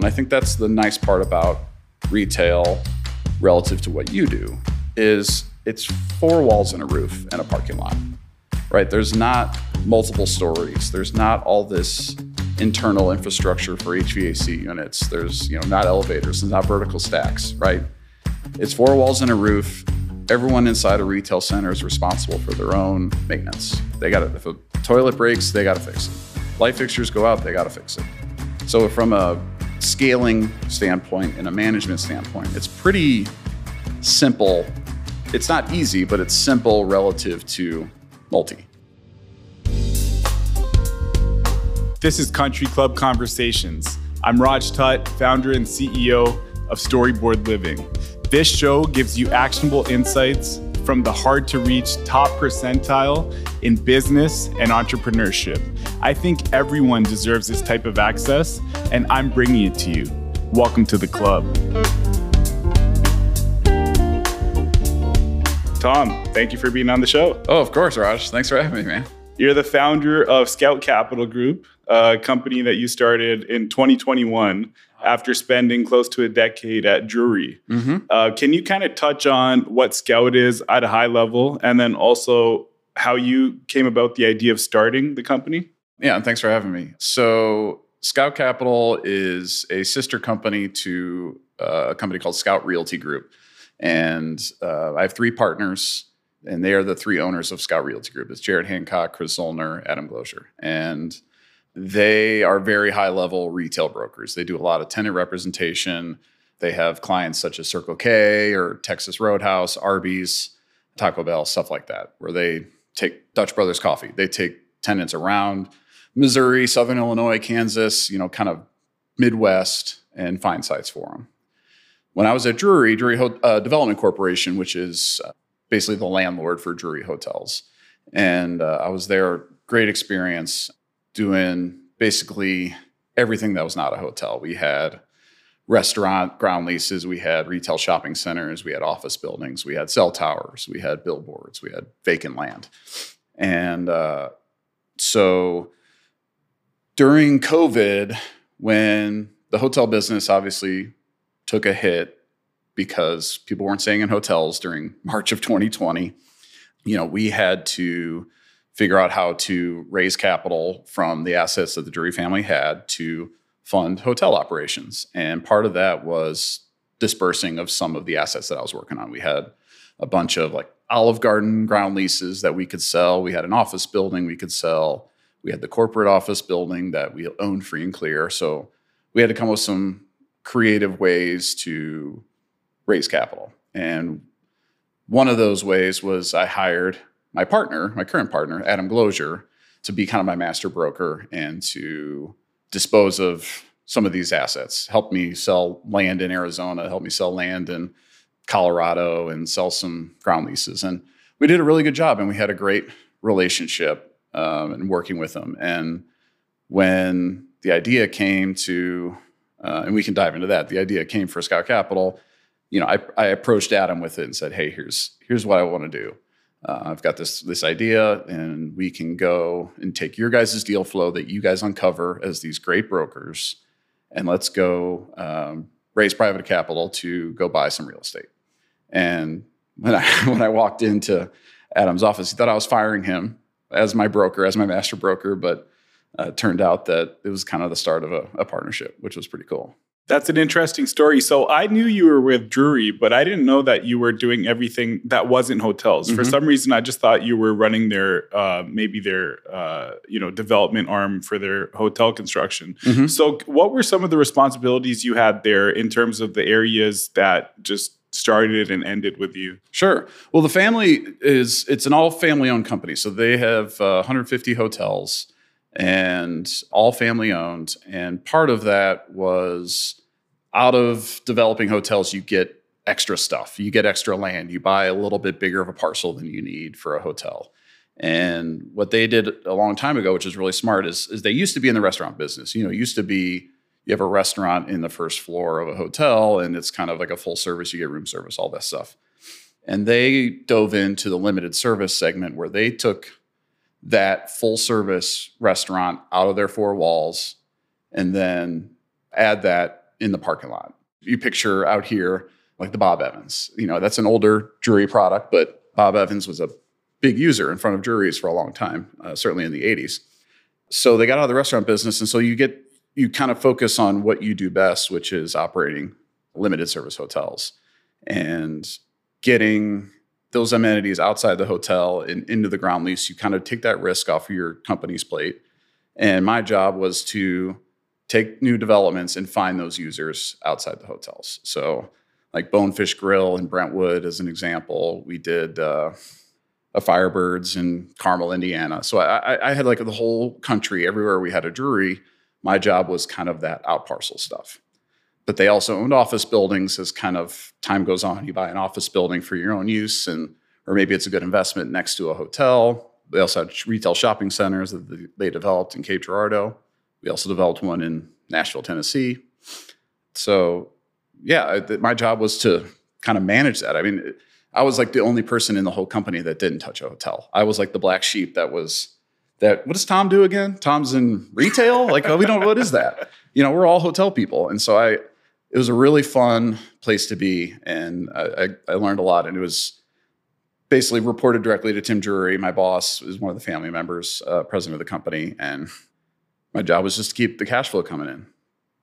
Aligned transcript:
And 0.00 0.06
I 0.06 0.10
think 0.10 0.30
that's 0.30 0.54
the 0.54 0.66
nice 0.66 0.96
part 0.96 1.20
about 1.20 1.58
retail 2.10 2.82
relative 3.38 3.82
to 3.82 3.90
what 3.90 4.10
you 4.10 4.26
do 4.26 4.56
is 4.96 5.44
it's 5.66 5.84
four 6.18 6.42
walls 6.42 6.72
and 6.72 6.82
a 6.82 6.86
roof 6.86 7.26
and 7.30 7.38
a 7.38 7.44
parking 7.44 7.76
lot. 7.76 7.94
Right? 8.70 8.88
There's 8.88 9.14
not 9.14 9.58
multiple 9.84 10.24
stories. 10.24 10.90
There's 10.90 11.12
not 11.12 11.42
all 11.44 11.64
this 11.64 12.16
internal 12.58 13.12
infrastructure 13.12 13.76
for 13.76 13.94
HVAC 13.94 14.62
units. 14.62 15.06
There's, 15.08 15.50
you 15.50 15.60
know, 15.60 15.68
not 15.68 15.84
elevators, 15.84 16.40
there's 16.40 16.50
not 16.50 16.64
vertical 16.64 16.98
stacks, 16.98 17.52
right? 17.58 17.82
It's 18.58 18.72
four 18.72 18.96
walls 18.96 19.20
and 19.20 19.30
a 19.30 19.34
roof. 19.34 19.84
Everyone 20.30 20.66
inside 20.66 21.00
a 21.00 21.04
retail 21.04 21.42
center 21.42 21.70
is 21.70 21.84
responsible 21.84 22.38
for 22.38 22.52
their 22.52 22.74
own 22.74 23.12
maintenance. 23.28 23.82
They 23.98 24.08
got 24.08 24.20
to, 24.20 24.34
if 24.34 24.46
a 24.46 24.54
toilet 24.82 25.18
breaks, 25.18 25.50
they 25.50 25.62
got 25.62 25.76
to 25.76 25.82
fix 25.82 26.06
it. 26.08 26.58
Light 26.58 26.74
fixtures 26.74 27.10
go 27.10 27.26
out, 27.26 27.44
they 27.44 27.52
got 27.52 27.64
to 27.64 27.70
fix 27.70 27.98
it. 27.98 28.04
So, 28.66 28.88
from 28.88 29.12
a 29.12 29.38
scaling 29.80 30.50
standpoint 30.68 31.36
and 31.36 31.48
a 31.48 31.50
management 31.50 32.00
standpoint, 32.00 32.54
it's 32.54 32.68
pretty 32.68 33.26
simple. 34.00 34.64
It's 35.32 35.48
not 35.48 35.72
easy, 35.72 36.04
but 36.04 36.20
it's 36.20 36.34
simple 36.34 36.84
relative 36.84 37.44
to 37.46 37.88
multi. 38.30 38.66
This 42.00 42.18
is 42.18 42.30
Country 42.30 42.66
Club 42.66 42.96
Conversations. 42.96 43.98
I'm 44.24 44.40
Raj 44.40 44.72
Tut, 44.72 45.06
founder 45.08 45.52
and 45.52 45.66
CEO 45.66 46.26
of 46.70 46.78
Storyboard 46.78 47.46
Living. 47.46 47.86
This 48.30 48.48
show 48.48 48.84
gives 48.84 49.18
you 49.18 49.28
actionable 49.30 49.86
insights 49.88 50.60
from 50.90 51.04
the 51.04 51.12
hard 51.12 51.46
to 51.46 51.60
reach 51.60 52.04
top 52.04 52.28
percentile 52.40 53.32
in 53.62 53.76
business 53.76 54.48
and 54.58 54.72
entrepreneurship. 54.72 55.60
I 56.02 56.12
think 56.12 56.52
everyone 56.52 57.04
deserves 57.04 57.46
this 57.46 57.62
type 57.62 57.86
of 57.86 57.96
access, 57.96 58.58
and 58.90 59.06
I'm 59.08 59.30
bringing 59.30 59.66
it 59.66 59.74
to 59.76 59.90
you. 59.90 60.10
Welcome 60.50 60.84
to 60.86 60.98
the 60.98 61.06
club. 61.06 61.44
Tom, 65.78 66.24
thank 66.34 66.50
you 66.50 66.58
for 66.58 66.72
being 66.72 66.88
on 66.88 67.00
the 67.00 67.06
show. 67.06 67.40
Oh, 67.48 67.60
of 67.60 67.70
course, 67.70 67.96
Raj. 67.96 68.28
Thanks 68.30 68.48
for 68.48 68.60
having 68.60 68.84
me, 68.84 68.90
man. 68.90 69.06
You're 69.38 69.54
the 69.54 69.62
founder 69.62 70.24
of 70.24 70.48
Scout 70.48 70.80
Capital 70.80 71.24
Group, 71.24 71.66
a 71.86 72.18
company 72.18 72.62
that 72.62 72.74
you 72.74 72.88
started 72.88 73.44
in 73.44 73.68
2021 73.68 74.72
after 75.04 75.34
spending 75.34 75.84
close 75.84 76.08
to 76.10 76.22
a 76.22 76.28
decade 76.28 76.86
at 76.86 77.06
Drury. 77.06 77.60
Mm-hmm. 77.68 77.98
Uh, 78.10 78.30
can 78.36 78.52
you 78.52 78.62
kind 78.62 78.84
of 78.84 78.94
touch 78.94 79.26
on 79.26 79.60
what 79.62 79.94
Scout 79.94 80.36
is 80.36 80.62
at 80.68 80.84
a 80.84 80.88
high 80.88 81.06
level 81.06 81.58
and 81.62 81.78
then 81.78 81.94
also 81.94 82.68
how 82.96 83.14
you 83.14 83.60
came 83.68 83.86
about 83.86 84.14
the 84.14 84.26
idea 84.26 84.52
of 84.52 84.60
starting 84.60 85.14
the 85.14 85.22
company? 85.22 85.70
Yeah, 86.00 86.16
and 86.16 86.24
thanks 86.24 86.40
for 86.40 86.48
having 86.48 86.72
me. 86.72 86.94
So, 86.98 87.82
Scout 88.02 88.34
Capital 88.34 88.98
is 89.04 89.66
a 89.70 89.84
sister 89.84 90.18
company 90.18 90.68
to 90.68 91.38
uh, 91.60 91.88
a 91.90 91.94
company 91.94 92.18
called 92.18 92.36
Scout 92.36 92.64
Realty 92.64 92.96
Group. 92.96 93.30
And 93.78 94.42
uh, 94.62 94.94
I 94.94 95.02
have 95.02 95.12
three 95.12 95.30
partners 95.30 96.06
and 96.44 96.64
they 96.64 96.72
are 96.72 96.82
the 96.82 96.94
three 96.94 97.20
owners 97.20 97.52
of 97.52 97.60
Scout 97.60 97.84
Realty 97.84 98.12
Group. 98.12 98.30
It's 98.30 98.40
Jared 98.40 98.66
Hancock, 98.66 99.12
Chris 99.12 99.36
Zollner, 99.36 99.82
Adam 99.86 100.08
Glozier, 100.08 100.46
and 100.58 101.18
they 101.74 102.42
are 102.42 102.58
very 102.58 102.90
high 102.90 103.08
level 103.08 103.50
retail 103.50 103.88
brokers. 103.88 104.34
They 104.34 104.44
do 104.44 104.56
a 104.56 104.62
lot 104.62 104.80
of 104.80 104.88
tenant 104.88 105.14
representation. 105.14 106.18
They 106.58 106.72
have 106.72 107.00
clients 107.00 107.38
such 107.38 107.58
as 107.58 107.68
Circle 107.68 107.96
K 107.96 108.52
or 108.54 108.74
Texas 108.82 109.20
Roadhouse, 109.20 109.76
Arby's, 109.76 110.56
Taco 110.96 111.22
Bell, 111.22 111.44
stuff 111.44 111.70
like 111.70 111.86
that, 111.86 112.14
where 112.18 112.32
they 112.32 112.66
take 112.94 113.34
Dutch 113.34 113.54
Brothers 113.54 113.80
Coffee. 113.80 114.12
They 114.14 114.28
take 114.28 114.58
tenants 114.82 115.14
around 115.14 115.68
Missouri, 116.14 116.66
Southern 116.66 116.98
Illinois, 116.98 117.38
Kansas, 117.38 118.10
you 118.10 118.18
know, 118.18 118.28
kind 118.28 118.48
of 118.48 118.66
Midwest, 119.16 120.00
and 120.14 120.42
find 120.42 120.64
sites 120.64 120.90
for 120.90 121.08
them. 121.08 121.28
When 122.12 122.26
I 122.26 122.32
was 122.32 122.44
at 122.46 122.56
Drury, 122.56 122.96
Drury 122.96 123.18
uh, 123.42 123.60
Development 123.60 123.98
Corporation, 123.98 124.56
which 124.56 124.74
is 124.74 125.20
uh, 125.24 125.32
basically 125.68 125.96
the 125.96 126.06
landlord 126.06 126.60
for 126.60 126.74
Drury 126.74 127.04
Hotels. 127.04 127.62
And 128.12 128.60
uh, 128.60 128.80
I 128.82 128.88
was 128.88 129.06
there, 129.06 129.44
great 129.66 129.88
experience 129.88 130.68
doing 131.14 131.80
basically 131.98 132.74
everything 133.16 133.54
that 133.54 133.64
was 133.64 133.76
not 133.76 133.92
a 133.92 133.98
hotel. 133.98 134.38
We 134.40 134.54
had 134.54 135.00
restaurant 135.66 136.38
ground 136.38 136.66
leases, 136.66 137.06
we 137.06 137.18
had 137.18 137.46
retail 137.46 137.78
shopping 137.78 138.14
centers, 138.14 138.64
we 138.64 138.72
had 138.72 138.82
office 138.82 139.16
buildings, 139.16 139.64
we 139.64 139.74
had 139.74 139.90
cell 139.90 140.10
towers, 140.10 140.68
we 140.72 140.80
had 140.80 141.04
billboards, 141.04 141.62
we 141.62 141.70
had 141.70 141.86
vacant 142.04 142.36
land. 142.36 142.68
And 143.36 143.88
uh, 143.88 144.30
so 144.98 145.70
during 146.96 147.40
COVID, 147.40 148.16
when 148.58 149.30
the 149.50 149.58
hotel 149.58 149.86
business 149.86 150.28
obviously 150.28 150.94
took 151.46 151.66
a 151.66 151.72
hit, 151.72 152.20
because 152.80 153.36
people 153.36 153.66
weren't 153.66 153.82
staying 153.82 154.00
in 154.00 154.08
hotels 154.08 154.58
during 154.58 154.94
March 155.04 155.32
of 155.32 155.42
2020. 155.42 156.14
You 156.84 156.96
know, 156.96 157.04
we 157.04 157.28
had 157.28 157.66
to 157.66 158.26
figure 158.80 158.98
out 158.98 159.10
how 159.10 159.34
to 159.34 159.84
raise 159.90 160.16
capital 160.16 160.82
from 160.88 161.24
the 161.24 161.34
assets 161.34 161.74
that 161.74 161.84
the 161.84 161.90
Drury 161.90 162.12
family 162.12 162.40
had 162.40 162.88
to 162.88 163.30
fund 163.62 164.00
hotel 164.00 164.34
operations. 164.34 165.06
And 165.14 165.44
part 165.44 165.66
of 165.66 165.74
that 165.74 166.02
was 166.02 166.60
dispersing 166.98 167.58
of 167.58 167.70
some 167.70 167.94
of 167.94 168.06
the 168.06 168.16
assets 168.16 168.48
that 168.48 168.56
I 168.56 168.62
was 168.62 168.72
working 168.72 168.96
on. 168.96 169.10
We 169.10 169.20
had 169.20 169.52
a 169.98 170.06
bunch 170.06 170.38
of 170.38 170.54
like 170.54 170.72
Olive 170.88 171.20
Garden 171.20 171.66
ground 171.66 171.94
leases 171.94 172.40
that 172.40 172.54
we 172.54 172.64
could 172.64 172.80
sell. 172.80 173.22
We 173.22 173.34
had 173.34 173.44
an 173.44 173.52
office 173.52 173.84
building 173.84 174.24
we 174.24 174.34
could 174.34 174.50
sell. 174.50 175.10
We 175.42 175.50
had 175.50 175.60
the 175.60 175.68
corporate 175.68 176.08
office 176.08 176.40
building 176.40 176.92
that 176.92 177.12
we 177.12 177.28
owned 177.38 177.66
free 177.66 177.84
and 177.84 177.92
clear. 177.92 178.30
So 178.30 178.70
we 179.12 179.20
had 179.20 179.28
to 179.28 179.34
come 179.34 179.48
up 179.48 179.52
with 179.52 179.60
some 179.60 180.06
creative 180.42 180.98
ways 180.98 181.54
to 181.64 182.24
raise 182.86 183.08
capital. 183.08 183.52
And 183.74 184.22
one 185.06 185.28
of 185.28 185.36
those 185.36 185.62
ways 185.62 186.02
was 186.02 186.32
I 186.32 186.46
hired 186.46 186.96
my 187.32 187.44
partner, 187.44 187.88
my 187.96 188.04
current 188.04 188.30
partner, 188.30 188.62
Adam 188.64 188.88
Glozier, 188.88 189.44
to 189.82 189.92
be 189.92 190.06
kind 190.06 190.20
of 190.20 190.26
my 190.26 190.36
master 190.36 190.68
broker 190.68 191.26
and 191.32 191.62
to 191.62 192.34
dispose 192.70 193.18
of 193.18 193.64
some 193.86 194.06
of 194.06 194.12
these 194.12 194.32
assets, 194.32 194.86
help 194.86 195.12
me 195.12 195.34
sell 195.34 195.80
land 195.84 196.22
in 196.22 196.30
Arizona, 196.30 196.88
help 196.88 197.02
me 197.02 197.10
sell 197.10 197.34
land 197.34 197.68
in 197.68 197.92
Colorado, 198.46 199.28
and 199.28 199.48
sell 199.48 199.70
some 199.70 200.14
ground 200.22 200.46
leases. 200.46 200.84
And 200.84 201.02
we 201.38 201.46
did 201.46 201.60
a 201.60 201.64
really 201.64 201.82
good 201.82 201.94
job, 201.94 202.18
and 202.18 202.28
we 202.28 202.36
had 202.36 202.50
a 202.50 202.54
great 202.54 202.88
relationship 203.22 204.16
um, 204.32 204.72
and 204.72 204.88
working 204.88 205.18
with 205.18 205.32
them. 205.32 205.56
And 205.60 206.04
when 206.68 207.48
the 207.62 207.72
idea 207.72 208.06
came 208.06 208.54
to, 208.54 209.16
uh, 209.62 209.82
and 209.86 209.94
we 209.94 210.04
can 210.04 210.14
dive 210.14 210.34
into 210.34 210.46
that, 210.48 210.68
the 210.68 210.78
idea 210.78 211.04
came 211.04 211.26
for 211.26 211.42
Scout 211.42 211.66
Capital 211.66 212.20
you 212.70 212.78
know, 212.78 212.86
I, 212.86 212.98
I 213.16 213.26
approached 213.26 213.72
Adam 213.72 214.00
with 214.00 214.18
it 214.18 214.24
and 214.24 214.34
said, 214.34 214.52
"Hey, 214.52 214.70
here's 214.70 215.16
here's 215.26 215.44
what 215.44 215.58
I 215.58 215.64
want 215.64 215.90
to 215.90 215.98
do. 215.98 216.16
Uh, 216.64 216.80
I've 216.84 217.02
got 217.02 217.16
this 217.16 217.40
this 217.40 217.64
idea, 217.64 218.22
and 218.24 218.76
we 218.76 218.90
can 218.90 219.16
go 219.16 219.72
and 219.78 219.96
take 219.96 220.18
your 220.18 220.28
guys' 220.28 220.62
deal 220.62 220.84
flow 220.84 221.10
that 221.12 221.28
you 221.28 221.40
guys 221.40 221.62
uncover 221.62 222.20
as 222.22 222.40
these 222.40 222.58
great 222.58 222.88
brokers, 222.90 223.56
and 224.10 224.26
let's 224.26 224.50
go 224.50 225.12
um, 225.16 225.68
raise 225.94 226.12
private 226.12 226.44
capital 226.44 226.90
to 226.90 227.32
go 227.32 227.48
buy 227.48 227.70
some 227.70 227.86
real 227.86 228.00
estate." 228.00 228.28
And 228.90 229.44
when 229.76 229.94
I 229.94 230.04
when 230.26 230.42
I 230.42 230.48
walked 230.48 230.82
into 230.82 231.30
Adam's 231.74 232.02
office, 232.02 232.30
he 232.30 232.36
thought 232.36 232.48
I 232.48 232.54
was 232.54 232.66
firing 232.66 233.04
him 233.04 233.38
as 233.70 233.94
my 233.94 234.08
broker, 234.08 234.44
as 234.44 234.56
my 234.56 234.66
master 234.66 234.96
broker, 234.96 235.36
but 235.36 235.70
uh, 236.18 236.28
it 236.28 236.36
turned 236.36 236.60
out 236.60 236.86
that 236.86 237.18
it 237.24 237.28
was 237.28 237.44
kind 237.44 237.62
of 237.62 237.70
the 237.70 237.76
start 237.76 238.04
of 238.04 238.12
a, 238.12 238.28
a 238.34 238.44
partnership, 238.44 238.96
which 239.00 239.16
was 239.16 239.26
pretty 239.26 239.44
cool. 239.44 239.76
That's 240.10 240.28
an 240.28 240.36
interesting 240.36 240.86
story. 240.86 241.20
So 241.20 241.48
I 241.48 241.68
knew 241.68 241.86
you 241.86 242.04
were 242.04 242.20
with 242.20 242.50
Drury, 242.50 242.90
but 242.90 243.12
I 243.12 243.22
didn't 243.22 243.46
know 243.46 243.62
that 243.62 243.84
you 243.84 243.98
were 243.98 244.10
doing 244.10 244.46
everything 244.46 245.00
that 245.04 245.28
wasn't 245.28 245.62
hotels. 245.62 246.08
Mm-hmm. 246.08 246.16
For 246.16 246.24
some 246.24 246.44
reason, 246.44 246.72
I 246.72 246.80
just 246.80 246.98
thought 246.98 247.22
you 247.22 247.36
were 247.36 247.54
running 247.54 247.90
their 247.90 248.34
uh, 248.36 248.64
maybe 248.68 248.98
their 248.98 249.38
uh, 249.50 249.92
you 250.08 250.18
know 250.18 250.30
development 250.30 250.88
arm 250.88 251.22
for 251.22 251.38
their 251.38 251.70
hotel 251.74 252.12
construction. 252.12 252.74
Mm-hmm. 252.82 253.06
So 253.06 253.38
what 253.46 253.72
were 253.72 253.84
some 253.84 254.02
of 254.02 254.10
the 254.10 254.16
responsibilities 254.16 255.04
you 255.04 255.14
had 255.14 255.44
there 255.44 255.70
in 255.70 255.88
terms 255.88 256.20
of 256.20 256.34
the 256.34 256.44
areas 256.44 257.10
that 257.14 257.62
just 257.62 257.96
started 258.12 258.68
and 258.70 258.82
ended 258.84 259.18
with 259.18 259.36
you? 259.36 259.58
Sure. 259.70 260.08
Well, 260.32 260.42
the 260.42 260.48
family 260.48 261.04
is 261.20 261.64
it's 261.68 261.86
an 261.86 261.92
all 261.92 262.10
family 262.10 262.50
owned 262.50 262.66
company, 262.66 262.96
so 262.96 263.10
they 263.10 263.36
have 263.36 263.80
uh, 263.80 264.02
150 264.02 264.54
hotels 264.54 265.32
and 265.74 266.50
all 266.72 266.92
family 266.92 267.32
owned. 267.32 267.76
And 267.86 268.24
part 268.24 268.50
of 268.50 268.64
that 268.64 269.10
was 269.10 269.99
out 270.54 270.74
of 270.74 271.20
developing 271.24 271.68
hotels, 271.68 272.12
you 272.12 272.20
get 272.20 272.62
extra 272.86 273.16
stuff. 273.16 273.58
You 273.58 273.70
get 273.70 273.86
extra 273.86 274.16
land. 274.16 274.50
You 274.50 274.60
buy 274.60 274.86
a 274.86 274.94
little 274.94 275.18
bit 275.18 275.38
bigger 275.38 275.60
of 275.60 275.68
a 275.68 275.72
parcel 275.72 276.12
than 276.12 276.26
you 276.26 276.42
need 276.42 276.76
for 276.76 276.96
a 276.96 277.02
hotel. 277.02 277.52
And 277.96 278.70
what 278.72 278.90
they 278.90 279.06
did 279.06 279.28
a 279.44 279.54
long 279.54 279.76
time 279.76 279.96
ago, 279.96 280.12
which 280.14 280.26
is 280.26 280.36
really 280.36 280.52
smart, 280.52 280.86
is, 280.86 281.06
is 281.08 281.22
they 281.22 281.30
used 281.30 281.54
to 281.54 281.60
be 281.60 281.68
in 281.68 281.74
the 281.74 281.80
restaurant 281.80 282.16
business. 282.16 282.54
You 282.54 282.64
know, 282.64 282.70
it 282.70 282.76
used 282.76 282.96
to 282.96 283.02
be 283.02 283.50
you 283.84 283.92
have 283.92 284.00
a 284.00 284.06
restaurant 284.06 284.70
in 284.70 284.80
the 284.80 284.88
first 284.88 285.20
floor 285.20 285.60
of 285.60 285.68
a 285.68 285.74
hotel 285.74 286.38
and 286.38 286.56
it's 286.56 286.70
kind 286.70 286.90
of 286.90 286.98
like 286.98 287.10
a 287.10 287.16
full 287.16 287.36
service, 287.36 287.72
you 287.72 287.78
get 287.78 287.90
room 287.90 288.06
service, 288.06 288.38
all 288.38 288.50
that 288.50 288.62
stuff. 288.62 288.96
And 289.66 289.86
they 289.86 290.30
dove 290.30 290.74
into 290.74 291.10
the 291.10 291.18
limited 291.18 291.54
service 291.54 291.96
segment 291.96 292.36
where 292.36 292.48
they 292.48 292.70
took 292.70 293.08
that 293.82 294.30
full 294.30 294.56
service 294.56 295.30
restaurant 295.40 296.00
out 296.12 296.28
of 296.28 296.36
their 296.36 296.48
four 296.48 296.74
walls 296.74 297.36
and 297.92 298.14
then 298.14 298.70
add 299.12 299.42
that 299.42 299.79
in 300.00 300.12
the 300.12 300.18
parking 300.18 300.50
lot. 300.50 300.74
You 301.00 301.18
picture 301.18 301.66
out 301.66 301.84
here 301.84 302.28
like 302.58 302.72
the 302.72 302.78
Bob 302.78 303.00
Evans. 303.00 303.50
You 303.56 303.66
know, 303.66 303.80
that's 303.80 303.98
an 303.98 304.06
older 304.06 304.52
Drury 304.60 304.86
product, 304.86 305.30
but 305.30 305.62
Bob 305.74 305.96
Evans 305.96 306.28
was 306.28 306.40
a 306.40 306.48
big 307.00 307.18
user 307.18 307.50
in 307.50 307.58
front 307.58 307.74
of 307.74 307.82
Drury's 307.82 308.18
for 308.18 308.26
a 308.26 308.32
long 308.32 308.52
time, 308.52 308.88
uh, 309.02 309.14
certainly 309.14 309.44
in 309.44 309.52
the 309.52 309.62
80s. 309.62 310.00
So 310.70 310.96
they 310.96 311.06
got 311.06 311.18
out 311.18 311.24
of 311.24 311.28
the 311.28 311.34
restaurant 311.34 311.66
business. 311.66 312.00
And 312.00 312.08
so 312.08 312.18
you 312.18 312.36
get, 312.36 312.58
you 312.94 313.08
kind 313.08 313.30
of 313.30 313.40
focus 313.40 313.78
on 313.78 314.02
what 314.02 314.22
you 314.22 314.34
do 314.34 314.50
best, 314.50 314.90
which 314.90 315.12
is 315.12 315.34
operating 315.34 315.94
limited 316.34 316.68
service 316.68 316.96
hotels 316.96 317.52
and 318.06 318.68
getting 319.22 319.90
those 320.32 320.52
amenities 320.52 321.00
outside 321.00 321.38
the 321.38 321.46
hotel 321.46 322.02
and 322.02 322.28
into 322.30 322.48
the 322.48 322.58
ground 322.58 322.84
lease. 322.84 323.08
You 323.08 323.16
kind 323.16 323.34
of 323.34 323.42
take 323.44 323.62
that 323.62 323.80
risk 323.80 324.08
off 324.08 324.30
of 324.30 324.36
your 324.36 324.54
company's 324.54 325.02
plate. 325.02 325.40
And 325.96 326.24
my 326.24 326.40
job 326.40 326.76
was 326.76 327.04
to 327.06 327.56
take 328.10 328.42
new 328.42 328.58
developments 328.58 329.16
and 329.16 329.30
find 329.30 329.58
those 329.58 329.78
users 329.78 330.36
outside 330.44 330.80
the 330.80 330.86
hotels. 330.86 331.38
So, 331.44 331.90
like 332.34 332.50
Bonefish 332.50 332.94
Grill 332.94 333.36
in 333.36 333.46
Brentwood, 333.46 334.04
as 334.04 334.20
an 334.20 334.28
example, 334.28 335.02
we 335.06 335.16
did 335.16 335.58
uh, 335.58 335.92
a 336.74 336.80
Firebirds 336.80 337.56
in 337.56 337.92
Carmel, 337.98 338.32
Indiana. 338.32 338.82
So 338.82 338.98
I, 338.98 339.50
I, 339.50 339.54
had 339.54 339.66
like 339.66 339.84
the 339.84 339.90
whole 339.90 340.38
country, 340.38 340.86
everywhere 340.86 341.18
we 341.18 341.32
had 341.32 341.44
a 341.44 341.50
Drury. 341.50 342.00
My 342.44 342.58
job 342.58 342.88
was 342.88 343.06
kind 343.06 343.28
of 343.28 343.40
that 343.40 343.62
out 343.66 343.86
parcel 343.86 344.18
stuff. 344.18 344.60
But 345.26 345.36
they 345.36 345.48
also 345.48 345.76
owned 345.76 345.92
office 345.92 346.24
buildings 346.24 346.78
as 346.78 346.92
kind 346.92 347.16
of 347.16 347.52
time 347.62 347.84
goes 347.84 348.04
on. 348.04 348.26
You 348.26 348.32
buy 348.32 348.48
an 348.48 348.56
office 348.56 348.88
building 348.88 349.20
for 349.20 349.34
your 349.36 349.52
own 349.52 349.66
use, 349.66 350.06
and 350.06 350.34
or 350.66 350.74
maybe 350.74 350.94
it's 350.94 351.06
a 351.06 351.10
good 351.10 351.22
investment 351.22 351.70
next 351.70 351.96
to 351.96 352.10
a 352.10 352.14
hotel. 352.14 352.92
They 353.10 353.18
also 353.18 353.44
had 353.44 353.66
retail 353.66 353.94
shopping 353.94 354.30
centers 354.30 354.70
that 354.70 355.10
they 355.18 355.30
developed 355.30 355.74
in 355.74 355.82
Cape 355.82 356.02
Girardeau. 356.02 356.56
We 357.02 357.10
also 357.10 357.28
developed 357.28 357.62
one 357.62 357.82
in 357.82 358.08
Nashville, 358.28 358.62
Tennessee. 358.62 359.18
So, 360.14 360.72
yeah, 361.22 361.60
my 361.80 361.94
job 361.94 362.20
was 362.20 362.38
to 362.38 362.66
kind 363.02 363.16
of 363.16 363.24
manage 363.24 363.60
that. 363.60 363.76
I 363.76 363.82
mean, 363.82 364.14
I 364.52 364.62
was 364.62 364.78
like 364.78 364.92
the 364.92 365.00
only 365.00 365.22
person 365.22 365.56
in 365.56 365.64
the 365.64 365.70
whole 365.70 365.86
company 365.86 366.20
that 366.22 366.38
didn't 366.38 366.58
touch 366.58 366.80
a 366.80 366.88
hotel. 366.88 367.28
I 367.32 367.44
was 367.44 367.58
like 367.58 367.72
the 367.72 367.78
black 367.78 368.02
sheep 368.02 368.34
that 368.34 368.52
was 368.52 368.96
that. 369.38 369.66
What 369.66 369.74
does 369.74 369.84
Tom 369.84 370.08
do 370.08 370.24
again? 370.24 370.56
Tom's 370.58 370.92
in 370.94 371.30
retail. 371.34 371.86
Like 371.86 372.08
oh, 372.08 372.16
we 372.16 372.26
don't. 372.26 372.44
What 372.44 372.58
is 372.58 372.72
that? 372.72 373.10
You 373.32 373.44
know, 373.44 373.52
we're 373.52 373.64
all 373.64 373.78
hotel 373.78 374.10
people, 374.10 374.48
and 374.48 374.60
so 374.60 374.76
I. 374.76 374.88
It 375.52 375.58
was 375.58 375.68
a 375.68 375.72
really 375.72 376.02
fun 376.02 376.58
place 376.80 377.06
to 377.06 377.16
be, 377.16 377.54
and 377.62 378.10
I, 378.12 378.22
I, 378.22 378.48
I 378.70 378.74
learned 378.74 378.98
a 378.98 379.02
lot. 379.02 379.28
And 379.28 379.36
it 379.36 379.40
was 379.40 379.80
basically 380.68 380.98
reported 380.98 381.42
directly 381.42 381.72
to 381.72 381.80
Tim 381.80 382.00
Drury. 382.00 382.38
My 382.38 382.50
boss 382.50 383.00
is 383.02 383.20
one 383.20 383.30
of 383.30 383.36
the 383.38 383.44
family 383.44 383.70
members, 383.70 384.20
uh, 384.26 384.42
president 384.42 384.74
of 384.74 384.84
the 384.84 384.90
company, 384.90 385.36
and 385.38 385.68
my 386.52 386.62
job 386.62 386.84
was 386.84 386.96
just 386.96 387.10
to 387.10 387.16
keep 387.16 387.38
the 387.38 387.46
cash 387.46 387.68
flow 387.68 387.82
coming 387.82 388.08
in, 388.08 388.26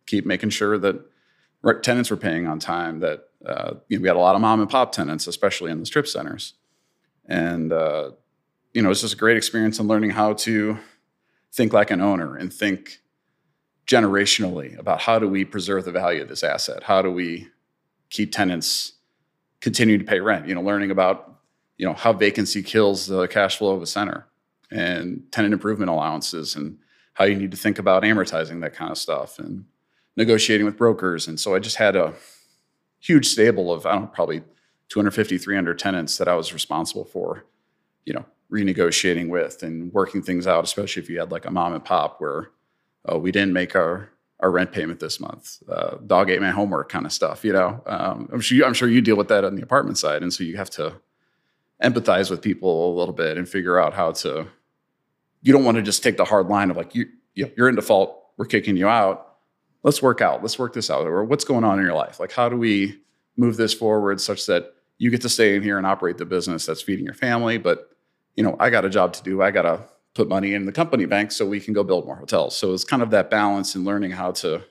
keep 0.05 0.25
making 0.25 0.49
sure 0.49 0.77
that 0.77 1.01
tenants 1.83 2.09
were 2.09 2.17
paying 2.17 2.47
on 2.47 2.59
time. 2.59 2.99
That 2.99 3.27
uh, 3.45 3.75
you 3.87 3.97
know, 3.97 4.01
we 4.01 4.07
had 4.07 4.15
a 4.15 4.19
lot 4.19 4.35
of 4.35 4.41
mom 4.41 4.61
and 4.61 4.69
pop 4.69 4.91
tenants, 4.91 5.27
especially 5.27 5.71
in 5.71 5.79
the 5.79 5.85
strip 5.85 6.07
centers, 6.07 6.53
and 7.25 7.73
uh, 7.73 8.11
you 8.73 8.81
know, 8.81 8.91
it's 8.91 9.01
just 9.01 9.13
a 9.13 9.17
great 9.17 9.37
experience 9.37 9.79
in 9.79 9.87
learning 9.87 10.11
how 10.11 10.33
to 10.33 10.77
think 11.53 11.73
like 11.73 11.91
an 11.91 12.01
owner 12.01 12.35
and 12.35 12.53
think 12.53 12.99
generationally 13.85 14.77
about 14.77 15.01
how 15.01 15.17
do 15.17 15.27
we 15.27 15.45
preserve 15.45 15.85
the 15.85 15.91
value 15.91 16.21
of 16.21 16.27
this 16.27 16.43
asset? 16.43 16.83
How 16.83 17.01
do 17.01 17.09
we 17.09 17.47
keep 18.09 18.31
tenants 18.31 18.93
continue 19.61 19.97
to 19.97 20.03
pay 20.03 20.19
rent? 20.19 20.47
You 20.47 20.55
know, 20.55 20.61
learning 20.61 20.91
about 20.91 21.39
you 21.77 21.85
know 21.85 21.93
how 21.93 22.13
vacancy 22.13 22.63
kills 22.63 23.07
the 23.07 23.27
cash 23.27 23.57
flow 23.57 23.75
of 23.75 23.81
a 23.81 23.87
center 23.87 24.27
and 24.71 25.23
tenant 25.31 25.53
improvement 25.53 25.89
allowances 25.89 26.55
and 26.55 26.77
how 27.17 27.25
you 27.25 27.35
need 27.35 27.49
to 27.49 27.57
think 27.57 27.79
about 27.79 28.03
amortizing 28.03 28.61
that 28.61 28.75
kind 28.75 28.91
of 28.91 28.97
stuff 28.97 29.39
and 29.39 29.65
negotiating 30.15 30.65
with 30.65 30.77
brokers. 30.77 31.27
And 31.27 31.39
so 31.39 31.55
I 31.55 31.59
just 31.59 31.77
had 31.77 31.95
a 31.95 32.13
huge 32.99 33.25
stable 33.25 33.73
of, 33.73 33.87
I 33.87 33.93
don't 33.93 34.03
know, 34.03 34.07
probably 34.07 34.43
250, 34.89 35.39
300 35.39 35.79
tenants 35.79 36.17
that 36.19 36.27
I 36.27 36.35
was 36.35 36.53
responsible 36.53 37.05
for, 37.05 37.43
you 38.05 38.13
know, 38.13 38.23
renegotiating 38.51 39.29
with 39.29 39.63
and 39.63 39.91
working 39.93 40.21
things 40.21 40.45
out, 40.45 40.63
especially 40.63 41.01
if 41.01 41.09
you 41.09 41.19
had 41.19 41.31
like 41.31 41.45
a 41.45 41.51
mom 41.51 41.73
and 41.73 41.83
pop 41.83 42.21
where 42.21 42.51
oh, 43.05 43.17
we 43.17 43.31
didn't 43.31 43.53
make 43.53 43.75
our 43.75 44.09
our 44.39 44.51
rent 44.51 44.71
payment 44.71 44.99
this 44.99 45.19
month. 45.19 45.63
Uh, 45.67 45.97
dog 46.05 46.29
ate 46.29 46.39
my 46.39 46.51
homework 46.51 46.89
kind 46.89 47.07
of 47.07 47.11
stuff, 47.11 47.43
you 47.43 47.51
know. 47.51 47.81
Um, 47.87 48.29
I'm 48.31 48.41
sure 48.41 48.63
I'm 48.63 48.75
sure 48.75 48.87
you 48.87 49.01
deal 49.01 49.15
with 49.15 49.29
that 49.29 49.43
on 49.43 49.55
the 49.55 49.63
apartment 49.63 49.97
side, 49.97 50.21
and 50.21 50.31
so 50.31 50.43
you 50.43 50.57
have 50.57 50.69
to 50.71 50.93
empathize 51.83 52.29
with 52.29 52.43
people 52.43 52.93
a 52.93 52.95
little 52.95 53.13
bit 53.13 53.37
and 53.37 53.49
figure 53.49 53.79
out 53.79 53.93
how 53.93 54.11
to. 54.11 54.47
You 55.47 55.53
don't 55.53 55.63
want 55.63 55.77
to 55.77 55.81
just 55.81 56.03
take 56.03 56.17
the 56.17 56.25
hard 56.25 56.47
line 56.47 56.69
of 56.69 56.77
like 56.77 56.93
you 56.93 57.07
you're 57.33 57.69
in 57.69 57.75
default, 57.75 58.23
we're 58.37 58.45
kicking 58.45 58.77
you 58.77 58.87
out 58.87 59.27
let's 59.87 60.01
work 60.01 60.19
out, 60.19 60.41
let's 60.41 60.59
work 60.59 60.73
this 60.73 60.89
out, 60.89 61.07
or 61.07 61.23
what's 61.23 61.45
going 61.45 61.63
on 61.63 61.79
in 61.79 61.85
your 61.85 61.93
life? 61.93 62.19
Like, 62.19 62.33
how 62.33 62.49
do 62.49 62.57
we 62.57 62.99
move 63.37 63.55
this 63.55 63.73
forward 63.73 64.19
such 64.19 64.45
that 64.47 64.73
you 64.97 65.09
get 65.09 65.21
to 65.21 65.29
stay 65.29 65.55
in 65.55 65.63
here 65.63 65.77
and 65.77 65.87
operate 65.87 66.17
the 66.17 66.25
business 66.25 66.65
that's 66.65 66.81
feeding 66.81 67.05
your 67.05 67.13
family? 67.13 67.57
But, 67.57 67.89
you 68.35 68.43
know, 68.43 68.57
I 68.59 68.69
got 68.69 68.83
a 68.83 68.89
job 68.89 69.13
to 69.13 69.23
do. 69.23 69.41
I 69.41 69.51
got 69.51 69.61
to 69.61 69.83
put 70.13 70.27
money 70.27 70.53
in 70.53 70.65
the 70.65 70.73
company 70.73 71.05
bank 71.05 71.31
so 71.31 71.45
we 71.45 71.61
can 71.61 71.73
go 71.73 71.83
build 71.83 72.05
more 72.05 72.17
hotels. 72.17 72.57
So 72.57 72.73
it's 72.73 72.83
kind 72.83 73.01
of 73.01 73.11
that 73.11 73.29
balance 73.29 73.75
and 73.75 73.85
learning 73.85 74.11
how 74.11 74.31
to 74.31 74.63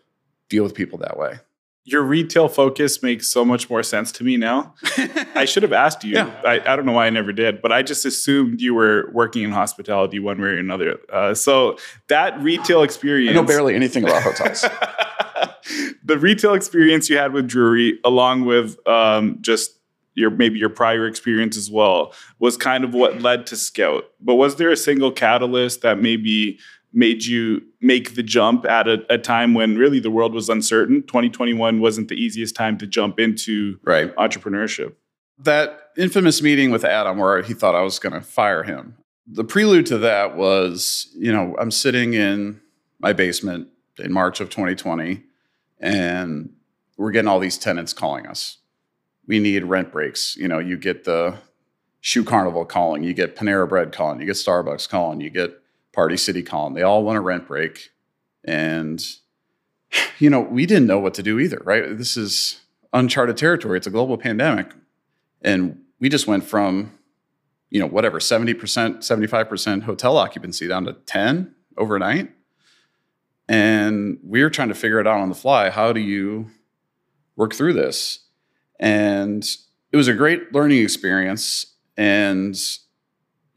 deal 0.51 0.65
with 0.65 0.75
people 0.75 0.99
that 0.99 1.17
way. 1.17 1.39
Your 1.89 2.03
retail 2.03 2.49
focus 2.49 3.01
makes 3.01 3.29
so 3.29 3.45
much 3.45 3.71
more 3.71 3.85
sense 3.85 4.11
to 4.13 4.25
me 4.25 4.37
now. 4.37 4.75
I 5.37 5.45
should 5.45 5.63
have 5.63 5.73
asked 5.73 6.03
you. 6.03 6.15
Yeah. 6.15 6.35
I, 6.45 6.55
I, 6.59 6.75
don't 6.75 6.85
know 6.85 6.91
why 6.91 7.07
I 7.07 7.11
never 7.11 7.33
did, 7.33 7.63
but 7.63 7.71
I 7.71 7.83
just 7.83 8.05
assumed 8.05 8.61
you 8.61 8.75
were 8.75 9.09
working 9.13 9.45
in 9.45 9.53
hospitality 9.53 10.19
one 10.19 10.41
way 10.41 10.49
or 10.49 10.59
another. 10.59 10.99
Uh, 11.13 11.33
so 11.33 11.79
that 12.09 12.41
retail 12.43 12.83
experience. 12.83 13.31
I 13.31 13.41
know 13.41 13.47
barely 13.47 13.77
anything 13.77 14.03
about 14.03 14.25
hotels. 14.25 14.63
the 16.05 16.19
retail 16.19 16.55
experience 16.55 17.09
you 17.09 17.19
had 17.19 17.33
with 17.33 17.47
Drury, 17.47 18.01
along 18.05 18.47
with 18.47 18.77
um, 18.89 19.39
just 19.41 19.79
your 20.17 20.31
maybe 20.31 20.59
your 20.59 20.71
prior 20.71 21.07
experience 21.07 21.57
as 21.57 21.71
well, 21.71 22.13
was 22.41 22.57
kind 22.57 22.83
of 22.83 22.95
what 22.95 23.23
led 23.23 23.47
to 23.47 23.57
Scout. 23.57 24.07
But 24.21 24.35
was 24.35 24.57
there 24.57 24.71
a 24.71 24.77
single 24.77 25.13
catalyst 25.13 25.83
that 25.83 26.01
maybe 26.01 26.59
made 26.97 27.27
you 27.27 27.61
make 27.83 28.15
the 28.15 28.23
jump 28.23 28.65
at 28.65 28.89
a, 28.89 29.05
a, 29.13 29.19
time 29.19 29.53
when 29.53 29.77
really 29.77 30.01
the 30.01 30.11
world 30.11 30.33
was 30.33 30.49
uncertain? 30.49 31.03
2021 31.03 31.79
wasn't 31.79 32.09
the 32.09 32.15
easiest 32.15 32.57
time 32.57 32.79
to 32.79 32.87
jump 32.87 33.21
into 33.21 33.79
right. 33.85 34.17
entrepreneurship. 34.17 34.95
That 35.39 35.91
infamous 35.99 36.41
meeting 36.41 36.71
with 36.71 36.85
Adam 36.85 37.19
where 37.19 37.43
he 37.43 37.53
thought 37.53 37.75
I 37.75 37.83
was 37.83 37.99
going 37.99 38.15
to 38.15 38.23
fire 38.23 38.63
him. 38.63 38.97
The 39.27 39.45
prelude 39.45 39.85
to 39.87 39.99
that 39.99 40.37
was, 40.37 41.09
you 41.15 41.31
know, 41.31 41.55
I'm 41.61 41.71
sitting 41.71 42.15
in 42.15 42.63
my 42.99 43.13
basement 43.13 43.69
in 43.99 44.11
March 44.11 44.41
of 44.41 44.49
2020 44.49 45.23
and 45.79 46.51
we're 46.97 47.11
getting 47.11 47.29
all 47.29 47.41
these 47.41 47.59
tenants 47.59 47.93
calling 47.93 48.27
us. 48.27 48.57
We 49.27 49.39
need 49.39 49.65
rent 49.65 49.93
breaks. 49.93 50.35
You 50.37 50.49
know, 50.49 50.61
you 50.61 50.79
get 50.79 51.05
the 51.05 51.37
Shoe 52.01 52.25
Carnival 52.25 52.65
calling, 52.65 53.03
you 53.03 53.13
get 53.13 53.37
Panera 53.37 53.69
Bread 53.69 53.93
calling, 53.93 54.21
you 54.21 54.27
get 54.27 54.37
Starbucks 54.37 54.89
calling, 54.89 55.21
you 55.21 55.29
get 55.29 55.61
Party 55.97 56.19
City 56.19 56.43
calling. 56.43 56.75
They 56.75 56.83
all 56.83 57.03
want 57.03 57.17
a 57.17 57.23
rent 57.23 57.49
break. 57.49 57.89
And, 58.45 59.03
you 60.19 60.29
know, 60.29 60.41
we 60.41 60.67
didn't 60.67 60.87
know 60.87 60.99
what 60.99 61.15
to 61.15 61.23
do 61.23 61.41
either, 61.41 61.63
right? 61.65 61.97
This 61.97 62.19
is 62.19 62.61
uncharted 62.93 63.39
territory. 63.39 63.79
It's 63.79 63.87
a 63.87 63.91
global 63.91 64.19
pandemic. 64.19 64.73
And 65.41 65.81
we 65.99 66.11
just 66.11 66.27
went 66.27 66.45
from, 66.45 66.93
you 67.71 67.81
know, 67.81 67.87
whatever, 67.87 68.19
70%, 68.19 68.57
75% 68.99 69.83
hotel 69.85 70.19
occupancy 70.19 70.69
down 70.69 70.85
to 70.85 70.93
10 70.93 71.55
overnight. 71.79 72.31
And 73.49 74.19
we 74.23 74.43
were 74.43 74.51
trying 74.51 74.69
to 74.69 74.75
figure 74.75 75.01
it 75.01 75.07
out 75.07 75.21
on 75.21 75.31
the 75.31 75.35
fly. 75.35 75.71
How 75.71 75.95
do 75.95 76.01
you 76.01 76.51
work 77.37 77.55
through 77.55 77.73
this? 77.73 78.19
And 78.79 79.43
it 79.93 79.97
was 79.97 80.09
a 80.09 80.15
great 80.15 80.53
learning 80.53 80.83
experience. 80.83 81.75
And 81.97 82.55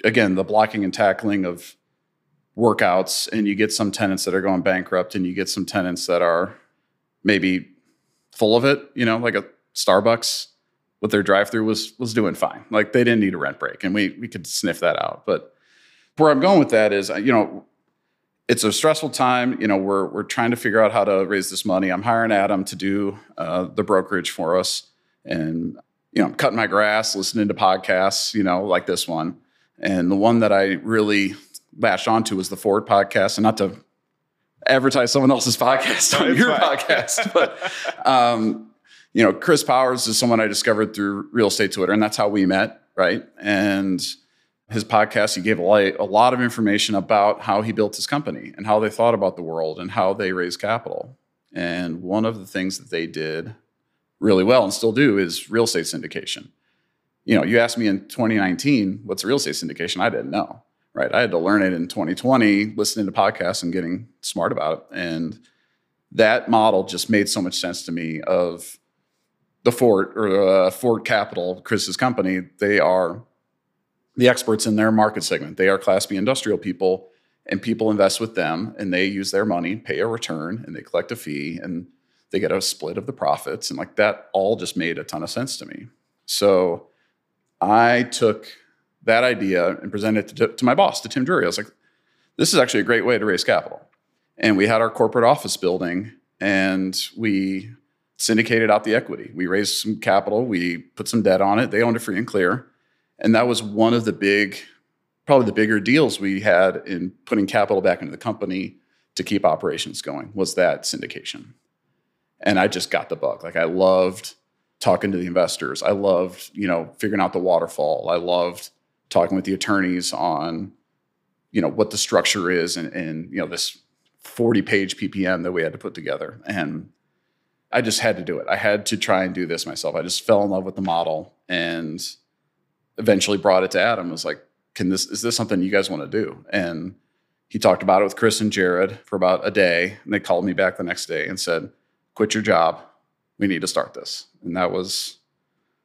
again, 0.05 0.35
the 0.35 0.45
blocking 0.45 0.85
and 0.85 0.93
tackling 0.93 1.43
of 1.43 1.75
workouts, 2.59 3.31
and 3.31 3.47
you 3.47 3.55
get 3.55 3.71
some 3.71 3.91
tenants 3.91 4.25
that 4.25 4.33
are 4.33 4.41
going 4.41 4.61
bankrupt, 4.61 5.15
and 5.15 5.25
you 5.25 5.33
get 5.33 5.49
some 5.49 5.65
tenants 5.65 6.05
that 6.07 6.21
are 6.21 6.55
maybe 7.23 7.69
full 8.35 8.55
of 8.55 8.65
it, 8.65 8.89
you 8.93 9.05
know, 9.05 9.17
like 9.17 9.35
a 9.35 9.45
Starbucks 9.75 10.47
with 11.01 11.11
their 11.11 11.23
drive 11.23 11.49
through 11.49 11.65
was 11.65 11.93
was 11.97 12.13
doing 12.13 12.35
fine. 12.35 12.65
Like 12.69 12.93
they 12.93 13.03
didn't 13.03 13.21
need 13.21 13.33
a 13.33 13.37
rent 13.37 13.59
break, 13.59 13.83
and 13.83 13.93
we 13.93 14.15
we 14.19 14.27
could 14.27 14.45
sniff 14.45 14.79
that 14.81 15.01
out. 15.01 15.23
But 15.25 15.53
where 16.17 16.31
I'm 16.31 16.39
going 16.39 16.59
with 16.59 16.69
that 16.69 16.91
is, 16.91 17.09
you 17.09 17.31
know, 17.31 17.65
it's 18.47 18.63
a 18.63 18.73
stressful 18.73 19.11
time. 19.11 19.59
You 19.61 19.67
know, 19.67 19.77
we're 19.77 20.07
we're 20.07 20.23
trying 20.23 20.51
to 20.51 20.57
figure 20.57 20.83
out 20.83 20.91
how 20.91 21.05
to 21.05 21.25
raise 21.25 21.49
this 21.49 21.65
money. 21.65 21.89
I'm 21.89 22.03
hiring 22.03 22.31
Adam 22.31 22.65
to 22.65 22.75
do 22.75 23.17
uh, 23.37 23.65
the 23.73 23.83
brokerage 23.83 24.31
for 24.31 24.57
us, 24.57 24.87
and 25.23 25.77
you 26.11 26.21
know, 26.21 26.29
I'm 26.29 26.35
cutting 26.35 26.57
my 26.57 26.67
grass, 26.67 27.15
listening 27.15 27.47
to 27.47 27.53
podcasts, 27.53 28.33
you 28.33 28.43
know, 28.43 28.63
like 28.65 28.85
this 28.85 29.07
one. 29.07 29.37
And 29.81 30.11
the 30.11 30.15
one 30.15 30.39
that 30.39 30.51
I 30.51 30.73
really 30.83 31.35
latched 31.79 32.07
onto 32.07 32.35
was 32.35 32.49
the 32.49 32.57
Fort 32.57 32.87
podcast, 32.87 33.37
and 33.37 33.43
not 33.43 33.57
to 33.57 33.77
advertise 34.67 35.11
someone 35.11 35.31
else's 35.31 35.57
podcast 35.57 36.19
on 36.19 36.35
your 36.37 36.51
podcast, 36.51 37.33
but 37.33 38.07
um, 38.07 38.69
you 39.13 39.23
know, 39.23 39.33
Chris 39.33 39.63
Powers 39.63 40.07
is 40.07 40.17
someone 40.17 40.39
I 40.39 40.47
discovered 40.47 40.93
through 40.93 41.29
real 41.31 41.47
estate 41.47 41.71
Twitter, 41.71 41.93
and 41.93 42.01
that's 42.01 42.17
how 42.17 42.27
we 42.27 42.45
met, 42.45 42.81
right? 42.95 43.23
And 43.41 44.05
his 44.69 44.83
podcast, 44.83 45.35
he 45.35 45.41
gave 45.41 45.57
a 45.57 45.63
lot, 45.63 45.95
a 45.99 46.03
lot 46.03 46.33
of 46.33 46.41
information 46.41 46.93
about 46.93 47.41
how 47.41 47.61
he 47.61 47.71
built 47.71 47.95
his 47.95 48.05
company 48.05 48.53
and 48.55 48.67
how 48.67 48.79
they 48.79 48.89
thought 48.89 49.15
about 49.15 49.35
the 49.35 49.41
world 49.41 49.79
and 49.79 49.91
how 49.91 50.13
they 50.13 50.31
raised 50.31 50.61
capital. 50.61 51.17
And 51.53 52.03
one 52.03 52.25
of 52.25 52.37
the 52.37 52.45
things 52.45 52.77
that 52.77 52.91
they 52.91 53.07
did 53.07 53.55
really 54.19 54.43
well 54.43 54.63
and 54.63 54.73
still 54.73 54.91
do 54.91 55.17
is 55.17 55.49
real 55.49 55.63
estate 55.63 55.85
syndication. 55.85 56.49
You 57.25 57.35
know, 57.35 57.43
you 57.43 57.59
asked 57.59 57.77
me 57.77 57.87
in 57.87 58.07
2019, 58.07 59.01
what's 59.05 59.23
real 59.23 59.37
estate 59.37 59.55
syndication? 59.55 60.01
I 60.01 60.09
didn't 60.09 60.29
know, 60.29 60.61
right? 60.93 61.13
I 61.13 61.21
had 61.21 61.31
to 61.31 61.37
learn 61.37 61.61
it 61.61 61.73
in 61.73 61.87
2020, 61.87 62.73
listening 62.75 63.05
to 63.05 63.11
podcasts 63.11 63.63
and 63.63 63.71
getting 63.71 64.09
smart 64.21 64.51
about 64.51 64.87
it. 64.91 64.97
And 64.97 65.39
that 66.11 66.49
model 66.49 66.83
just 66.83 67.09
made 67.09 67.29
so 67.29 67.41
much 67.41 67.55
sense 67.59 67.83
to 67.83 67.91
me 67.91 68.21
of 68.21 68.77
the 69.63 69.71
Fort 69.71 70.13
or 70.15 70.47
uh, 70.47 70.71
Fort 70.71 71.05
Capital, 71.05 71.61
Chris's 71.61 71.97
company. 71.97 72.41
They 72.59 72.79
are 72.79 73.23
the 74.15 74.27
experts 74.27 74.65
in 74.65 74.75
their 74.75 74.91
market 74.91 75.23
segment. 75.23 75.57
They 75.57 75.69
are 75.69 75.77
Class 75.77 76.05
B 76.05 76.15
industrial 76.15 76.57
people, 76.57 77.09
and 77.45 77.61
people 77.61 77.91
invest 77.91 78.19
with 78.19 78.35
them, 78.35 78.75
and 78.77 78.93
they 78.93 79.05
use 79.05 79.31
their 79.31 79.45
money, 79.45 79.75
pay 79.75 79.99
a 79.99 80.07
return, 80.07 80.63
and 80.65 80.75
they 80.75 80.81
collect 80.81 81.11
a 81.11 81.15
fee, 81.15 81.59
and 81.61 81.87
they 82.31 82.39
get 82.39 82.51
a 82.51 82.61
split 82.61 82.97
of 82.97 83.05
the 83.05 83.13
profits, 83.13 83.69
and 83.69 83.77
like 83.77 83.95
that 83.95 84.29
all 84.33 84.55
just 84.55 84.77
made 84.77 84.97
a 84.97 85.03
ton 85.03 85.23
of 85.23 85.29
sense 85.29 85.57
to 85.57 85.65
me. 85.65 85.87
So 86.25 86.87
I 87.61 88.03
took 88.03 88.47
that 89.09 89.23
idea 89.23 89.77
and 89.77 89.91
presented 89.91 90.31
it 90.31 90.35
to, 90.37 90.47
to 90.47 90.65
my 90.65 90.75
boss, 90.75 91.01
to 91.01 91.09
Tim 91.09 91.25
Drury. 91.25 91.43
I 91.43 91.47
was 91.47 91.57
like, 91.57 91.71
"This 92.37 92.53
is 92.53 92.59
actually 92.59 92.81
a 92.81 92.83
great 92.83 93.05
way 93.05 93.17
to 93.17 93.25
raise 93.25 93.43
capital." 93.43 93.81
And 94.37 94.55
we 94.55 94.67
had 94.67 94.81
our 94.81 94.89
corporate 94.89 95.25
office 95.25 95.57
building, 95.57 96.13
and 96.39 96.97
we 97.17 97.71
syndicated 98.19 98.69
out 98.69 98.83
the 98.83 98.93
equity. 98.93 99.31
We 99.33 99.47
raised 99.47 99.75
some 99.75 99.99
capital, 99.99 100.45
we 100.45 100.77
put 100.77 101.07
some 101.07 101.21
debt 101.21 101.41
on 101.41 101.57
it. 101.57 101.71
They 101.71 101.81
owned 101.81 101.95
it 101.95 102.01
free 102.01 102.17
and 102.17 102.27
clear. 102.27 102.67
And 103.17 103.33
that 103.33 103.47
was 103.47 103.63
one 103.63 103.93
of 103.93 104.03
the 104.03 104.13
big, 104.13 104.57
probably 105.25 105.45
the 105.45 105.53
bigger 105.53 105.79
deals 105.79 106.19
we 106.19 106.41
had 106.41 106.83
in 106.85 107.11
putting 107.25 107.47
capital 107.47 107.81
back 107.81 108.01
into 108.01 108.11
the 108.11 108.17
company 108.17 108.75
to 109.15 109.23
keep 109.23 109.45
operations 109.45 110.01
going 110.01 110.31
was 110.33 110.55
that 110.55 110.83
syndication. 110.83 111.53
And 112.41 112.59
I 112.59 112.67
just 112.67 112.91
got 112.91 113.07
the 113.07 113.15
bug. 113.15 113.43
Like 113.43 113.55
I 113.55 113.63
loved 113.63 114.35
talking 114.79 115.11
to 115.13 115.17
the 115.17 115.25
investors. 115.25 115.81
I 115.81 115.91
loved, 115.91 116.51
you 116.53 116.67
know, 116.67 116.91
figuring 116.97 117.21
out 117.21 117.33
the 117.33 117.39
waterfall. 117.39 118.09
I 118.09 118.15
loved 118.15 118.69
talking 119.09 119.35
with 119.35 119.45
the 119.45 119.53
attorneys 119.53 120.13
on, 120.13 120.71
you 121.51 121.61
know, 121.61 121.67
what 121.67 121.91
the 121.91 121.97
structure 121.97 122.49
is 122.51 122.77
and, 122.77 122.93
and 122.93 123.31
you 123.31 123.37
know, 123.37 123.47
this 123.47 123.77
40 124.19 124.61
page 124.61 124.97
PPM 124.97 125.43
that 125.43 125.51
we 125.51 125.63
had 125.63 125.71
to 125.71 125.77
put 125.77 125.93
together. 125.93 126.39
And 126.45 126.89
I 127.71 127.81
just 127.81 127.99
had 127.99 128.17
to 128.17 128.23
do 128.23 128.39
it. 128.39 128.47
I 128.49 128.55
had 128.55 128.85
to 128.87 128.97
try 128.97 129.23
and 129.23 129.33
do 129.33 129.45
this 129.45 129.65
myself. 129.65 129.95
I 129.95 130.01
just 130.01 130.25
fell 130.25 130.43
in 130.43 130.49
love 130.49 130.63
with 130.63 130.75
the 130.75 130.81
model 130.81 131.33
and 131.47 132.01
eventually 132.97 133.37
brought 133.37 133.63
it 133.63 133.71
to 133.71 133.81
Adam. 133.81 134.09
I 134.09 134.11
was 134.11 134.25
like, 134.25 134.43
can 134.73 134.89
this 134.89 135.05
is 135.07 135.21
this 135.21 135.35
something 135.35 135.61
you 135.61 135.71
guys 135.71 135.89
want 135.89 136.09
to 136.09 136.23
do? 136.23 136.45
And 136.51 136.95
he 137.47 137.59
talked 137.59 137.83
about 137.83 138.01
it 138.01 138.05
with 138.05 138.15
Chris 138.15 138.41
and 138.41 138.51
Jared 138.51 138.99
for 139.05 139.15
about 139.15 139.45
a 139.45 139.51
day. 139.51 139.97
And 140.03 140.13
they 140.13 140.19
called 140.19 140.45
me 140.45 140.53
back 140.53 140.77
the 140.77 140.83
next 140.83 141.07
day 141.07 141.27
and 141.27 141.39
said, 141.39 141.71
quit 142.13 142.33
your 142.33 142.43
job. 142.43 142.79
We 143.37 143.47
need 143.47 143.61
to 143.61 143.67
start 143.67 143.93
this. 143.93 144.27
And 144.43 144.55
that 144.55 144.71
was 144.71 145.17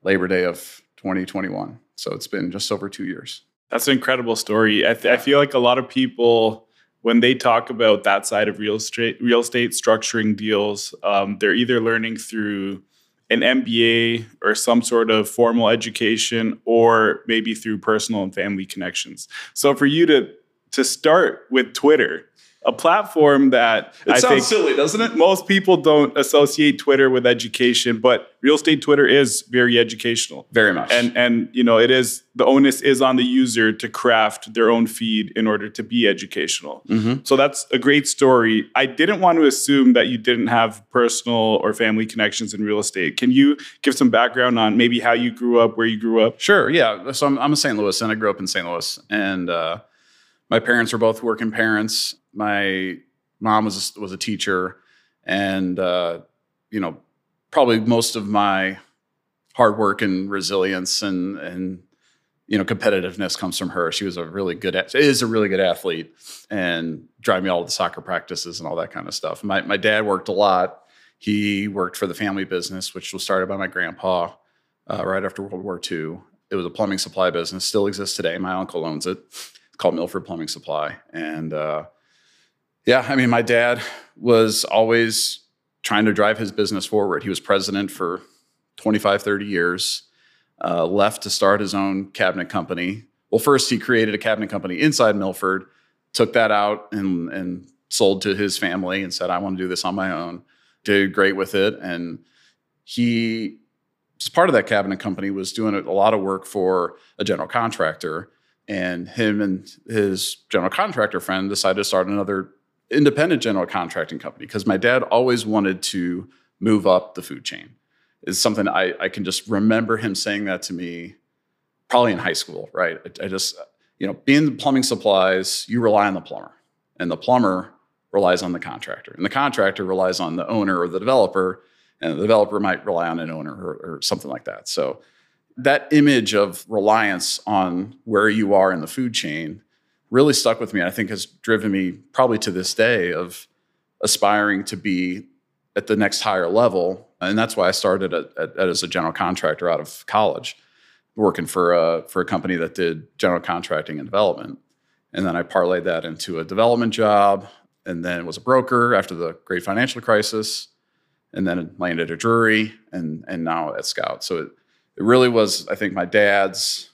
Labor 0.03 0.29
Day 0.29 0.45
of 0.45 0.83
2021. 0.97 1.79
So 1.97 2.13
it's 2.13 2.27
been 2.27 2.51
just 2.51 2.71
over 2.73 2.89
two 2.89 3.05
years. 3.05 3.43
That's 3.71 3.89
an 3.89 3.95
incredible 3.97 4.37
story. 4.37 4.87
I, 4.87 4.95
th- 4.95 5.13
I 5.13 5.17
feel 5.17 5.39
like 5.39 5.55
a 5.55 5.59
lot 5.59 5.79
of 5.79 5.89
people 5.89 6.69
when 7.05 7.21
they 7.21 7.35
talk 7.35 7.69
about 7.69 8.03
that 8.05 8.27
side 8.27 8.49
of 8.49 8.59
real 8.59 8.77
estate, 8.77 9.19
real 9.21 9.41
estate 9.41 9.73
structuring 9.73 10.35
deals, 10.35 10.95
um, 11.03 11.37
they're 11.39 11.55
either 11.55 11.79
learning 11.79 12.17
through 12.17 12.83
an 13.29 13.41
MBA 13.41 14.25
or 14.43 14.55
some 14.55 14.81
sort 14.81 15.11
of 15.11 15.29
formal 15.29 15.69
education, 15.69 16.59
or 16.65 17.21
maybe 17.27 17.55
through 17.55 17.77
personal 17.77 18.23
and 18.23 18.35
family 18.35 18.65
connections. 18.65 19.29
So 19.53 19.75
for 19.75 19.85
you 19.85 20.07
to 20.07 20.31
to 20.71 20.83
start 20.83 21.43
with 21.51 21.75
Twitter 21.75 22.31
a 22.65 22.73
platform 22.73 23.51
that 23.51 23.95
it 24.07 24.13
I 24.13 24.19
sounds 24.19 24.33
think 24.33 24.45
silly, 24.45 24.77
doesn't 24.77 25.01
it? 25.01 25.17
Most 25.17 25.47
people 25.47 25.77
don't 25.77 26.17
associate 26.17 26.79
Twitter 26.79 27.11
with 27.11 27.27
education, 27.27 28.01
but 28.01 28.31
real 28.41 28.55
estate 28.55 28.83
Twitter 28.83 29.07
is 29.07 29.43
very 29.51 29.79
educational. 29.79 30.47
Very 30.53 30.73
much. 30.73 30.91
And 30.93 31.17
and 31.17 31.49
you 31.53 31.63
know, 31.63 31.79
it 31.79 31.91
is 31.91 32.23
the 32.35 32.45
onus 32.45 32.81
is 32.81 33.03
on 33.03 33.17
the 33.17 33.25
user 33.25 33.73
to 33.73 33.89
craft 33.89 34.55
their 34.55 34.71
own 34.71 34.87
feed 34.87 35.33
in 35.37 35.47
order 35.47 35.69
to 35.69 35.83
be 35.83 36.09
educational. 36.09 36.83
Mm-hmm. 36.89 37.25
So 37.25 37.37
that's 37.37 37.67
a 37.71 37.79
great 37.79 38.09
story. 38.09 38.69
I 38.75 38.87
didn't 38.87 39.21
want 39.21 39.39
to 39.39 39.45
assume 39.45 39.93
that 39.93 40.09
you 40.09 40.19
didn't 40.19 40.49
have 40.49 40.83
personal 40.91 41.61
or 41.63 41.75
family 41.75 42.07
connections 42.07 42.55
in 42.55 42.63
real 42.63 42.79
estate. 42.79 43.17
Can 43.17 43.31
you 43.31 43.57
give 43.83 43.95
some 43.95 44.11
background 44.11 44.59
on 44.59 44.77
maybe 44.77 45.01
how 45.01 45.13
you 45.13 45.31
grew 45.31 45.61
up, 45.61 45.77
where 45.77 45.87
you 45.87 45.99
grew 45.99 46.25
up? 46.25 46.41
Sure. 46.41 46.71
Yeah. 46.71 47.13
So 47.13 47.27
I'm, 47.27 47.39
I'm 47.39 47.53
a 47.53 47.57
St. 47.57 47.77
Louis, 47.77 48.01
and 48.01 48.11
I 48.11 48.15
grew 48.15 48.31
up 48.31 48.41
in 48.41 48.47
St. 48.47 48.67
Louis, 48.67 48.99
and 49.11 49.51
uh, 49.51 49.81
my 50.55 50.61
parents 50.61 50.93
were 50.93 50.99
both 50.99 51.23
working 51.23 51.51
parents 51.51 52.17
my 52.35 52.97
mom 53.41 53.65
was 53.65 53.95
was 53.97 54.13
a 54.13 54.17
teacher, 54.17 54.79
and 55.25 55.79
uh, 55.79 56.21
you 56.71 56.81
know, 56.81 56.97
probably 57.51 57.81
most 57.81 58.17
of 58.17 58.27
my 58.27 58.79
hard 59.55 59.79
work 59.79 60.03
and 60.03 60.31
resilience 60.31 61.03
and 61.03 61.39
and 61.39 61.83
you 62.47 62.59
know 62.59 62.65
competitiveness 62.65 63.39
comes 63.39 63.59
from 63.59 63.71
her. 63.71 63.93
She 63.93 64.05
was 64.05 64.17
a 64.17 64.25
really 64.25 64.55
good 64.55 64.75
is 64.95 65.23
a 65.23 65.27
really 65.27 65.49
good 65.49 65.61
athlete 65.61 66.15
and 66.51 67.07
drive 67.21 67.43
me 67.43 67.51
all 67.51 67.61
to 67.61 67.67
the 67.67 67.73
soccer 67.73 68.01
practices 68.01 68.59
and 68.59 68.69
all 68.69 68.77
that 68.77 68.91
kind 68.91 69.07
of 69.07 69.15
stuff. 69.15 69.45
My 69.45 69.63
my 69.63 69.77
dad 69.77 70.05
worked 70.05 70.29
a 70.29 70.33
lot. 70.33 70.81
He 71.19 71.69
worked 71.69 71.97
for 71.97 72.07
the 72.07 72.15
family 72.15 72.45
business, 72.45 72.95
which 72.95 73.13
was 73.13 73.23
started 73.23 73.49
by 73.49 73.57
my 73.57 73.69
grandpa 73.69 74.33
uh, 74.91 75.03
right 75.07 75.25
after 75.25 75.43
World 75.43 75.65
War 75.65 75.81
II. 75.81 76.19
It 76.51 76.57
was 76.57 76.67
a 76.67 76.71
plumbing 76.71 76.99
supply 76.99 77.31
business, 77.31 77.65
still 77.65 77.87
exists 77.87 78.17
today. 78.17 78.37
My 78.39 78.53
uncle 78.53 78.85
owns 78.85 79.07
it. 79.07 79.19
Called 79.77 79.95
Milford 79.95 80.25
Plumbing 80.25 80.49
Supply, 80.49 80.97
and 81.13 81.53
uh, 81.53 81.85
yeah, 82.87 83.05
I 83.09 83.17
mean, 83.17 83.31
my 83.31 83.43
dad 83.43 83.81
was 84.17 84.65
always 84.65 85.41
trying 85.83 86.05
to 86.05 86.13
drive 86.13 86.39
his 86.39 86.53
business 86.53 86.87
forward. 86.87 87.23
He 87.23 87.29
was 87.29 87.41
president 87.41 87.91
for 87.91 88.21
25, 88.77 89.23
30 89.23 89.45
years, 89.45 90.03
uh, 90.63 90.87
left 90.87 91.23
to 91.23 91.31
start 91.31 91.61
his 91.61 91.75
own 91.75 92.11
cabinet 92.11 92.49
company. 92.49 93.05
Well, 93.31 93.39
first, 93.39 93.71
he 93.71 93.79
created 93.79 94.15
a 94.15 94.19
cabinet 94.19 94.51
company 94.51 94.81
inside 94.81 95.17
Milford, 95.17 95.67
took 96.13 96.33
that 96.35 96.51
out 96.51 96.89
and, 96.93 97.31
and 97.31 97.69
sold 97.89 98.23
to 98.23 98.35
his 98.35 98.59
family 98.59 99.03
and 99.03 99.13
said, 99.13 99.31
I 99.31 99.39
want 99.39 99.57
to 99.57 99.63
do 99.63 99.69
this 99.69 99.85
on 99.85 99.95
my 99.95 100.11
own. 100.11 100.43
Did 100.85 101.13
great 101.13 101.37
with 101.37 101.55
it. 101.55 101.79
And 101.81 102.21
he, 102.85 103.59
as 104.21 104.29
part 104.29 104.49
of 104.49 104.53
that 104.55 104.67
cabinet 104.67 105.01
company, 105.01 105.31
was 105.31 105.53
doing 105.53 105.75
a 105.75 105.93
lot 105.93 106.15
of 106.15 106.21
work 106.21 106.45
for 106.45 106.97
a 107.19 107.25
general 107.25 107.49
contractor. 107.49 108.31
And 108.67 109.09
him 109.09 109.43
and 109.43 109.71
his 109.87 110.39
general 110.49 110.71
contractor 110.71 111.21
friend 111.21 111.51
decided 111.51 111.77
to 111.77 111.85
start 111.85 112.07
another 112.07 112.51
independent 112.91 113.43
general 113.43 113.67
contracting 113.67 114.19
company 114.19 114.47
because 114.47 114.67
my 114.67 114.77
dad 114.77 115.03
always 115.03 115.45
wanted 115.45 115.83
to 115.83 116.29
move 116.61 116.87
up 116.87 117.15
the 117.15 117.23
food 117.23 117.45
chain. 117.45 117.71
Is 118.23 118.41
something 118.41 118.67
I, 118.67 118.95
I 118.99 119.09
can 119.11 119.25
just 119.25 119.47
remember 119.49 119.99
him 119.99 120.15
saying 120.15 120.47
that 120.47 120.63
to 120.63 120.73
me 120.73 121.17
probably 121.89 122.13
in 122.13 122.19
high 122.19 122.33
school, 122.33 122.71
right? 122.73 122.99
I, 123.05 123.25
I 123.25 123.29
just, 123.29 123.57
you 123.99 124.07
know, 124.07 124.15
being 124.25 124.47
the 124.47 124.53
plumbing 124.53 124.83
supplies, 124.83 125.67
you 125.69 125.81
rely 125.81 126.07
on 126.07 126.15
the 126.15 126.23
plumber, 126.23 126.53
and 126.99 127.11
the 127.11 127.17
plumber 127.17 127.75
relies 128.13 128.43
on 128.43 128.53
the 128.53 128.59
contractor, 128.59 129.13
and 129.13 129.25
the 129.25 129.31
contractor 129.31 129.85
relies 129.85 130.21
on 130.21 130.37
the 130.37 130.49
owner 130.49 130.81
or 130.81 130.89
the 130.89 130.99
developer, 130.99 131.63
and 132.01 132.19
the 132.19 132.23
developer 132.23 132.59
might 132.59 132.85
rely 132.87 133.09
on 133.09 133.21
an 133.21 133.31
owner 133.31 133.53
or, 133.53 133.97
or 133.97 134.03
something 134.03 134.31
like 134.31 134.45
that. 134.45 134.69
So 134.69 135.03
that 135.57 135.89
image 135.93 136.35
of 136.35 136.65
reliance 136.69 137.41
on 137.47 137.97
where 138.05 138.29
you 138.29 138.55
are 138.55 138.73
in 138.73 138.81
the 138.81 138.87
food 138.87 139.15
chain 139.15 139.63
really 140.11 140.33
stuck 140.33 140.61
with 140.61 140.75
me. 140.75 140.83
I 140.83 140.91
think 140.91 141.11
has 141.11 141.27
driven 141.27 141.73
me 141.73 141.93
probably 141.93 142.39
to 142.39 142.51
this 142.51 142.75
day 142.75 143.13
of 143.13 143.47
aspiring 144.03 144.65
to 144.65 144.77
be 144.77 145.27
at 145.77 145.87
the 145.87 145.97
next 145.97 146.21
higher 146.21 146.49
level. 146.49 147.09
And 147.21 147.39
that's 147.39 147.57
why 147.57 147.69
I 147.69 147.73
started 147.73 148.13
at, 148.15 148.37
at, 148.37 148.59
as 148.59 148.83
a 148.83 148.89
general 148.89 149.13
contractor 149.13 149.69
out 149.69 149.81
of 149.81 150.05
college, 150.07 150.57
working 151.17 151.47
for 151.47 151.73
a, 151.73 152.03
for 152.09 152.23
a 152.23 152.25
company 152.25 152.57
that 152.57 152.75
did 152.75 153.07
general 153.19 153.41
contracting 153.41 153.99
and 153.99 154.07
development. 154.07 154.59
And 155.13 155.25
then 155.25 155.37
I 155.37 155.43
parlayed 155.43 155.85
that 155.85 156.05
into 156.05 156.39
a 156.39 156.45
development 156.45 156.93
job 156.93 157.49
and 157.87 158.05
then 158.05 158.27
was 158.27 158.37
a 158.37 158.41
broker 158.41 158.95
after 158.95 159.15
the 159.15 159.37
great 159.45 159.63
financial 159.63 160.01
crisis 160.01 160.69
and 161.33 161.47
then 161.47 161.75
landed 161.79 162.11
at 162.11 162.19
Drury 162.19 162.73
and, 162.93 163.25
and 163.27 163.45
now 163.45 163.75
at 163.75 163.87
Scout. 163.87 164.23
So 164.25 164.39
it, 164.39 164.49
it 164.97 165.03
really 165.03 165.29
was, 165.29 165.67
I 165.69 165.75
think, 165.75 165.93
my 165.93 166.05
dad's 166.05 166.91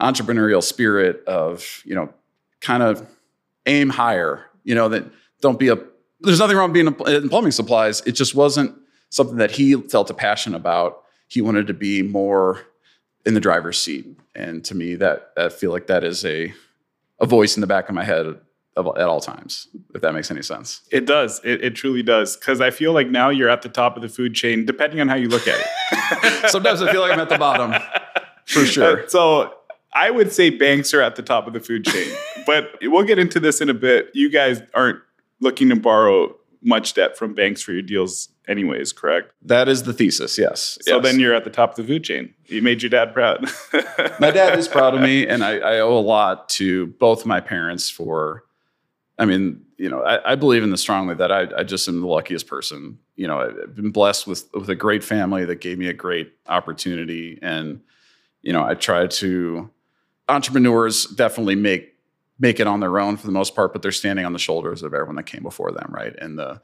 entrepreneurial 0.00 0.62
spirit 0.62 1.22
of, 1.26 1.82
you 1.84 1.94
know, 1.94 2.12
kind 2.60 2.82
of 2.82 3.06
aim 3.66 3.90
higher. 3.90 4.46
You 4.64 4.74
know 4.74 4.88
that 4.88 5.04
don't 5.40 5.58
be 5.58 5.68
a. 5.68 5.78
There's 6.20 6.38
nothing 6.38 6.56
wrong 6.56 6.72
being 6.72 6.86
in 6.86 7.28
plumbing 7.28 7.52
supplies. 7.52 8.02
It 8.02 8.12
just 8.12 8.34
wasn't 8.34 8.76
something 9.08 9.36
that 9.36 9.50
he 9.52 9.74
felt 9.74 10.10
a 10.10 10.14
passion 10.14 10.54
about. 10.54 11.02
He 11.28 11.40
wanted 11.40 11.66
to 11.68 11.74
be 11.74 12.02
more 12.02 12.60
in 13.24 13.34
the 13.34 13.40
driver's 13.40 13.78
seat, 13.78 14.06
and 14.34 14.64
to 14.64 14.74
me, 14.74 14.96
that 14.96 15.32
I 15.36 15.48
feel 15.48 15.70
like 15.70 15.86
that 15.86 16.04
is 16.04 16.24
a 16.24 16.52
a 17.20 17.26
voice 17.26 17.56
in 17.56 17.60
the 17.60 17.66
back 17.66 17.88
of 17.88 17.94
my 17.94 18.04
head 18.04 18.38
of, 18.86 18.96
at 18.96 19.08
all 19.08 19.20
times, 19.20 19.68
if 19.94 20.00
that 20.02 20.12
makes 20.12 20.30
any 20.30 20.42
sense. 20.42 20.82
It 20.90 21.06
does. 21.06 21.40
It, 21.44 21.62
it 21.62 21.74
truly 21.74 22.02
does. 22.02 22.36
Because 22.36 22.60
I 22.60 22.70
feel 22.70 22.92
like 22.92 23.08
now 23.08 23.28
you're 23.28 23.48
at 23.48 23.62
the 23.62 23.68
top 23.68 23.96
of 23.96 24.02
the 24.02 24.08
food 24.08 24.34
chain, 24.34 24.64
depending 24.64 25.00
on 25.00 25.08
how 25.08 25.16
you 25.16 25.28
look 25.28 25.46
at 25.46 25.58
it. 25.60 26.50
Sometimes 26.50 26.82
I 26.82 26.90
feel 26.90 27.00
like 27.00 27.12
I'm 27.12 27.20
at 27.20 27.28
the 27.28 27.38
bottom, 27.38 27.80
for 28.46 28.64
sure. 28.66 29.04
Uh, 29.04 29.08
so 29.08 29.54
I 29.92 30.10
would 30.10 30.32
say 30.32 30.50
banks 30.50 30.94
are 30.94 31.02
at 31.02 31.16
the 31.16 31.22
top 31.22 31.46
of 31.46 31.52
the 31.52 31.60
food 31.60 31.84
chain, 31.84 32.12
but 32.46 32.78
we'll 32.82 33.04
get 33.04 33.18
into 33.18 33.40
this 33.40 33.60
in 33.60 33.68
a 33.68 33.74
bit. 33.74 34.10
You 34.14 34.30
guys 34.30 34.62
aren't 34.74 35.00
looking 35.40 35.68
to 35.70 35.76
borrow 35.76 36.36
much 36.62 36.94
debt 36.94 37.16
from 37.16 37.34
banks 37.34 37.62
for 37.62 37.72
your 37.72 37.82
deals, 37.82 38.28
anyways. 38.46 38.92
Correct. 38.92 39.32
That 39.42 39.68
is 39.68 39.84
the 39.84 39.92
thesis. 39.92 40.38
Yes. 40.38 40.78
So 40.82 40.96
yes. 40.96 41.04
then 41.04 41.18
you're 41.18 41.34
at 41.34 41.44
the 41.44 41.50
top 41.50 41.70
of 41.70 41.76
the 41.76 41.84
food 41.84 42.04
chain. 42.04 42.34
You 42.46 42.62
made 42.62 42.82
your 42.82 42.90
dad 42.90 43.14
proud. 43.14 43.50
my 44.20 44.30
dad 44.30 44.58
is 44.58 44.68
proud 44.68 44.94
of 44.94 45.00
me, 45.00 45.26
and 45.26 45.42
I, 45.42 45.58
I, 45.58 45.80
owe 45.80 45.96
a 45.96 46.00
lot 46.00 46.48
to 46.50 46.88
both 46.98 47.24
my 47.24 47.40
parents 47.40 47.90
for. 47.90 48.44
I 49.20 49.26
mean, 49.26 49.66
you 49.76 49.90
know, 49.90 50.02
I, 50.02 50.32
I 50.32 50.34
believe 50.34 50.62
in 50.62 50.70
this 50.70 50.80
strongly 50.80 51.14
that 51.16 51.30
I, 51.30 51.46
I, 51.58 51.62
just 51.62 51.86
am 51.88 52.00
the 52.00 52.06
luckiest 52.06 52.46
person. 52.46 52.98
You 53.16 53.26
know, 53.26 53.38
I've 53.38 53.74
been 53.74 53.90
blessed 53.90 54.26
with 54.26 54.48
with 54.54 54.70
a 54.70 54.74
great 54.74 55.04
family 55.04 55.44
that 55.44 55.60
gave 55.60 55.78
me 55.78 55.88
a 55.88 55.92
great 55.92 56.32
opportunity, 56.48 57.38
and 57.42 57.82
you 58.40 58.52
know, 58.52 58.64
I 58.64 58.74
try 58.74 59.06
to. 59.06 59.70
Entrepreneurs 60.28 61.04
definitely 61.06 61.56
make 61.56 61.94
make 62.38 62.60
it 62.60 62.66
on 62.66 62.80
their 62.80 62.98
own 62.98 63.18
for 63.18 63.26
the 63.26 63.32
most 63.32 63.54
part, 63.54 63.74
but 63.74 63.82
they're 63.82 63.92
standing 63.92 64.24
on 64.24 64.32
the 64.32 64.38
shoulders 64.38 64.82
of 64.82 64.94
everyone 64.94 65.16
that 65.16 65.26
came 65.26 65.42
before 65.42 65.70
them, 65.70 65.90
right? 65.92 66.14
And 66.18 66.38
the 66.38 66.62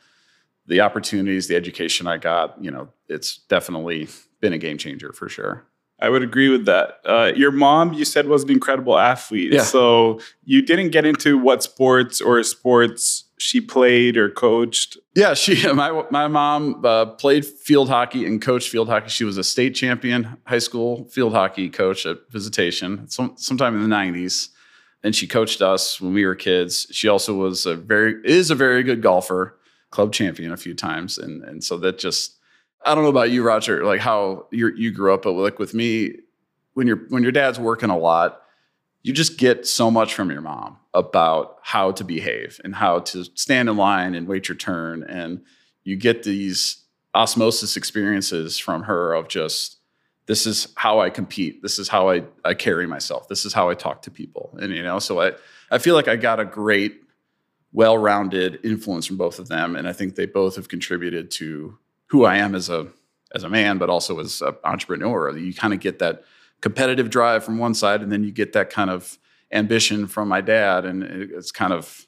the 0.66 0.80
opportunities, 0.80 1.46
the 1.46 1.56
education 1.56 2.06
I 2.06 2.16
got, 2.16 2.56
you 2.62 2.70
know, 2.70 2.88
it's 3.08 3.38
definitely 3.48 4.08
been 4.40 4.54
a 4.54 4.58
game 4.58 4.78
changer 4.78 5.12
for 5.12 5.28
sure. 5.28 5.66
I 5.98 6.10
would 6.10 6.22
agree 6.22 6.50
with 6.50 6.66
that. 6.66 7.00
Uh, 7.06 7.32
your 7.34 7.50
mom, 7.50 7.94
you 7.94 8.04
said, 8.04 8.28
was 8.28 8.42
an 8.42 8.50
incredible 8.50 8.98
athlete. 8.98 9.52
Yeah. 9.52 9.62
So 9.62 10.20
you 10.44 10.60
didn't 10.60 10.90
get 10.90 11.06
into 11.06 11.38
what 11.38 11.62
sports 11.62 12.20
or 12.20 12.42
sports 12.42 13.24
she 13.38 13.60
played 13.60 14.16
or 14.16 14.28
coached. 14.28 14.98
Yeah, 15.14 15.34
she 15.34 15.72
my 15.72 16.04
my 16.10 16.28
mom 16.28 16.84
uh, 16.84 17.06
played 17.06 17.46
field 17.46 17.88
hockey 17.88 18.26
and 18.26 18.42
coached 18.42 18.68
field 18.68 18.88
hockey. 18.88 19.08
She 19.08 19.24
was 19.24 19.38
a 19.38 19.44
state 19.44 19.74
champion 19.74 20.36
high 20.46 20.58
school 20.58 21.08
field 21.08 21.32
hockey 21.32 21.70
coach 21.70 22.04
at 22.04 22.18
Visitation 22.30 23.08
some, 23.08 23.34
sometime 23.36 23.74
in 23.74 23.88
the 23.88 23.94
'90s 23.94 24.50
and 25.06 25.14
she 25.14 25.28
coached 25.28 25.62
us 25.62 26.00
when 26.00 26.12
we 26.12 26.26
were 26.26 26.34
kids. 26.34 26.88
She 26.90 27.06
also 27.06 27.34
was 27.34 27.64
a 27.64 27.76
very 27.76 28.20
is 28.24 28.50
a 28.50 28.56
very 28.56 28.82
good 28.82 29.02
golfer, 29.02 29.56
club 29.90 30.12
champion 30.12 30.52
a 30.52 30.56
few 30.56 30.74
times, 30.74 31.16
and 31.16 31.44
and 31.44 31.62
so 31.62 31.76
that 31.78 31.98
just 31.98 32.35
I 32.86 32.94
don't 32.94 33.04
know 33.04 33.10
about 33.10 33.30
you, 33.30 33.42
Raj, 33.42 33.68
like 33.68 34.00
how 34.00 34.46
you 34.50 34.72
you 34.74 34.92
grew 34.92 35.12
up, 35.12 35.22
but 35.22 35.32
like 35.32 35.58
with 35.58 35.74
me, 35.74 36.12
when 36.74 36.86
your 36.86 36.96
when 37.08 37.22
your 37.22 37.32
dad's 37.32 37.58
working 37.58 37.90
a 37.90 37.98
lot, 37.98 38.42
you 39.02 39.12
just 39.12 39.38
get 39.38 39.66
so 39.66 39.90
much 39.90 40.14
from 40.14 40.30
your 40.30 40.40
mom 40.40 40.78
about 40.94 41.58
how 41.62 41.90
to 41.90 42.04
behave 42.04 42.60
and 42.64 42.74
how 42.74 43.00
to 43.00 43.24
stand 43.34 43.68
in 43.68 43.76
line 43.76 44.14
and 44.14 44.28
wait 44.28 44.48
your 44.48 44.56
turn, 44.56 45.02
and 45.02 45.42
you 45.84 45.96
get 45.96 46.22
these 46.22 46.84
osmosis 47.14 47.76
experiences 47.76 48.58
from 48.58 48.84
her 48.84 49.14
of 49.14 49.26
just 49.28 49.78
this 50.26 50.46
is 50.46 50.68
how 50.76 51.00
I 51.00 51.10
compete. 51.10 51.62
This 51.62 51.78
is 51.78 51.88
how 51.88 52.10
I, 52.10 52.24
I 52.44 52.54
carry 52.54 52.86
myself. 52.86 53.28
This 53.28 53.44
is 53.44 53.52
how 53.52 53.70
I 53.70 53.74
talk 53.74 54.02
to 54.02 54.10
people. 54.10 54.56
And, 54.60 54.72
you 54.72 54.82
know, 54.82 54.98
so 54.98 55.20
I, 55.20 55.32
I 55.70 55.78
feel 55.78 55.94
like 55.94 56.08
I 56.08 56.16
got 56.16 56.40
a 56.40 56.44
great, 56.44 57.00
well 57.72 57.96
rounded 57.96 58.58
influence 58.64 59.06
from 59.06 59.16
both 59.16 59.38
of 59.38 59.48
them. 59.48 59.76
And 59.76 59.88
I 59.88 59.92
think 59.92 60.16
they 60.16 60.26
both 60.26 60.56
have 60.56 60.68
contributed 60.68 61.30
to 61.32 61.78
who 62.06 62.24
I 62.24 62.36
am 62.36 62.54
as 62.54 62.68
a, 62.68 62.88
as 63.34 63.42
a 63.42 63.48
man, 63.48 63.78
but 63.78 63.90
also 63.90 64.18
as 64.20 64.40
an 64.40 64.54
entrepreneur. 64.64 65.36
You 65.36 65.52
kind 65.54 65.72
of 65.72 65.80
get 65.80 65.98
that 65.98 66.24
competitive 66.60 67.10
drive 67.10 67.44
from 67.44 67.58
one 67.58 67.74
side, 67.74 68.02
and 68.02 68.10
then 68.10 68.24
you 68.24 68.32
get 68.32 68.52
that 68.52 68.70
kind 68.70 68.90
of 68.90 69.18
ambition 69.52 70.06
from 70.06 70.28
my 70.28 70.40
dad. 70.40 70.84
And 70.84 71.02
it's 71.02 71.52
kind 71.52 71.72
of, 71.72 72.06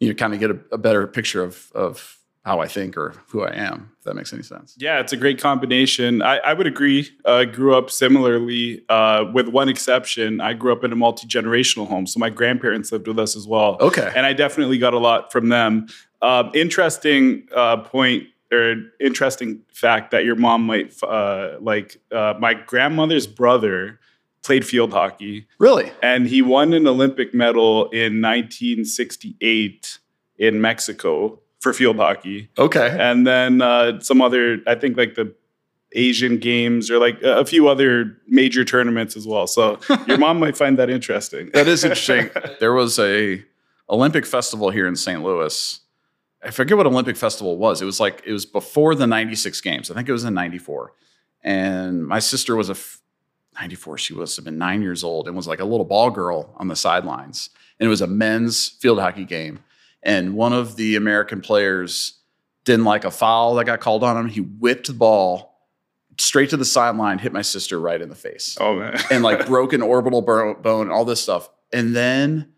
you 0.00 0.14
kind 0.14 0.34
of 0.34 0.40
get 0.40 0.50
a, 0.50 0.58
a 0.72 0.78
better 0.78 1.06
picture 1.06 1.42
of, 1.42 1.70
of 1.74 2.18
how 2.44 2.58
I 2.58 2.66
think 2.66 2.96
or 2.96 3.14
who 3.28 3.42
I 3.42 3.54
am, 3.54 3.92
if 3.98 4.04
that 4.04 4.14
makes 4.14 4.32
any 4.32 4.42
sense. 4.42 4.74
Yeah, 4.76 4.98
it's 4.98 5.12
a 5.12 5.16
great 5.16 5.40
combination. 5.40 6.22
I, 6.22 6.38
I 6.38 6.54
would 6.54 6.66
agree. 6.66 7.08
I 7.24 7.28
uh, 7.28 7.44
grew 7.44 7.76
up 7.76 7.88
similarly, 7.88 8.84
uh, 8.88 9.26
with 9.32 9.46
one 9.46 9.68
exception. 9.68 10.40
I 10.40 10.54
grew 10.54 10.72
up 10.72 10.82
in 10.82 10.90
a 10.90 10.96
multi 10.96 11.28
generational 11.28 11.86
home. 11.86 12.06
So 12.06 12.18
my 12.18 12.30
grandparents 12.30 12.90
lived 12.90 13.06
with 13.06 13.18
us 13.18 13.36
as 13.36 13.46
well. 13.46 13.76
Okay. 13.80 14.12
And 14.16 14.26
I 14.26 14.32
definitely 14.32 14.78
got 14.78 14.92
a 14.92 14.98
lot 14.98 15.30
from 15.30 15.50
them. 15.50 15.86
Uh, 16.20 16.50
interesting 16.52 17.46
uh, 17.54 17.76
point 17.76 18.26
or 18.52 18.70
an 18.70 18.92
interesting 19.00 19.62
fact 19.72 20.10
that 20.10 20.24
your 20.24 20.36
mom 20.36 20.66
might 20.66 20.94
uh, 21.02 21.56
like 21.60 21.98
uh, 22.12 22.34
my 22.38 22.54
grandmother's 22.54 23.26
brother 23.26 23.98
played 24.42 24.66
field 24.66 24.92
hockey. 24.92 25.46
Really? 25.58 25.90
And 26.02 26.26
he 26.26 26.42
won 26.42 26.72
an 26.72 26.86
Olympic 26.86 27.32
medal 27.32 27.88
in 27.90 28.20
1968 28.20 29.98
in 30.38 30.60
Mexico 30.60 31.40
for 31.60 31.72
field 31.72 31.96
hockey. 31.96 32.50
Okay. 32.58 32.96
And 32.98 33.26
then 33.26 33.62
uh, 33.62 34.00
some 34.00 34.20
other, 34.20 34.58
I 34.66 34.74
think 34.74 34.96
like 34.96 35.14
the 35.14 35.32
Asian 35.94 36.38
games 36.38 36.90
or 36.90 36.98
like 36.98 37.22
a 37.22 37.44
few 37.44 37.68
other 37.68 38.16
major 38.26 38.64
tournaments 38.64 39.16
as 39.16 39.26
well. 39.26 39.46
So 39.46 39.78
your 40.06 40.18
mom 40.18 40.40
might 40.40 40.56
find 40.56 40.78
that 40.78 40.90
interesting. 40.90 41.50
That 41.52 41.68
is 41.68 41.84
interesting. 41.84 42.30
there 42.60 42.72
was 42.72 42.98
a 42.98 43.44
Olympic 43.88 44.26
festival 44.26 44.70
here 44.70 44.86
in 44.86 44.96
St. 44.96 45.22
Louis. 45.22 45.80
I 46.44 46.50
forget 46.50 46.76
what 46.76 46.86
Olympic 46.86 47.16
festival 47.16 47.56
was. 47.56 47.80
It 47.80 47.84
was 47.84 48.00
like 48.00 48.22
it 48.26 48.32
was 48.32 48.46
before 48.46 48.94
the 48.94 49.06
96 49.06 49.60
games. 49.60 49.90
I 49.90 49.94
think 49.94 50.08
it 50.08 50.12
was 50.12 50.24
in 50.24 50.34
94. 50.34 50.92
And 51.44 52.06
my 52.06 52.18
sister 52.18 52.56
was 52.56 52.70
a 52.70 52.76
94, 53.60 53.98
she 53.98 54.14
was 54.14 54.36
have 54.36 54.44
been 54.44 54.58
9 54.58 54.82
years 54.82 55.04
old 55.04 55.26
and 55.26 55.36
was 55.36 55.46
like 55.46 55.60
a 55.60 55.64
little 55.64 55.84
ball 55.84 56.10
girl 56.10 56.54
on 56.56 56.68
the 56.68 56.76
sidelines. 56.76 57.50
And 57.78 57.86
it 57.86 57.90
was 57.90 58.00
a 58.00 58.06
men's 58.06 58.68
field 58.68 58.98
hockey 59.00 59.24
game 59.24 59.60
and 60.02 60.34
one 60.34 60.52
of 60.52 60.76
the 60.76 60.96
American 60.96 61.40
players 61.40 62.18
didn't 62.64 62.84
like 62.84 63.04
a 63.04 63.10
foul 63.10 63.54
that 63.54 63.64
got 63.64 63.80
called 63.80 64.02
on 64.02 64.16
him. 64.16 64.28
He 64.28 64.40
whipped 64.40 64.88
the 64.88 64.92
ball 64.92 65.68
straight 66.18 66.50
to 66.50 66.56
the 66.56 66.64
sideline, 66.64 67.18
hit 67.18 67.32
my 67.32 67.42
sister 67.42 67.80
right 67.80 68.00
in 68.00 68.08
the 68.08 68.14
face. 68.14 68.56
Oh 68.60 68.76
man! 68.76 68.98
and 69.10 69.22
like 69.22 69.46
broke 69.46 69.72
an 69.72 69.82
orbital 69.82 70.22
bone, 70.22 70.90
all 70.90 71.04
this 71.04 71.20
stuff. 71.20 71.48
And 71.72 71.94
then, 71.94 72.52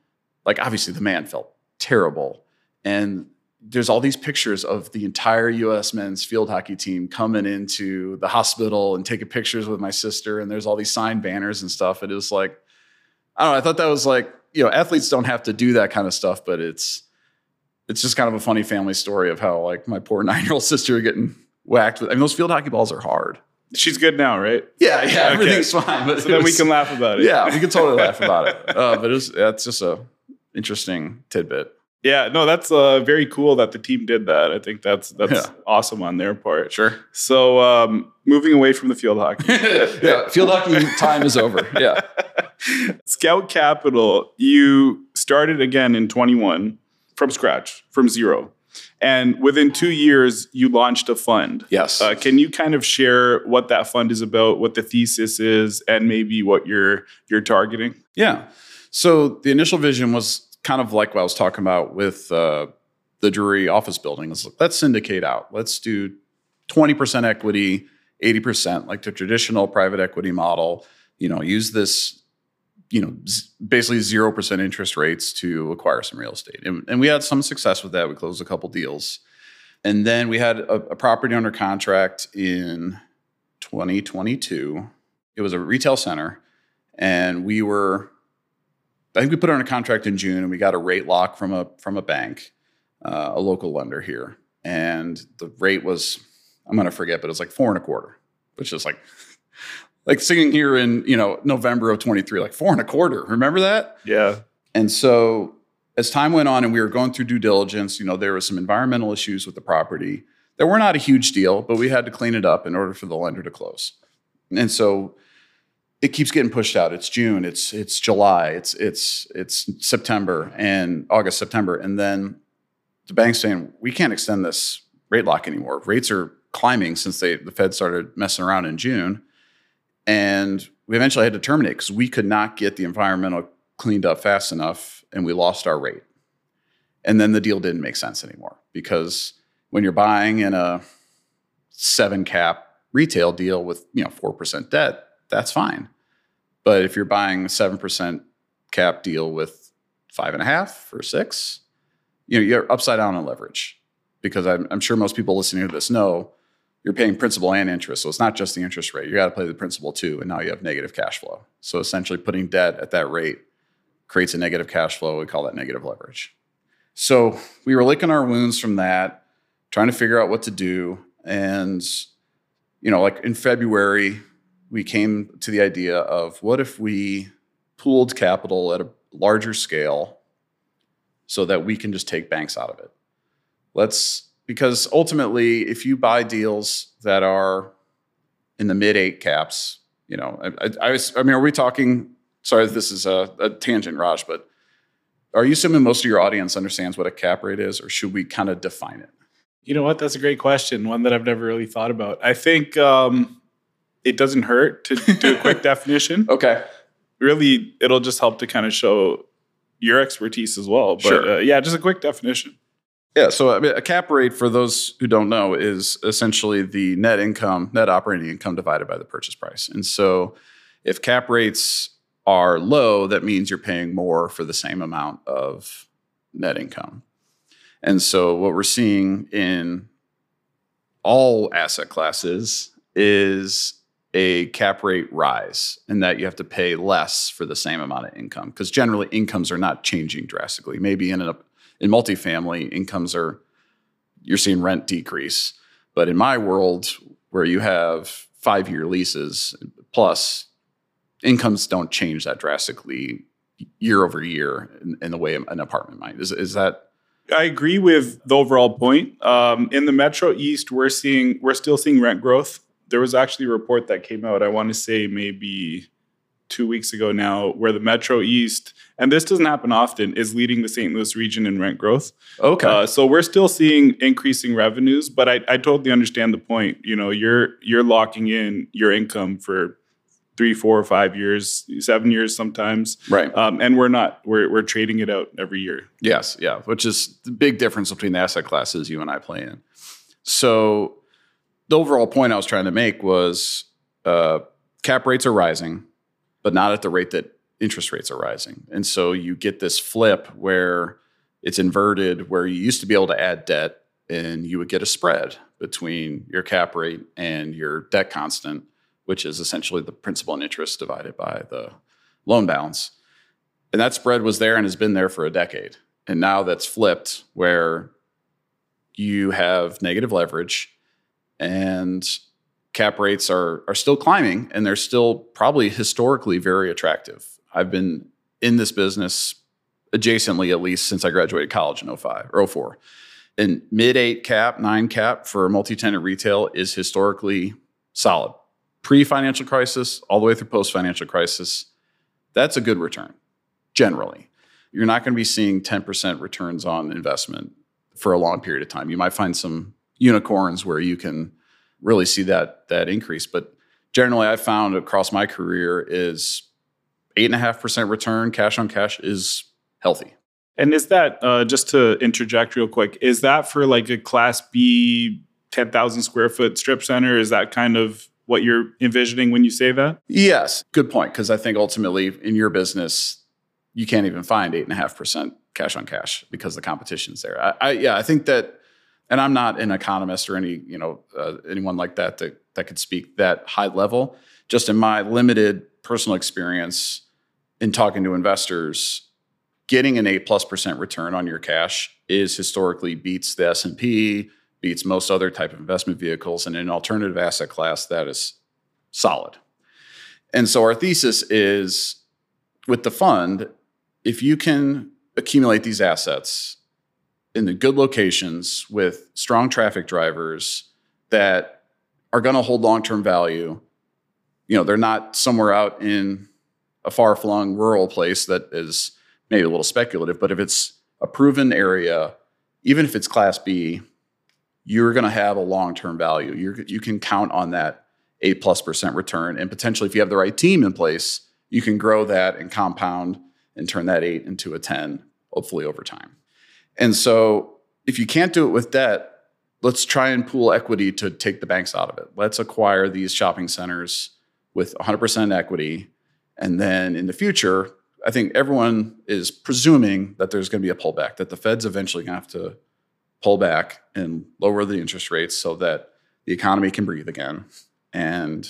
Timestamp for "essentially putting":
161.79-162.46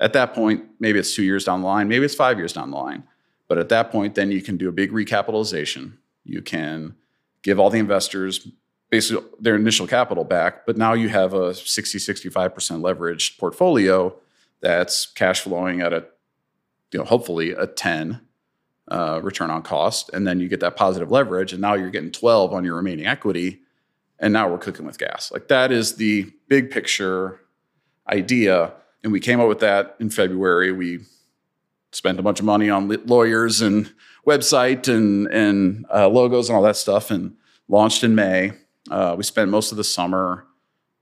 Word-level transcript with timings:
at 0.00 0.12
that 0.14 0.34
point, 0.34 0.64
maybe 0.80 0.98
it's 0.98 1.14
two 1.14 1.22
years 1.22 1.44
down 1.44 1.60
the 1.60 1.68
line, 1.68 1.88
maybe 1.88 2.04
it's 2.04 2.14
five 2.14 2.38
years 2.38 2.52
down 2.52 2.70
the 2.70 2.76
line. 2.76 3.04
But 3.46 3.58
at 3.58 3.68
that 3.68 3.90
point, 3.90 4.14
then 4.14 4.30
you 4.30 4.42
can 4.42 4.56
do 4.56 4.68
a 4.68 4.72
big 4.72 4.92
recapitalization. 4.92 5.94
You 6.24 6.42
can 6.42 6.94
give 7.42 7.58
all 7.58 7.70
the 7.70 7.78
investors 7.78 8.46
basically 8.90 9.24
their 9.38 9.54
initial 9.54 9.86
capital 9.86 10.24
back, 10.24 10.66
but 10.66 10.76
now 10.76 10.92
you 10.92 11.08
have 11.08 11.32
a 11.32 11.54
60, 11.54 11.98
65% 11.98 12.52
leveraged 12.80 13.38
portfolio 13.38 14.14
that's 14.60 15.06
cash 15.06 15.40
flowing 15.40 15.80
at 15.80 15.92
a, 15.92 16.04
you 16.92 16.98
know, 16.98 17.04
hopefully 17.04 17.52
a 17.52 17.66
10 17.66 18.20
uh, 18.88 19.20
return 19.22 19.50
on 19.50 19.62
cost. 19.62 20.10
And 20.12 20.26
then 20.26 20.40
you 20.40 20.48
get 20.48 20.60
that 20.60 20.76
positive 20.76 21.10
leverage, 21.10 21.52
and 21.52 21.62
now 21.62 21.74
you're 21.74 21.90
getting 21.90 22.10
12 22.10 22.52
on 22.52 22.64
your 22.64 22.76
remaining 22.76 23.06
equity. 23.06 23.60
And 24.18 24.32
now 24.32 24.50
we're 24.50 24.58
cooking 24.58 24.84
with 24.84 24.98
gas. 24.98 25.30
Like 25.32 25.48
that 25.48 25.72
is 25.72 25.96
the 25.96 26.30
big 26.48 26.70
picture 26.70 27.40
idea. 28.08 28.72
And 29.02 29.12
we 29.12 29.20
came 29.20 29.40
up 29.40 29.48
with 29.48 29.60
that 29.60 29.96
in 29.98 30.10
February. 30.10 30.72
We 30.72 31.00
spent 31.92 32.18
a 32.18 32.22
bunch 32.22 32.38
of 32.38 32.44
money 32.44 32.68
on 32.68 32.88
lawyers 33.06 33.62
and 33.62 33.90
website 34.26 34.88
and, 34.88 35.26
and 35.28 35.86
uh, 35.92 36.08
logos 36.08 36.48
and 36.48 36.56
all 36.56 36.62
that 36.62 36.76
stuff 36.76 37.10
and 37.10 37.36
launched 37.68 38.04
in 38.04 38.14
May. 38.14 38.52
Uh, 38.90 39.14
we 39.16 39.22
spent 39.22 39.50
most 39.50 39.70
of 39.70 39.76
the 39.76 39.84
summer 39.84 40.46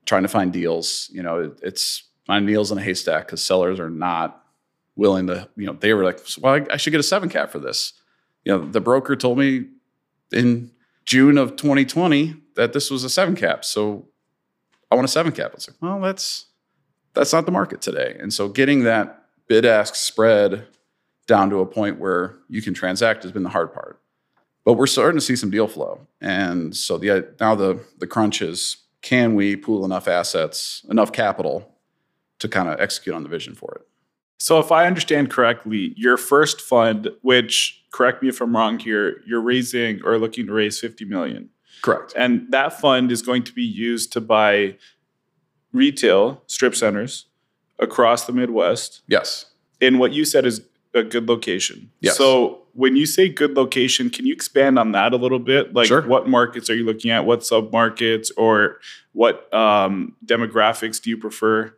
trying 0.05 0.23
to 0.23 0.29
find 0.29 0.53
deals. 0.53 1.11
You 1.13 1.23
know, 1.23 1.41
it, 1.41 1.61
it's 1.63 2.05
find 2.27 2.47
deals 2.47 2.71
in 2.71 2.79
a 2.79 2.83
haystack 2.83 3.27
because 3.27 3.43
sellers 3.43 3.81
are 3.81 3.91
not 3.91 4.45
willing 4.97 5.27
to, 5.29 5.49
you 5.57 5.67
know, 5.67 5.73
they 5.75 5.95
were 5.95 6.05
like, 6.05 6.21
well, 6.41 6.55
I, 6.55 6.75
I 6.75 6.77
should 6.77 6.91
get 6.91 7.01
a 7.01 7.05
seven 7.05 7.29
cap 7.29 7.51
for 7.51 7.59
this. 7.59 7.95
You 8.45 8.53
know, 8.53 8.65
the 8.65 8.81
broker 8.81 9.17
told 9.17 9.39
me 9.39 9.67
in 10.33 10.71
June 11.05 11.39
of 11.39 11.57
2020 11.57 12.35
that 12.57 12.73
this 12.73 12.91
was 12.91 13.05
a 13.05 13.11
seven 13.11 13.35
cap. 13.35 13.65
So 13.65 14.09
I 14.91 14.95
want 14.95 15.05
a 15.05 15.09
seven 15.09 15.33
cap. 15.33 15.53
It's 15.55 15.69
like, 15.69 15.77
well, 15.81 16.01
that's 16.01 16.47
that's 17.15 17.33
not 17.33 17.47
the 17.47 17.53
market 17.53 17.81
today. 17.81 18.17
And 18.21 18.33
so 18.33 18.49
getting 18.49 18.85
that 18.85 19.25
bid 19.49 19.65
ask 19.65 19.95
spread 19.95 20.67
down 21.29 21.51
to 21.51 21.61
a 21.61 21.67
point 21.67 22.01
where 22.01 22.35
you 22.49 22.61
can 22.61 22.75
transact 22.75 23.23
has 23.23 23.31
been 23.31 23.45
the 23.45 23.51
hard 23.51 23.73
part. 23.73 24.01
But 24.65 24.73
we're 24.73 24.89
starting 24.89 25.19
to 25.19 25.25
see 25.25 25.37
some 25.37 25.51
deal 25.51 25.69
flow. 25.69 26.01
And 26.21 26.75
so 26.77 26.99
the 26.99 27.33
now 27.39 27.55
the 27.55 27.81
the 27.99 28.09
crunch 28.09 28.43
is 28.43 28.79
can 29.03 29.37
we 29.37 29.55
pool 29.55 29.85
enough 29.85 30.09
assets, 30.09 30.85
enough 30.91 31.13
capital 31.13 31.73
to 32.41 32.49
kind 32.49 32.69
of 32.69 32.81
execute 32.81 33.15
on 33.15 33.23
the 33.23 33.29
vision 33.29 33.55
for 33.55 33.75
it? 33.77 33.87
So, 34.41 34.61
if 34.61 34.71
I 34.71 34.87
understand 34.87 35.31
correctly, 35.31 35.95
your 35.97 36.17
first 36.17 36.61
fund, 36.61 37.11
which 37.23 37.85
correct 37.91 38.23
me 38.23 38.29
if 38.29 38.41
I'm 38.41 38.55
wrong 38.55 38.79
here, 38.79 39.21
you're 39.27 39.41
raising 39.41 40.01
or 40.05 40.19
looking 40.19 40.47
to 40.47 40.53
raise 40.53 40.79
50 40.79 41.05
million. 41.07 41.51
Correct. 41.83 42.13
And 42.17 42.51
that 42.51 42.81
fund 42.81 43.11
is 43.11 43.23
going 43.23 43.45
to 43.45 43.53
be 43.53 43.63
used 43.63 44.13
to 44.13 44.21
buy 44.21 44.77
retail 45.73 46.43
strip 46.47 46.75
centers 46.75 47.27
across 47.79 48.27
the 48.27 48.33
Midwest. 48.33 49.03
Yes. 49.09 49.47
In 49.81 49.99
what 49.99 50.13
you 50.13 50.25
said 50.25 50.47
is 50.47 50.63
a 50.95 51.03
good 51.03 51.29
location. 51.29 51.91
Yes. 52.01 52.17
So, 52.17 52.63
when 52.75 52.95
you 52.95 53.07
say 53.07 53.29
good 53.29 53.55
location, 53.55 54.09
can 54.09 54.25
you 54.25 54.33
expand 54.33 54.79
on 54.79 54.93
that 54.93 55.13
a 55.13 55.17
little 55.17 55.41
bit? 55.41 55.75
Like, 55.75 55.89
sure. 55.89 56.03
what 56.03 56.29
markets 56.29 56.71
are 56.71 56.75
you 56.77 56.85
looking 56.85 57.11
at? 57.11 57.27
What 57.27 57.45
sub 57.45 57.73
markets 57.73 58.31
or 58.37 58.79
what 59.13 59.53
um, 59.53 60.15
demographics 60.25 61.03
do 61.03 61.11
you 61.11 61.17
prefer? 61.17 61.75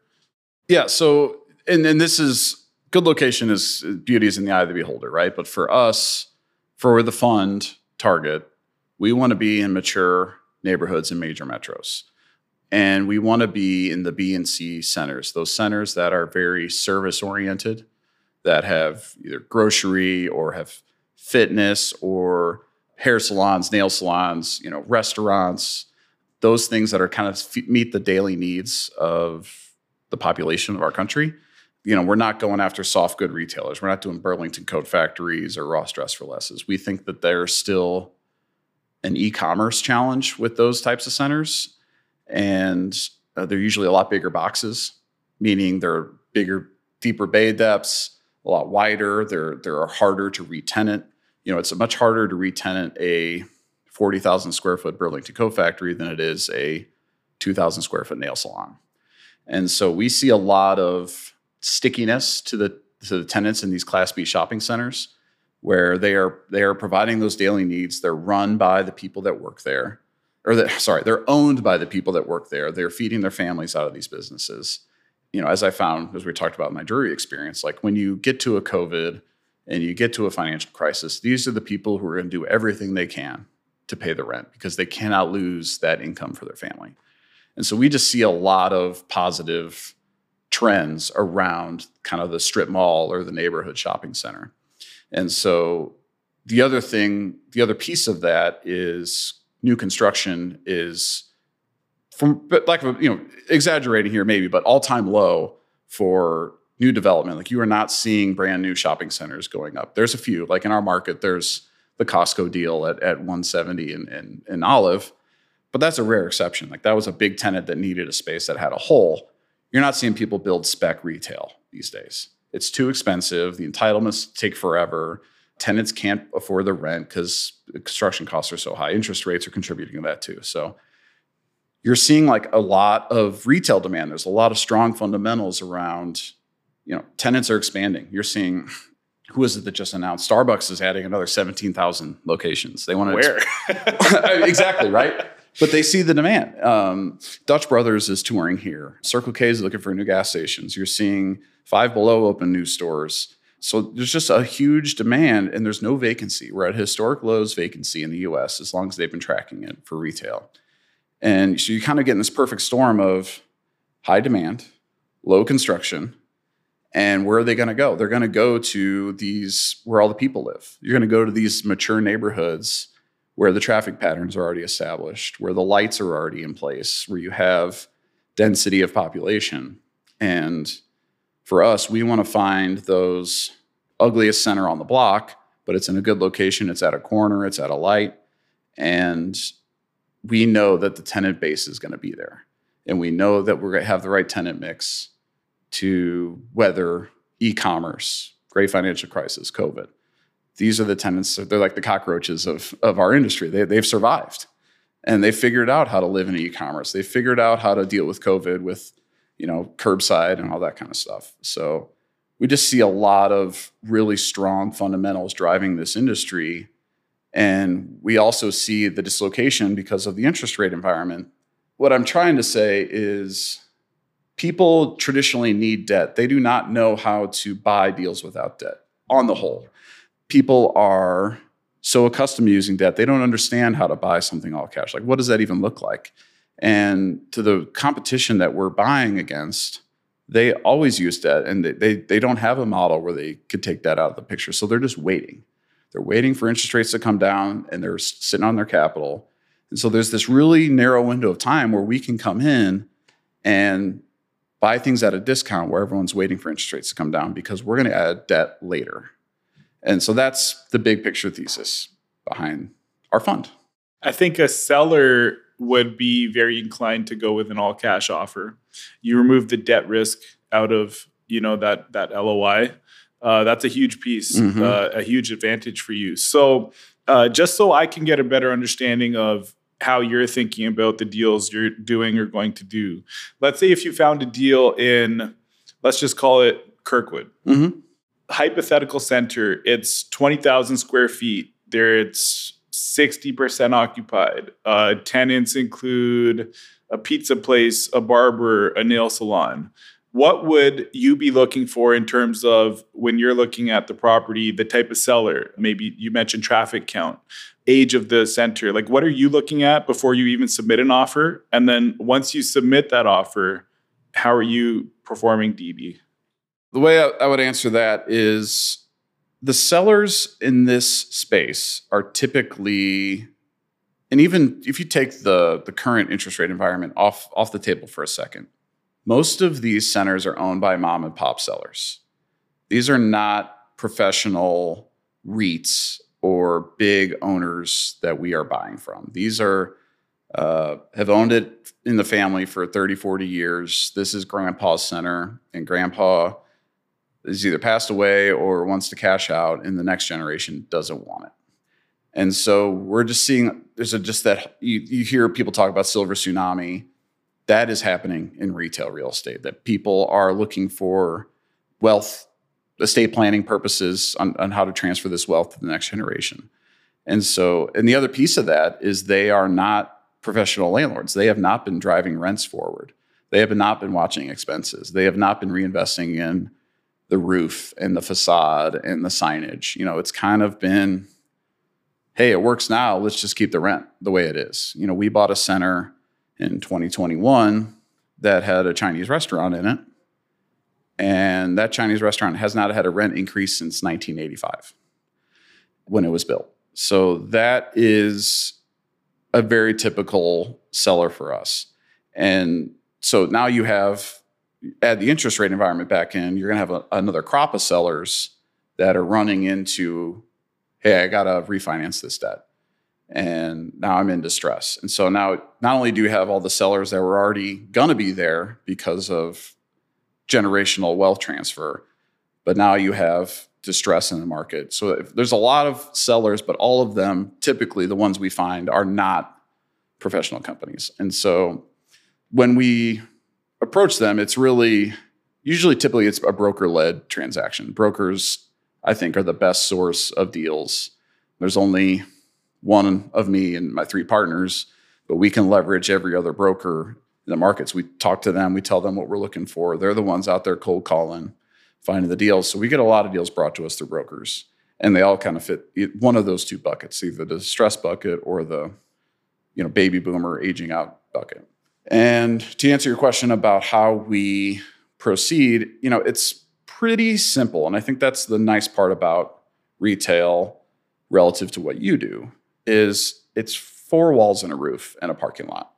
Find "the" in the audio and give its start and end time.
4.45-4.53, 4.69-4.75, 7.03-7.13, 14.05-14.13, 27.93-28.01, 30.11-30.17, 62.57-62.81, 63.19-63.25, 68.83-68.93, 71.79-71.87, 81.53-81.61, 84.13-84.25, 92.31-92.41, 93.23-93.33, 96.47-96.63, 97.53-97.61, 111.99-112.05, 123.57-123.69, 126.67-126.73, 146.03-146.15, 158.11-158.19, 170.09-170.15, 173.53-173.61, 175.53-175.63, 184.79-184.85, 190.97-191.03, 194.03-194.11, 200.85-200.97, 201.75-201.81, 218.89-219.03, 220.17-220.25, 229.27-229.35, 237.43-237.67, 244.17-244.23, 260.71-260.79, 269.49-269.57, 280.99-281.05, 303.87-303.95, 304.51-304.65, 308.09-308.27, 316.73-316.81, 319.43-319.55, 325.23-325.63, 325.65-325.73, 327.53-327.59, 341.97-342.05, 349.77-349.83, 365.59-365.67, 367.89-367.97, 377.09-377.19, 377.97-378.01, 379.05-379.09, 383.51-383.59, 384.01-384.13, 405.01-405.11, 416.41-416.51, 424.21-424.27, 427.85-427.97, 439.23-439.35, 447.31-447.37, 449.95-450.03, 452.11-452.17, 457.25-457.41, 458.45-458.71, 468.27-468.39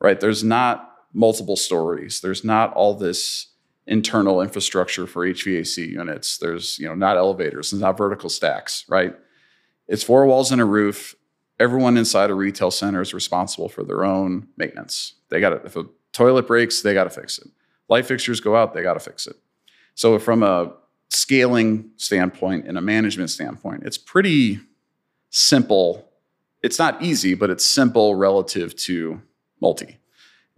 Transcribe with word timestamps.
Right? 0.00 0.18
There's 0.18 0.44
not 0.44 0.94
multiple 1.12 1.56
stories. 1.56 2.20
There's 2.20 2.44
not 2.44 2.72
all 2.74 2.94
this 2.94 3.48
internal 3.86 4.40
infrastructure 4.40 5.06
for 5.06 5.26
HVAC 5.26 5.88
units. 5.88 6.38
There's, 6.38 6.78
you 6.78 6.86
know, 6.86 6.94
not 6.94 7.16
elevators, 7.16 7.70
there's 7.70 7.82
not 7.82 7.98
vertical 7.98 8.30
stacks, 8.30 8.84
right? 8.88 9.14
It's 9.88 10.04
four 10.04 10.24
walls 10.26 10.52
and 10.52 10.60
a 10.60 10.64
roof. 10.64 11.16
Everyone 11.58 11.96
inside 11.96 12.30
a 12.30 12.34
retail 12.34 12.70
center 12.70 13.02
is 13.02 13.12
responsible 13.12 13.68
for 13.68 13.82
their 13.82 14.04
own 14.04 14.48
maintenance. 14.56 15.14
They 15.28 15.40
got 15.40 15.50
to, 15.50 15.56
if 15.56 15.76
a 15.76 15.84
toilet 16.12 16.46
breaks, 16.46 16.80
they 16.80 16.94
got 16.94 17.04
to 17.04 17.10
fix 17.10 17.38
it. 17.38 17.48
Light 17.88 18.06
fixtures 18.06 18.40
go 18.40 18.54
out, 18.56 18.72
they 18.72 18.82
got 18.82 18.94
to 18.94 19.00
fix 19.00 19.26
it. 19.26 19.36
So, 19.94 20.18
from 20.18 20.42
a 20.42 20.72
scaling 21.10 21.90
standpoint 21.96 22.66
and 22.66 22.78
a 22.78 22.80
management 22.80 23.30
standpoint, 23.30 23.82
it's 23.84 23.98
pretty 23.98 24.60
simple. 25.30 26.09
It's 26.62 26.78
not 26.78 27.02
easy, 27.02 27.34
but 27.34 27.50
it's 27.50 27.64
simple 27.64 28.14
relative 28.14 28.76
to 28.76 29.22
multi. 29.60 29.98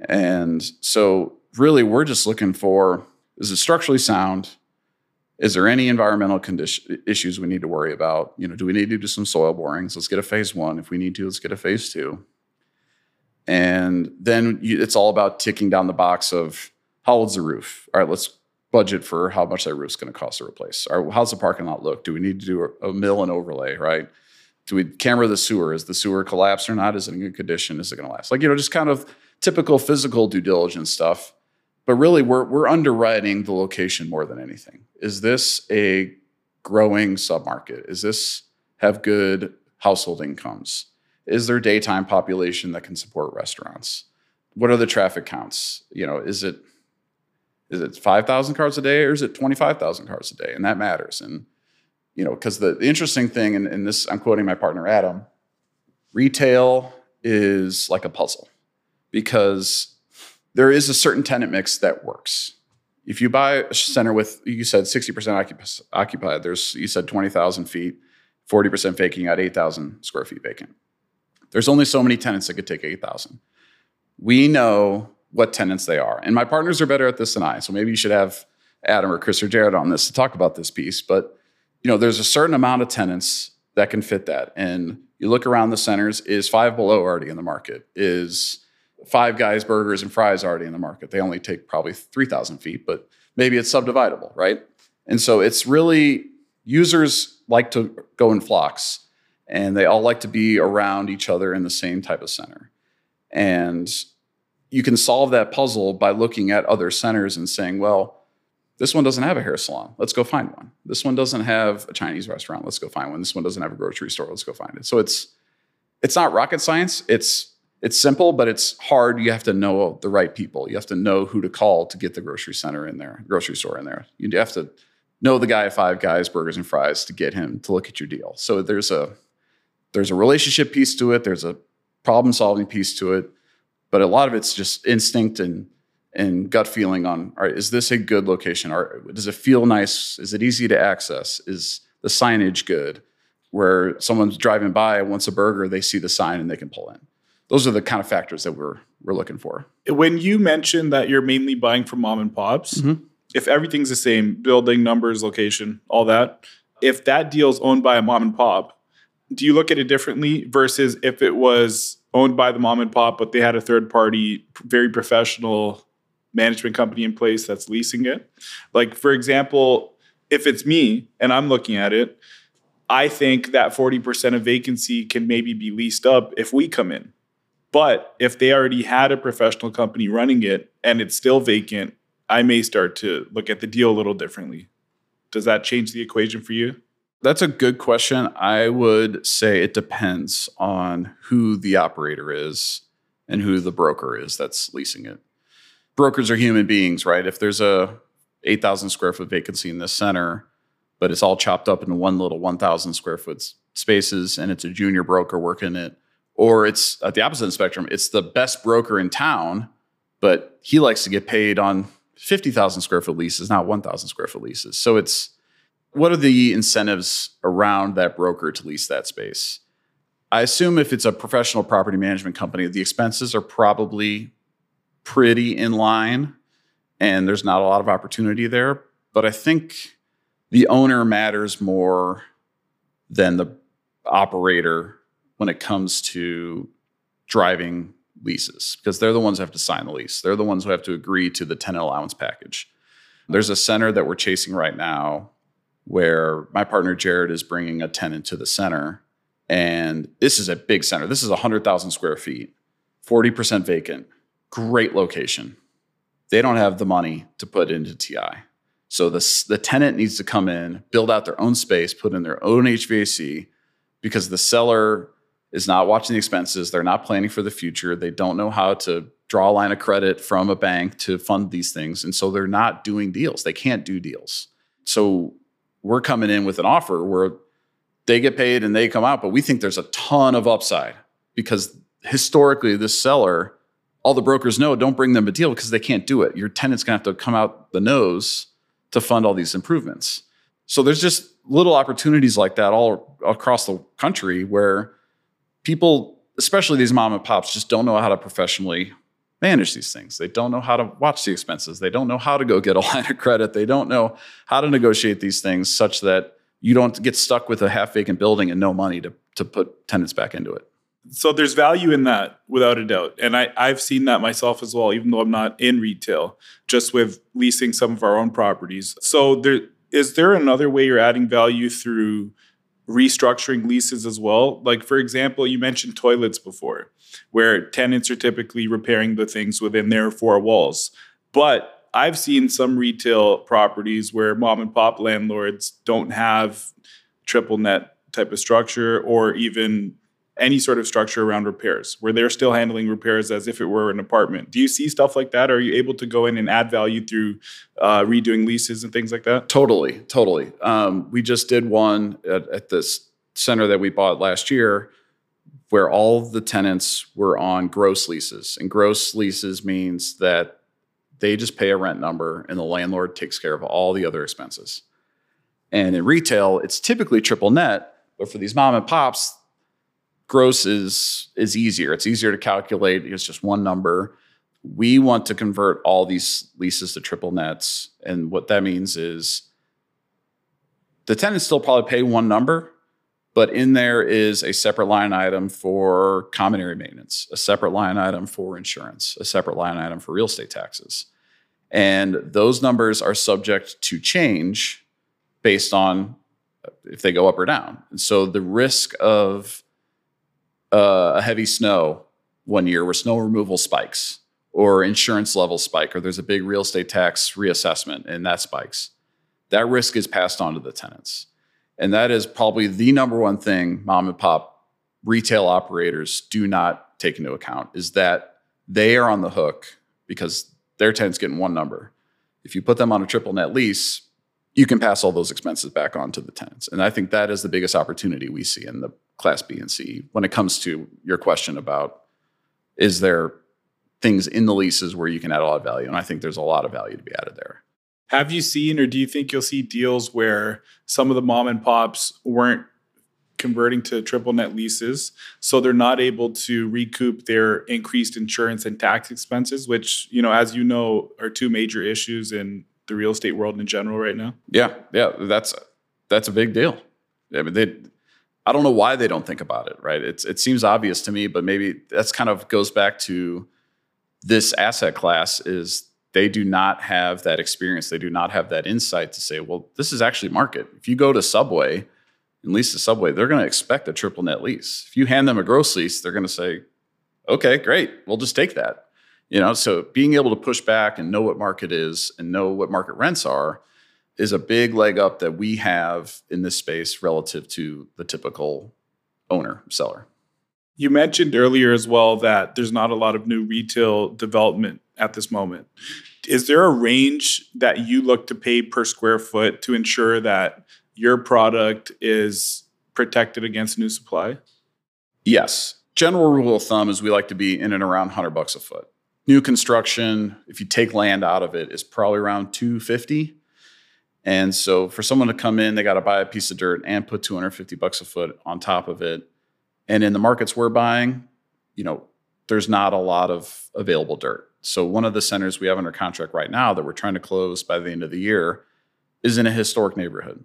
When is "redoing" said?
348.00-348.46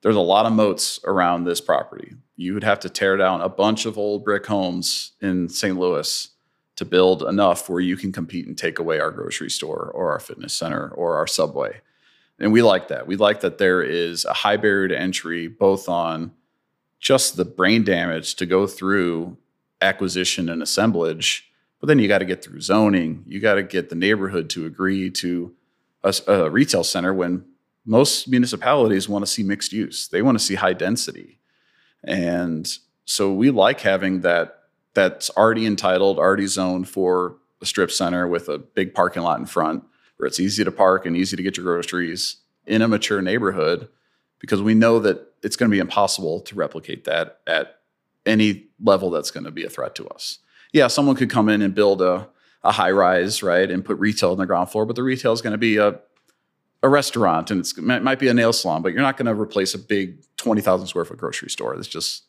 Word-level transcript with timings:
There's 0.00 0.16
a 0.16 0.20
lot 0.20 0.46
of 0.46 0.52
moats 0.52 1.00
around 1.04 1.44
this 1.44 1.60
property. 1.60 2.14
You 2.36 2.54
would 2.54 2.64
have 2.64 2.80
to 2.80 2.88
tear 2.88 3.16
down 3.16 3.40
a 3.40 3.48
bunch 3.48 3.84
of 3.84 3.98
old 3.98 4.24
brick 4.24 4.46
homes 4.46 5.12
in 5.20 5.48
St. 5.48 5.76
Louis 5.78 6.28
to 6.76 6.84
build 6.84 7.24
enough 7.24 7.68
where 7.68 7.80
you 7.80 7.96
can 7.96 8.12
compete 8.12 8.46
and 8.46 8.56
take 8.56 8.78
away 8.78 9.00
our 9.00 9.10
grocery 9.10 9.50
store 9.50 9.90
or 9.92 10.12
our 10.12 10.20
fitness 10.20 10.54
center 10.54 10.88
or 10.90 11.16
our 11.16 11.26
subway 11.26 11.80
and 12.38 12.52
we 12.52 12.62
like 12.62 12.88
that. 12.88 13.06
We 13.06 13.16
like 13.16 13.40
that 13.40 13.58
there 13.58 13.82
is 13.82 14.24
a 14.24 14.32
high 14.32 14.56
barrier 14.56 14.88
to 14.88 14.98
entry, 14.98 15.48
both 15.48 15.88
on 15.88 16.32
just 17.00 17.36
the 17.36 17.44
brain 17.44 17.84
damage 17.84 18.34
to 18.36 18.46
go 18.46 18.66
through 18.66 19.36
acquisition 19.80 20.48
and 20.48 20.62
assemblage 20.62 21.48
But 21.80 21.86
then 21.86 21.98
you 21.98 22.08
got 22.08 22.18
to 22.18 22.24
get 22.24 22.42
through 22.42 22.60
zoning. 22.60 23.24
You 23.26 23.40
got 23.40 23.54
to 23.54 23.62
get 23.62 23.88
the 23.88 23.94
neighborhood 23.94 24.50
to 24.50 24.66
agree 24.66 25.10
to 25.10 25.54
a, 26.02 26.14
a 26.26 26.50
retail 26.50 26.84
center 26.84 27.14
when 27.14 27.44
most 27.84 28.28
municipalities 28.28 29.08
want 29.08 29.24
to 29.24 29.30
see 29.30 29.42
mixed 29.42 29.72
use. 29.72 30.08
They 30.08 30.22
want 30.22 30.38
to 30.38 30.44
see 30.44 30.56
high 30.56 30.72
density. 30.72 31.38
And 32.04 32.68
so 33.04 33.32
we 33.32 33.50
like 33.50 33.80
having 33.80 34.20
that 34.22 34.58
that's 34.94 35.30
already 35.30 35.66
entitled, 35.66 36.18
already 36.18 36.46
zoned 36.46 36.88
for 36.88 37.36
a 37.62 37.66
strip 37.66 37.90
center 37.90 38.26
with 38.26 38.48
a 38.48 38.58
big 38.58 38.94
parking 38.94 39.22
lot 39.22 39.38
in 39.38 39.46
front 39.46 39.84
where 40.18 40.26
it's 40.26 40.38
easy 40.38 40.62
to 40.62 40.70
park 40.70 41.06
and 41.06 41.16
easy 41.16 41.36
to 41.36 41.42
get 41.42 41.56
your 41.56 41.64
groceries 41.64 42.36
in 42.66 42.82
a 42.82 42.88
mature 42.88 43.22
neighborhood 43.22 43.88
because 44.38 44.60
we 44.60 44.74
know 44.74 44.98
that 44.98 45.32
it's 45.42 45.56
going 45.56 45.70
to 45.70 45.74
be 45.74 45.80
impossible 45.80 46.40
to 46.40 46.54
replicate 46.54 47.04
that 47.04 47.40
at 47.46 47.80
any 48.26 48.66
level 48.82 49.10
that's 49.10 49.30
going 49.30 49.44
to 49.44 49.50
be 49.50 49.64
a 49.64 49.70
threat 49.70 49.94
to 49.94 50.06
us. 50.08 50.38
Yeah, 50.72 50.88
someone 50.88 51.16
could 51.16 51.30
come 51.30 51.48
in 51.48 51.62
and 51.62 51.74
build 51.74 52.02
a, 52.02 52.28
a 52.62 52.72
high 52.72 52.90
rise, 52.90 53.42
right, 53.42 53.70
and 53.70 53.84
put 53.84 53.98
retail 53.98 54.32
on 54.32 54.38
the 54.38 54.46
ground 54.46 54.70
floor, 54.70 54.84
but 54.84 54.96
the 54.96 55.02
retail 55.02 55.32
is 55.32 55.40
going 55.40 55.52
to 55.52 55.58
be 55.58 55.78
a 55.78 56.00
a 56.82 56.88
restaurant 56.88 57.50
and 57.50 57.60
it's, 57.60 57.76
it 57.76 58.02
might 58.02 58.18
be 58.18 58.28
a 58.28 58.34
nail 58.34 58.52
salon, 58.52 58.82
but 58.82 58.92
you're 58.92 59.02
not 59.02 59.16
going 59.16 59.26
to 59.26 59.40
replace 59.40 59.74
a 59.74 59.78
big 59.78 60.22
20,000 60.36 60.86
square 60.86 61.04
foot 61.04 61.18
grocery 61.18 61.50
store. 61.50 61.74
It's 61.74 61.88
just 61.88 62.24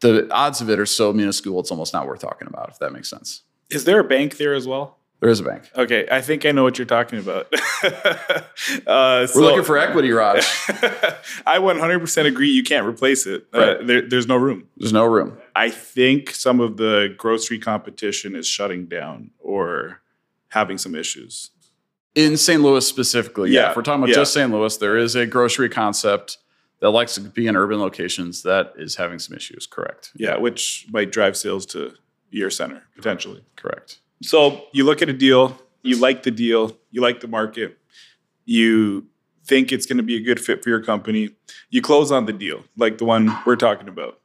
the 0.00 0.32
odds 0.32 0.60
of 0.60 0.70
it 0.70 0.78
are 0.78 0.86
so 0.86 1.12
minuscule, 1.12 1.60
it's 1.60 1.70
almost 1.70 1.92
not 1.92 2.06
worth 2.06 2.20
talking 2.20 2.48
about, 2.48 2.70
if 2.70 2.78
that 2.78 2.92
makes 2.92 3.10
sense. 3.10 3.42
Is 3.70 3.84
there 3.84 4.00
a 4.00 4.04
bank 4.04 4.36
there 4.36 4.54
as 4.54 4.66
well? 4.66 4.98
There 5.20 5.28
is 5.28 5.38
a 5.38 5.44
bank. 5.44 5.70
Okay, 5.76 6.08
I 6.10 6.22
think 6.22 6.46
I 6.46 6.52
know 6.52 6.62
what 6.62 6.78
you're 6.78 6.86
talking 6.86 7.18
about. 7.18 7.46
uh, 7.84 9.26
We're 9.34 9.42
looking 9.42 9.64
for 9.64 9.76
equity, 9.76 10.10
Raj. 10.10 10.38
I 11.46 11.58
100% 11.58 12.26
agree. 12.26 12.50
You 12.50 12.62
can't 12.62 12.86
replace 12.86 13.26
it. 13.26 13.46
Uh, 13.54 13.58
right. 13.58 13.68
Uh, 13.68 13.84
there, 13.84 14.08
there's 14.08 14.26
no 14.26 14.36
room. 14.36 14.68
There's 14.78 14.94
no 14.94 15.04
room. 15.04 15.36
I 15.54 15.68
think 15.68 16.30
some 16.30 16.58
of 16.58 16.78
the 16.78 17.14
grocery 17.18 17.58
competition 17.58 18.34
is 18.34 18.46
shutting 18.46 18.86
down 18.86 19.30
or 19.38 20.00
having 20.48 20.78
some 20.78 20.94
issues. 20.94 21.50
In 22.14 22.38
St. 22.38 22.62
Louis 22.62 22.86
specifically, 22.86 23.50
yeah. 23.50 23.60
yeah. 23.60 23.70
If 23.70 23.76
we're 23.76 23.82
talking 23.82 24.02
about 24.02 24.08
yeah. 24.08 24.16
just 24.16 24.32
St. 24.32 24.50
Louis, 24.50 24.74
there 24.78 24.96
is 24.96 25.16
a 25.16 25.26
grocery 25.26 25.68
concept 25.68 26.38
that 26.80 26.90
likes 26.90 27.14
to 27.14 27.20
be 27.20 27.46
in 27.46 27.56
urban 27.56 27.78
locations 27.78 28.42
that 28.42 28.72
is 28.76 28.96
having 28.96 29.18
some 29.18 29.36
issues. 29.36 29.66
Correct. 29.66 30.12
Yeah, 30.16 30.38
which 30.38 30.86
might 30.90 31.12
drive 31.12 31.36
sales 31.36 31.66
to 31.66 31.92
your 32.30 32.48
center 32.48 32.84
potentially. 32.96 33.44
Correct. 33.54 34.00
So 34.22 34.64
you 34.72 34.84
look 34.84 35.02
at 35.02 35.08
a 35.08 35.12
deal, 35.12 35.58
you 35.82 35.96
like 35.96 36.22
the 36.22 36.30
deal, 36.30 36.76
you 36.90 37.00
like 37.00 37.20
the 37.20 37.28
market, 37.28 37.78
you 38.44 39.06
think 39.44 39.72
it's 39.72 39.86
going 39.86 39.96
to 39.96 40.02
be 40.02 40.16
a 40.16 40.20
good 40.20 40.38
fit 40.38 40.62
for 40.62 40.68
your 40.68 40.82
company, 40.82 41.30
you 41.70 41.80
close 41.80 42.12
on 42.12 42.26
the 42.26 42.32
deal, 42.32 42.64
like 42.76 42.98
the 42.98 43.04
one 43.04 43.36
we're 43.46 43.56
talking 43.56 43.88
about. 43.88 44.20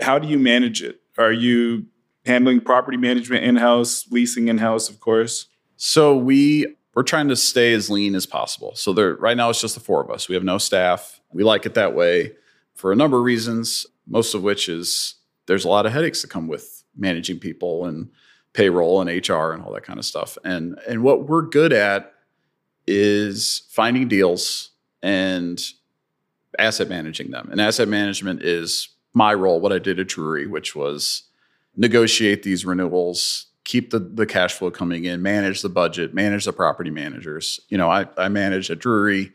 How 0.00 0.18
do 0.18 0.28
you 0.28 0.38
manage 0.38 0.82
it? 0.82 1.00
Are 1.18 1.32
you 1.32 1.86
handling 2.24 2.60
property 2.60 2.96
management 2.96 3.44
in 3.44 3.56
house, 3.56 4.06
leasing 4.10 4.48
in 4.48 4.58
house, 4.58 4.88
of 4.88 5.00
course? 5.00 5.46
So 5.76 6.16
we 6.16 6.76
we're 6.94 7.02
trying 7.02 7.28
to 7.28 7.36
stay 7.36 7.72
as 7.72 7.88
lean 7.90 8.14
as 8.14 8.26
possible. 8.26 8.74
So 8.74 8.92
there 8.92 9.16
right 9.16 9.36
now 9.36 9.50
it's 9.50 9.60
just 9.60 9.74
the 9.74 9.80
four 9.80 10.02
of 10.02 10.10
us. 10.10 10.28
We 10.28 10.34
have 10.34 10.44
no 10.44 10.58
staff. 10.58 11.20
We 11.32 11.42
like 11.42 11.66
it 11.66 11.74
that 11.74 11.94
way 11.94 12.32
for 12.74 12.92
a 12.92 12.96
number 12.96 13.18
of 13.18 13.24
reasons, 13.24 13.86
most 14.06 14.34
of 14.34 14.42
which 14.42 14.68
is 14.68 15.16
there's 15.46 15.64
a 15.64 15.68
lot 15.68 15.86
of 15.86 15.92
headaches 15.92 16.22
that 16.22 16.28
come 16.28 16.48
with 16.48 16.84
managing 16.96 17.38
people 17.38 17.86
and 17.86 18.10
payroll 18.52 19.00
and 19.00 19.08
HR 19.08 19.52
and 19.52 19.62
all 19.62 19.72
that 19.72 19.84
kind 19.84 19.98
of 19.98 20.04
stuff. 20.04 20.36
And 20.44 20.78
and 20.88 21.02
what 21.02 21.28
we're 21.28 21.42
good 21.42 21.72
at 21.72 22.14
is 22.86 23.62
finding 23.70 24.08
deals 24.08 24.70
and 25.02 25.62
asset 26.58 26.88
managing 26.88 27.30
them. 27.30 27.48
And 27.50 27.60
asset 27.60 27.88
management 27.88 28.42
is 28.42 28.88
my 29.14 29.34
role, 29.34 29.60
what 29.60 29.72
I 29.72 29.78
did 29.78 30.00
at 30.00 30.08
Drury, 30.08 30.46
which 30.46 30.74
was 30.74 31.24
negotiate 31.76 32.42
these 32.42 32.64
renewals, 32.64 33.46
keep 33.64 33.90
the, 33.90 33.98
the 33.98 34.26
cash 34.26 34.54
flow 34.54 34.70
coming 34.70 35.04
in, 35.04 35.22
manage 35.22 35.62
the 35.62 35.68
budget, 35.68 36.14
manage 36.14 36.44
the 36.44 36.52
property 36.52 36.90
managers. 36.90 37.60
You 37.68 37.78
know, 37.78 37.90
I, 37.90 38.06
I 38.16 38.28
manage 38.28 38.70
at 38.70 38.78
Drury 38.78 39.32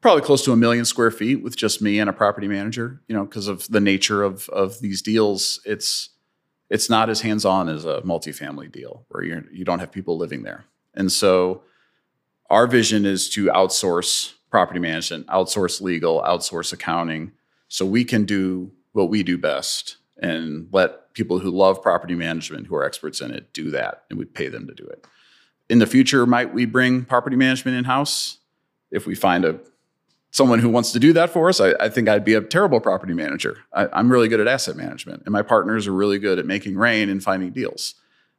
probably 0.00 0.22
close 0.22 0.44
to 0.44 0.52
a 0.52 0.56
million 0.56 0.84
square 0.84 1.10
feet 1.10 1.42
with 1.42 1.56
just 1.56 1.82
me 1.82 1.98
and 1.98 2.08
a 2.10 2.12
property 2.12 2.48
manager, 2.48 3.00
you 3.08 3.14
know, 3.14 3.24
because 3.24 3.48
of 3.48 3.66
the 3.68 3.80
nature 3.80 4.22
of 4.22 4.48
of 4.50 4.80
these 4.80 5.02
deals. 5.02 5.60
It's 5.64 6.10
it's 6.68 6.90
not 6.90 7.08
as 7.08 7.20
hands-on 7.20 7.68
as 7.68 7.84
a 7.84 8.00
multifamily 8.02 8.70
deal 8.70 9.04
where 9.08 9.22
you're 9.22 9.44
you 9.52 9.64
don't 9.64 9.78
have 9.78 9.92
people 9.92 10.16
living 10.16 10.42
there. 10.42 10.64
And 10.94 11.12
so 11.12 11.62
our 12.50 12.66
vision 12.66 13.04
is 13.04 13.28
to 13.30 13.46
outsource 13.46 14.34
property 14.50 14.80
management, 14.80 15.26
outsource 15.26 15.80
legal, 15.80 16.22
outsource 16.22 16.72
accounting, 16.72 17.32
so 17.68 17.84
we 17.84 18.04
can 18.04 18.24
do 18.24 18.72
what 18.92 19.10
we 19.10 19.22
do 19.22 19.36
best 19.36 19.96
and 20.18 20.68
let 20.72 21.12
people 21.12 21.38
who 21.38 21.50
love 21.50 21.82
property 21.82 22.14
management, 22.14 22.66
who 22.66 22.76
are 22.76 22.84
experts 22.84 23.20
in 23.20 23.30
it, 23.30 23.52
do 23.52 23.70
that, 23.70 24.04
and 24.08 24.18
we 24.18 24.24
pay 24.24 24.48
them 24.48 24.66
to 24.66 24.74
do 24.74 24.84
it. 24.84 25.04
In 25.68 25.78
the 25.78 25.86
future, 25.86 26.26
might 26.26 26.54
we 26.54 26.64
bring 26.64 27.04
property 27.04 27.36
management 27.36 27.76
in 27.76 27.84
house 27.84 28.38
if 28.90 29.06
we 29.06 29.14
find 29.14 29.44
a 29.44 29.58
someone 30.30 30.58
who 30.58 30.68
wants 30.68 30.92
to 30.92 30.98
do 30.98 31.12
that 31.14 31.30
for 31.30 31.48
us? 31.48 31.60
I, 31.60 31.72
I 31.80 31.88
think 31.88 32.08
I'd 32.08 32.24
be 32.24 32.34
a 32.34 32.40
terrible 32.40 32.80
property 32.80 33.14
manager. 33.14 33.58
I, 33.72 33.88
I'm 33.92 34.10
really 34.10 34.28
good 34.28 34.40
at 34.40 34.48
asset 34.48 34.76
management, 34.76 35.22
and 35.24 35.32
my 35.32 35.42
partners 35.42 35.86
are 35.86 35.92
really 35.92 36.18
good 36.18 36.38
at 36.38 36.46
making 36.46 36.76
rain 36.76 37.08
and 37.08 37.22
finding 37.22 37.50
deals. 37.50 37.94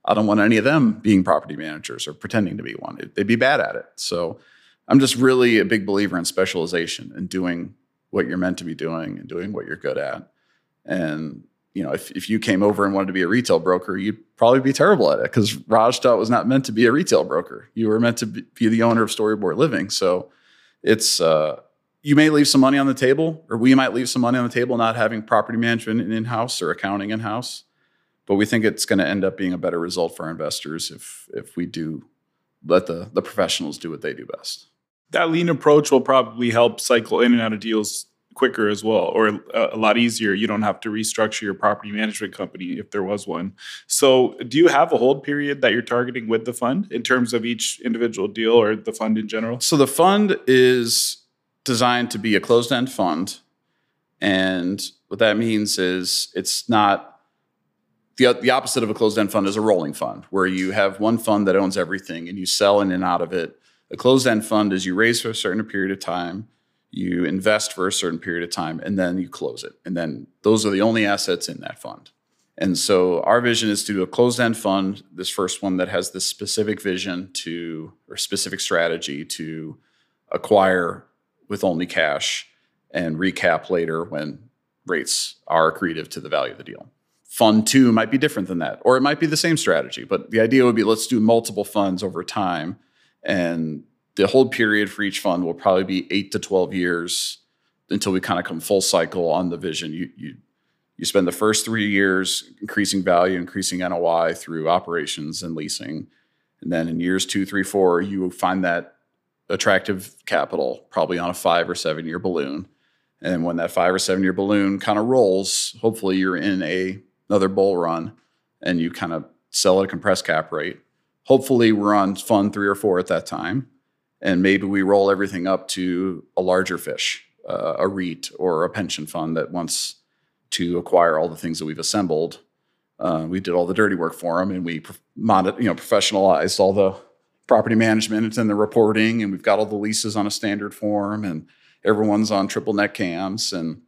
I 0.05 0.13
don't 0.13 0.27
want 0.27 0.39
any 0.39 0.57
of 0.57 0.63
them 0.63 0.93
being 0.93 1.23
property 1.23 1.57
managers 1.57 2.07
or 2.07 2.13
pretending 2.13 2.57
to 2.57 2.63
be 2.63 2.73
one. 2.73 3.11
They'd 3.15 3.27
be 3.27 3.35
bad 3.35 3.59
at 3.59 3.75
it. 3.75 3.85
So 3.95 4.39
I'm 4.87 4.99
just 4.99 5.15
really 5.15 5.59
a 5.59 5.65
big 5.65 5.85
believer 5.85 6.17
in 6.17 6.23
specialization 6.23 7.11
and 7.15 7.27
doing 7.27 7.75
what 8.11 8.25
you're 8.25 8.37
meant 8.37 8.57
to 8.59 8.63
be 8.63 8.73
doing 8.73 9.17
and 9.17 9.27
doing 9.27 9.51
what 9.51 9.65
you're 9.65 9.75
good 9.75 9.97
at. 9.97 10.31
And 10.85 11.43
you 11.73 11.83
know, 11.83 11.91
if, 11.91 12.09
if 12.11 12.27
you 12.27 12.39
came 12.39 12.63
over 12.63 12.85
and 12.85 12.95
wanted 12.95 13.07
to 13.07 13.13
be 13.13 13.21
a 13.21 13.27
retail 13.27 13.59
broker, 13.59 13.97
you'd 13.97 14.17
probably 14.35 14.61
be 14.61 14.73
terrible 14.73 15.11
at 15.11 15.19
it 15.19 15.23
because 15.23 15.55
Raj 15.67 16.03
was 16.03 16.27
not 16.27 16.47
meant 16.47 16.65
to 16.65 16.71
be 16.71 16.87
a 16.87 16.91
retail 16.91 17.23
broker. 17.23 17.69
You 17.75 17.89
were 17.89 17.99
meant 17.99 18.17
to 18.17 18.25
be 18.25 18.67
the 18.67 18.81
owner 18.81 19.03
of 19.03 19.09
Storyboard 19.09 19.57
Living. 19.57 19.91
So 19.91 20.31
it's, 20.81 21.21
uh, 21.21 21.59
you 22.07 22.15
may 22.15 22.29
leave 22.29 22.47
some 22.47 22.61
money 22.61 22.77
on 22.77 22.87
the 22.87 22.93
table, 22.93 23.43
or 23.49 23.57
we 23.57 23.75
might 23.75 23.93
leave 23.93 24.07
some 24.07 24.21
money 24.21 24.37
on 24.37 24.47
the 24.47 24.53
table 24.53 24.77
not 24.77 24.95
having 24.95 25.21
property 25.21 25.57
management 25.57 25.99
in 25.99 26.23
house 26.23 26.61
or 26.61 26.71
accounting 26.71 27.09
in 27.09 27.19
house. 27.19 27.65
But 28.25 28.35
we 28.35 28.45
think 28.45 28.63
it's 28.63 28.85
going 28.85 28.99
to 28.99 29.05
end 29.05 29.25
up 29.25 29.35
being 29.35 29.51
a 29.51 29.57
better 29.57 29.77
result 29.77 30.15
for 30.15 30.23
our 30.23 30.31
investors 30.31 30.89
if 30.89 31.27
if 31.33 31.57
we 31.57 31.65
do 31.65 32.05
let 32.65 32.85
the 32.85 33.09
the 33.11 33.21
professionals 33.21 33.77
do 33.77 33.89
what 33.89 34.03
they 34.03 34.13
do 34.13 34.25
best. 34.25 34.67
That 35.09 35.31
lean 35.31 35.49
approach 35.49 35.91
will 35.91 35.99
probably 35.99 36.49
help 36.49 36.79
cycle 36.79 37.19
in 37.19 37.33
and 37.33 37.41
out 37.41 37.51
of 37.51 37.59
deals 37.59 38.05
quicker 38.35 38.69
as 38.69 38.85
well, 38.85 39.11
or 39.13 39.27
a, 39.27 39.41
a, 39.73 39.77
lot 39.77 39.97
easier. 39.97 40.33
You 40.33 40.47
don't 40.47 40.61
have 40.61 40.79
to 40.81 40.89
restructure 40.89 41.41
your 41.41 41.55
property 41.55 41.91
management 41.91 42.33
company 42.33 42.77
if 42.77 42.91
there 42.91 43.03
was 43.03 43.27
one. 43.27 43.53
So, 43.87 44.37
do 44.47 44.57
you 44.57 44.67
have 44.67 44.93
a 44.93 44.97
hold 44.97 45.23
period 45.23 45.59
that 45.61 45.73
you're 45.73 45.81
targeting 45.81 46.29
with 46.29 46.45
the 46.45 46.53
fund 46.53 46.89
in 46.89 47.03
terms 47.03 47.33
of 47.33 47.43
each 47.43 47.81
individual 47.83 48.29
deal 48.29 48.53
or 48.53 48.77
the 48.77 48.93
fund 48.93 49.17
in 49.17 49.27
general? 49.27 49.59
So, 49.59 49.75
the 49.75 49.87
fund 49.87 50.37
is 50.47 51.17
designed 51.67 52.09
to 52.11 52.17
be 52.17 52.35
a 52.35 52.39
closed 52.39 52.71
end 52.71 52.91
fund. 52.91 53.39
And 54.19 54.81
what 55.07 55.19
that 55.19 55.37
means 55.37 55.77
is 55.77 56.31
it's 56.33 56.67
not 56.67 57.19
the, 58.17 58.33
the 58.33 58.49
opposite 58.49 58.81
of 58.81 58.89
a 58.89 58.95
closed 58.95 59.19
end 59.19 59.31
fund 59.31 59.45
is 59.45 59.55
a 59.55 59.61
rolling 59.61 59.93
fund 59.93 60.25
where 60.31 60.47
you 60.47 60.71
have 60.71 60.99
one 60.99 61.19
fund 61.19 61.47
that 61.47 61.55
owns 61.55 61.77
everything 61.77 62.27
and 62.27 62.39
you 62.39 62.47
sell 62.47 62.81
in 62.81 62.91
and 62.91 63.03
out 63.03 63.21
of 63.21 63.31
it. 63.31 63.59
A 63.91 63.95
closed 63.95 64.25
end 64.25 64.43
fund 64.43 64.73
is 64.73 64.87
you 64.87 64.95
raise 64.95 65.21
for 65.21 65.29
a 65.29 65.35
certain 65.35 65.63
period 65.63 65.91
of 65.91 65.99
time 65.99 66.47
you 66.91 67.25
invest 67.25 67.73
for 67.73 67.87
a 67.87 67.91
certain 67.91 68.19
period 68.19 68.43
of 68.43 68.49
time, 68.49 68.79
and 68.83 68.97
then 68.97 69.17
you 69.17 69.29
close 69.29 69.63
it. 69.63 69.73
And 69.85 69.95
then 69.95 70.27
those 70.43 70.65
are 70.65 70.69
the 70.69 70.81
only 70.81 71.05
assets 71.05 71.49
in 71.49 71.59
that 71.61 71.81
fund. 71.81 72.11
And 72.57 72.77
so 72.77 73.21
our 73.21 73.39
vision 73.39 73.69
is 73.69 73.83
to 73.83 73.93
do 73.93 74.01
a 74.01 74.07
closed 74.07 74.39
end 74.39 74.57
fund, 74.57 75.03
this 75.11 75.29
first 75.29 75.61
one 75.61 75.77
that 75.77 75.89
has 75.89 76.11
this 76.11 76.25
specific 76.25 76.81
vision 76.81 77.29
to 77.33 77.93
or 78.09 78.17
specific 78.17 78.59
strategy 78.59 79.23
to 79.25 79.77
acquire 80.31 81.05
with 81.47 81.63
only 81.63 81.85
cash 81.85 82.47
and 82.91 83.17
recap 83.17 83.69
later 83.69 84.03
when 84.03 84.49
rates 84.85 85.35
are 85.47 85.71
accretive 85.71 86.07
to 86.09 86.19
the 86.19 86.29
value 86.29 86.51
of 86.51 86.57
the 86.57 86.63
deal. 86.63 86.87
Fund 87.23 87.67
two 87.67 87.91
might 87.91 88.09
be 88.09 88.17
different 88.17 88.47
than 88.47 88.59
that, 88.59 88.81
or 88.83 88.97
it 88.97 89.01
might 89.01 89.19
be 89.19 89.27
the 89.27 89.37
same 89.37 89.57
strategy, 89.57 90.03
but 90.03 90.31
the 90.31 90.39
idea 90.39 90.65
would 90.65 90.75
be 90.75 90.83
let's 90.83 91.07
do 91.07 91.19
multiple 91.19 91.65
funds 91.65 92.01
over 92.01 92.23
time 92.23 92.77
and 93.23 93.83
the 94.15 94.27
hold 94.27 94.51
period 94.51 94.89
for 94.89 95.03
each 95.03 95.19
fund 95.19 95.45
will 95.45 95.53
probably 95.53 95.83
be 95.83 96.07
eight 96.11 96.31
to 96.31 96.39
12 96.39 96.73
years 96.73 97.39
until 97.89 98.11
we 98.11 98.19
kind 98.19 98.39
of 98.39 98.45
come 98.45 98.59
full 98.59 98.81
cycle 98.81 99.29
on 99.29 99.49
the 99.49 99.57
vision. 99.57 99.93
You, 99.93 100.09
you, 100.17 100.35
you 100.97 101.05
spend 101.05 101.27
the 101.27 101.31
first 101.31 101.63
three 101.63 101.87
years 101.87 102.49
increasing 102.59 103.03
value, 103.03 103.37
increasing 103.37 103.79
NOI 103.79 104.33
through 104.33 104.69
operations 104.69 105.43
and 105.43 105.55
leasing. 105.55 106.07
And 106.61 106.71
then 106.71 106.87
in 106.87 106.99
years 106.99 107.25
two, 107.25 107.45
three, 107.45 107.63
four, 107.63 108.01
you 108.01 108.29
find 108.31 108.63
that 108.65 108.95
attractive 109.49 110.15
capital, 110.25 110.85
probably 110.89 111.17
on 111.17 111.29
a 111.29 111.33
five 111.33 111.69
or 111.69 111.75
seven 111.75 112.05
year 112.05 112.19
balloon. 112.19 112.67
And 113.21 113.43
when 113.43 113.55
that 113.57 113.71
five 113.71 113.93
or 113.93 113.99
seven 113.99 114.23
year 114.23 114.33
balloon 114.33 114.79
kind 114.79 114.99
of 114.99 115.05
rolls, 115.05 115.75
hopefully 115.81 116.17
you're 116.17 116.37
in 116.37 116.61
a 116.63 116.99
another 117.29 117.47
bull 117.49 117.77
run 117.77 118.13
and 118.61 118.79
you 118.79 118.91
kind 118.91 119.13
of 119.13 119.25
sell 119.49 119.79
at 119.79 119.85
a 119.85 119.87
compressed 119.87 120.25
cap 120.25 120.51
rate. 120.51 120.79
Hopefully 121.25 121.71
we're 121.71 121.95
on 121.95 122.15
fund 122.15 122.53
three 122.53 122.67
or 122.67 122.75
four 122.75 122.99
at 122.99 123.07
that 123.07 123.25
time 123.25 123.67
and 124.21 124.41
maybe 124.41 124.65
we 124.65 124.81
roll 124.81 125.11
everything 125.11 125.47
up 125.47 125.67
to 125.69 126.25
a 126.37 126.41
larger 126.41 126.77
fish, 126.77 127.25
uh, 127.47 127.75
a 127.77 127.87
REIT 127.87 128.29
or 128.39 128.63
a 128.63 128.69
pension 128.69 129.05
fund 129.05 129.35
that 129.37 129.51
wants 129.51 129.95
to 130.51 130.77
acquire 130.77 131.19
all 131.19 131.29
the 131.29 131.35
things 131.35 131.59
that 131.59 131.65
we've 131.65 131.79
assembled 131.79 132.39
Uh, 132.99 133.27
we 133.29 133.39
did 133.39 133.53
all 133.53 133.67
the 133.67 133.73
dirty 133.75 133.95
work 133.95 134.13
for 134.13 134.39
them, 134.39 134.49
and 134.51 134.65
we 134.65 134.75
you 134.75 135.65
know 135.65 135.75
professionalized 135.75 136.59
all 136.59 136.73
the 136.73 136.95
property 137.47 137.75
management 137.75 138.25
and 138.25 138.33
then 138.33 138.47
the 138.47 138.55
reporting, 138.55 139.23
and 139.23 139.31
we've 139.31 139.41
got 139.41 139.57
all 139.57 139.65
the 139.65 139.75
leases 139.75 140.15
on 140.15 140.27
a 140.27 140.31
standard 140.31 140.75
form, 140.75 141.23
and 141.23 141.47
everyone's 141.83 142.29
on 142.29 142.47
triple 142.47 142.73
net 142.73 142.93
cams, 142.93 143.53
and 143.53 143.81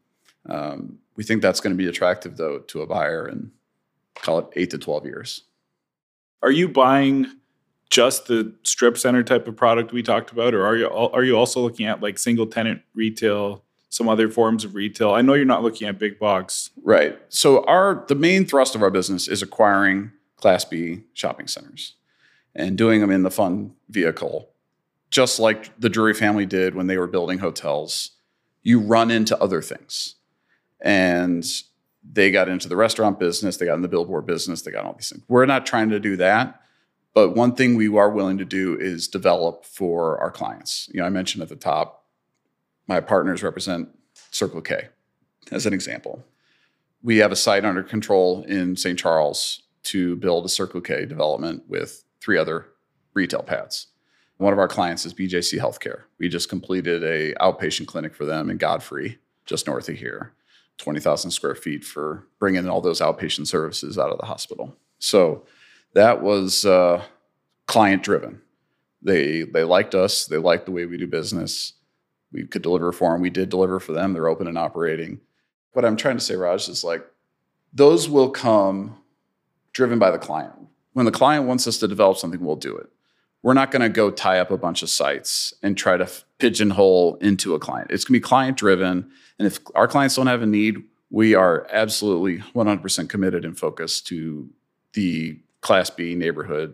um, 0.48 0.98
we 1.16 1.24
think 1.24 1.42
that's 1.42 1.60
going 1.60 1.74
to 1.74 1.78
be 1.78 1.88
attractive 1.88 2.38
though 2.38 2.60
to 2.60 2.82
a 2.82 2.88
buyer 2.88 3.26
and 3.26 3.52
call 4.16 4.40
it 4.40 4.48
eight 4.56 4.70
to 4.72 4.78
twelve 4.78 5.06
years. 5.06 5.44
Are 6.42 6.52
you 6.52 6.70
buying 6.70 7.28
just 7.90 8.28
the 8.28 8.56
strip 8.64 8.98
center 8.98 9.24
type 9.24 9.48
of 9.48 9.56
product 9.56 9.92
we 9.92 10.02
talked 10.02 10.32
about, 10.32 10.54
or 10.54 10.66
are 10.66 10.78
you 10.78 10.90
are 10.90 11.24
you 11.24 11.38
also 11.38 11.60
looking 11.60 11.86
at 11.86 12.02
like 12.02 12.18
single 12.18 12.48
tenant 12.48 12.82
retail, 12.96 13.64
some 13.90 14.08
other 14.08 14.30
forms 14.30 14.64
of 14.64 14.76
retail? 14.76 15.12
I 15.12 15.22
know 15.22 15.34
you're 15.34 15.46
not 15.46 15.64
looking 15.64 15.88
at 15.88 16.00
big 16.00 16.18
box. 16.18 16.70
Right. 16.82 17.20
So 17.28 17.66
our 17.66 18.06
the 18.08 18.16
main 18.16 18.46
thrust 18.46 18.76
of 18.76 18.82
our 18.82 18.92
business 18.92 19.28
is 19.28 19.42
acquiring 19.42 20.12
Class 20.38 20.64
B 20.64 21.02
shopping 21.14 21.48
centers 21.48 21.96
and 22.56 22.78
doing 22.78 23.02
them 23.02 23.12
in 23.12 23.24
the 23.24 23.32
fund 23.32 23.74
vehicle, 23.90 24.50
just 25.10 25.40
like 25.40 25.80
the 25.80 25.90
Drury 25.90 26.14
family 26.14 26.46
did 26.46 26.76
when 26.76 26.88
they 26.88 26.98
were 26.98 27.08
building 27.08 27.40
hotels. 27.40 28.12
You 28.62 28.80
run 28.80 29.12
into 29.12 29.38
other 29.42 29.62
things, 29.62 30.16
and 30.82 31.46
they 32.04 32.32
got 32.32 32.50
into 32.50 32.68
the 32.68 32.76
restaurant 32.76 33.20
business, 33.20 33.58
they 33.58 33.66
got 33.66 33.76
in 33.76 33.82
the 33.82 33.88
billboard 33.88 34.26
business, 34.26 34.62
they 34.62 34.72
got 34.72 34.86
all 34.86 34.94
these 34.94 35.10
things. 35.10 35.24
We're 35.28 35.46
not 35.46 35.66
trying 35.66 35.90
to 35.90 36.00
do 36.00 36.16
that. 36.18 36.62
But 37.14 37.36
one 37.36 37.56
thing 37.56 37.76
we 37.76 37.88
are 37.98 38.10
willing 38.10 38.38
to 38.38 38.46
do 38.46 38.78
is 38.80 39.08
develop 39.08 39.66
for 39.66 40.20
our 40.20 40.32
clients. 40.32 40.90
You 40.94 41.00
know, 41.00 41.06
I 41.06 41.10
mentioned 41.10 41.42
at 41.42 41.50
the 41.50 41.56
top, 41.56 42.06
my 42.88 43.02
partners 43.02 43.44
represent 43.44 43.90
Circle 44.32 44.62
K 44.62 44.90
as 45.52 45.66
an 45.66 45.74
example. 45.74 46.24
We 47.02 47.18
have 47.18 47.32
a 47.32 47.36
site 47.36 47.66
under 47.66 47.84
control 47.84 48.44
in 48.44 48.76
St. 48.76 48.98
Charles 48.98 49.64
to 49.84 50.16
build 50.18 50.46
a 50.46 50.50
Circle 50.50 50.82
K 50.82 51.06
development 51.06 51.64
with 51.68 52.04
three 52.22 52.38
other 52.38 52.68
retail 53.14 53.44
pads. 53.44 53.88
One 54.38 54.54
of 54.54 54.60
our 54.60 54.68
clients 54.68 55.06
is 55.06 55.14
BJC 55.14 55.60
Healthcare. 55.60 56.04
We 56.18 56.30
just 56.30 56.48
completed 56.50 57.04
a 57.04 57.34
outpatient 57.36 57.88
clinic 57.88 58.16
for 58.16 58.26
them 58.26 58.50
in 58.50 58.58
Godfrey, 58.58 59.20
just 59.46 59.68
north 59.68 59.90
of 59.90 59.96
here. 59.96 60.34
20,000 60.78 61.32
square 61.32 61.56
feet 61.56 61.84
for 61.84 62.26
bringing 62.40 62.70
all 62.70 62.80
those 62.80 63.02
outpatient 63.02 63.48
services 63.48 63.98
out 63.98 64.12
of 64.12 64.18
the 64.18 64.26
hospital. 64.26 64.76
So 64.98 65.46
that 65.94 66.22
was 66.22 66.66
uh, 66.66 67.04
client 67.68 68.02
driven. 68.02 68.42
They 69.02 69.44
they 69.44 69.64
liked 69.64 69.96
us. 69.96 70.26
They 70.26 70.38
liked 70.38 70.66
the 70.66 70.72
way 70.72 70.86
we 70.86 70.98
do 70.98 71.08
business. 71.08 71.74
We 72.32 72.46
could 72.46 72.62
deliver 72.62 72.92
for 72.92 73.12
them. 73.12 73.22
We 73.22 73.30
did 73.30 73.50
deliver 73.50 73.80
for 73.80 73.92
them. 73.92 74.14
They're 74.14 74.28
open 74.28 74.48
and 74.48 74.58
operating. 74.58 75.20
What 75.74 75.86
I'm 75.86 75.96
trying 75.98 76.18
to 76.18 76.24
say, 76.24 76.36
Raj, 76.36 76.68
is 76.68 76.84
like 76.84 77.06
those 77.74 78.10
will 78.10 78.30
come 78.30 78.98
driven 79.74 80.00
by 80.00 80.12
the 80.12 80.18
client. 80.18 80.54
When 80.94 81.06
the 81.06 81.12
client 81.12 81.46
wants 81.46 81.68
us 81.68 81.78
to 81.80 81.88
develop 81.88 82.18
something, 82.18 82.44
we'll 82.44 82.56
do 82.56 82.76
it. 82.76 82.90
We're 83.42 83.54
not 83.54 83.72
going 83.72 83.82
to 83.82 83.90
go 83.90 84.12
tie 84.12 84.40
up 84.40 84.52
a 84.52 84.58
bunch 84.58 84.84
of 84.84 84.90
sites 84.90 85.54
and 85.64 85.78
try 85.78 85.98
to 85.98 86.10
pigeonhole 86.40 87.16
into 87.22 87.56
a 87.56 87.60
client. 87.60 87.92
It's 87.92 88.04
going 88.04 88.16
to 88.16 88.20
be 88.20 88.28
client 88.28 88.58
driven. 88.58 89.10
And 89.38 89.48
if 89.48 89.60
our 89.76 89.88
clients 89.88 90.16
don't 90.16 90.28
have 90.28 90.42
a 90.42 90.46
need, 90.46 90.84
we 91.10 91.36
are 91.36 91.66
absolutely 91.72 92.40
100% 92.54 93.10
committed 93.10 93.46
and 93.46 93.58
focused 93.58 94.08
to 94.08 94.50
the 94.94 95.40
Class 95.62 95.90
B 95.90 96.16
neighborhood 96.16 96.74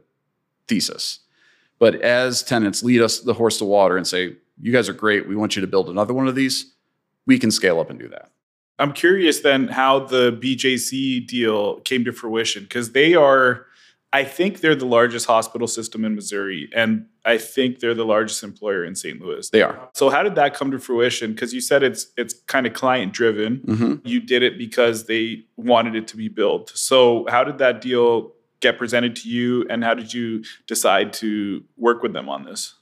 thesis. 0.68 1.20
But 1.80 1.95
as 2.01 2.43
tenants 2.43 2.84
lead 2.84 3.01
us 3.01 3.20
the 3.20 3.34
horse 3.34 3.57
to 3.59 3.66
water 3.66 3.97
and 3.97 4.07
say, 4.07 4.36
you 4.59 4.72
guys 4.72 4.88
are 4.89 4.93
great, 4.93 5.28
we 5.28 5.36
want 5.36 5.55
you 5.55 5.61
to 5.61 5.68
build 5.68 5.89
another 5.89 6.13
one 6.13 6.28
of 6.28 6.36
these, 6.36 6.74
we 7.26 7.38
can 7.38 7.51
scale 7.51 7.80
up 7.80 7.89
and 7.89 7.99
do 7.99 8.07
that. 8.07 8.32
I'm 8.78 8.93
curious 8.93 9.39
then 9.39 9.68
how 9.68 9.99
the 9.99 10.32
BJC 10.32 11.28
deal 11.28 11.80
came 11.82 12.03
to 12.05 12.11
fruition 12.11 12.63
because 12.63 12.91
they 12.91 13.13
are, 13.16 13.66
I 14.16 14.24
think 14.24 14.61
they're 14.61 14.76
the 14.76 14.86
largest 14.86 15.26
hospital 15.26 15.68
system 15.68 16.05
in 16.05 16.16
Missouri, 16.16 16.70
and 16.74 17.07
I 17.26 17.38
think 17.38 17.82
they're 17.82 17.93
the 17.93 18.05
largest 18.05 18.43
employer 18.43 18.86
in 18.86 18.95
St. 18.95 19.20
Louis. 19.20 19.49
They 19.49 19.61
are. 19.61 19.89
So 19.93 20.09
how 20.09 20.24
did 20.24 20.36
that 20.36 20.53
come 20.53 20.72
to 20.72 20.80
fruition? 20.80 21.34
Because 21.34 21.53
you 21.53 21.59
said 21.59 21.84
it's 21.84 22.07
it's 22.16 22.34
kind 22.47 22.66
of 22.66 22.72
client 22.72 23.11
driven. 23.11 23.57
Mm-hmm. 23.57 24.07
You 24.07 24.22
did 24.22 24.41
it 24.41 24.57
because 24.57 25.07
they 25.07 25.43
wanted 25.57 25.95
it 25.95 26.07
to 26.07 26.16
be 26.16 26.30
built. 26.30 26.72
So 26.76 27.26
how 27.28 27.43
did 27.43 27.57
that 27.57 27.82
deal 27.82 28.32
get 28.61 28.78
presented 28.78 29.18
to 29.18 29.30
you, 29.30 29.68
and 29.70 29.84
how 29.84 29.93
did 29.93 30.13
you 30.13 30.45
decide 30.66 31.11
to 31.16 31.66
work 31.76 32.01
with 32.01 32.13
them 32.13 32.30
on 32.30 32.45
this? 32.45 32.74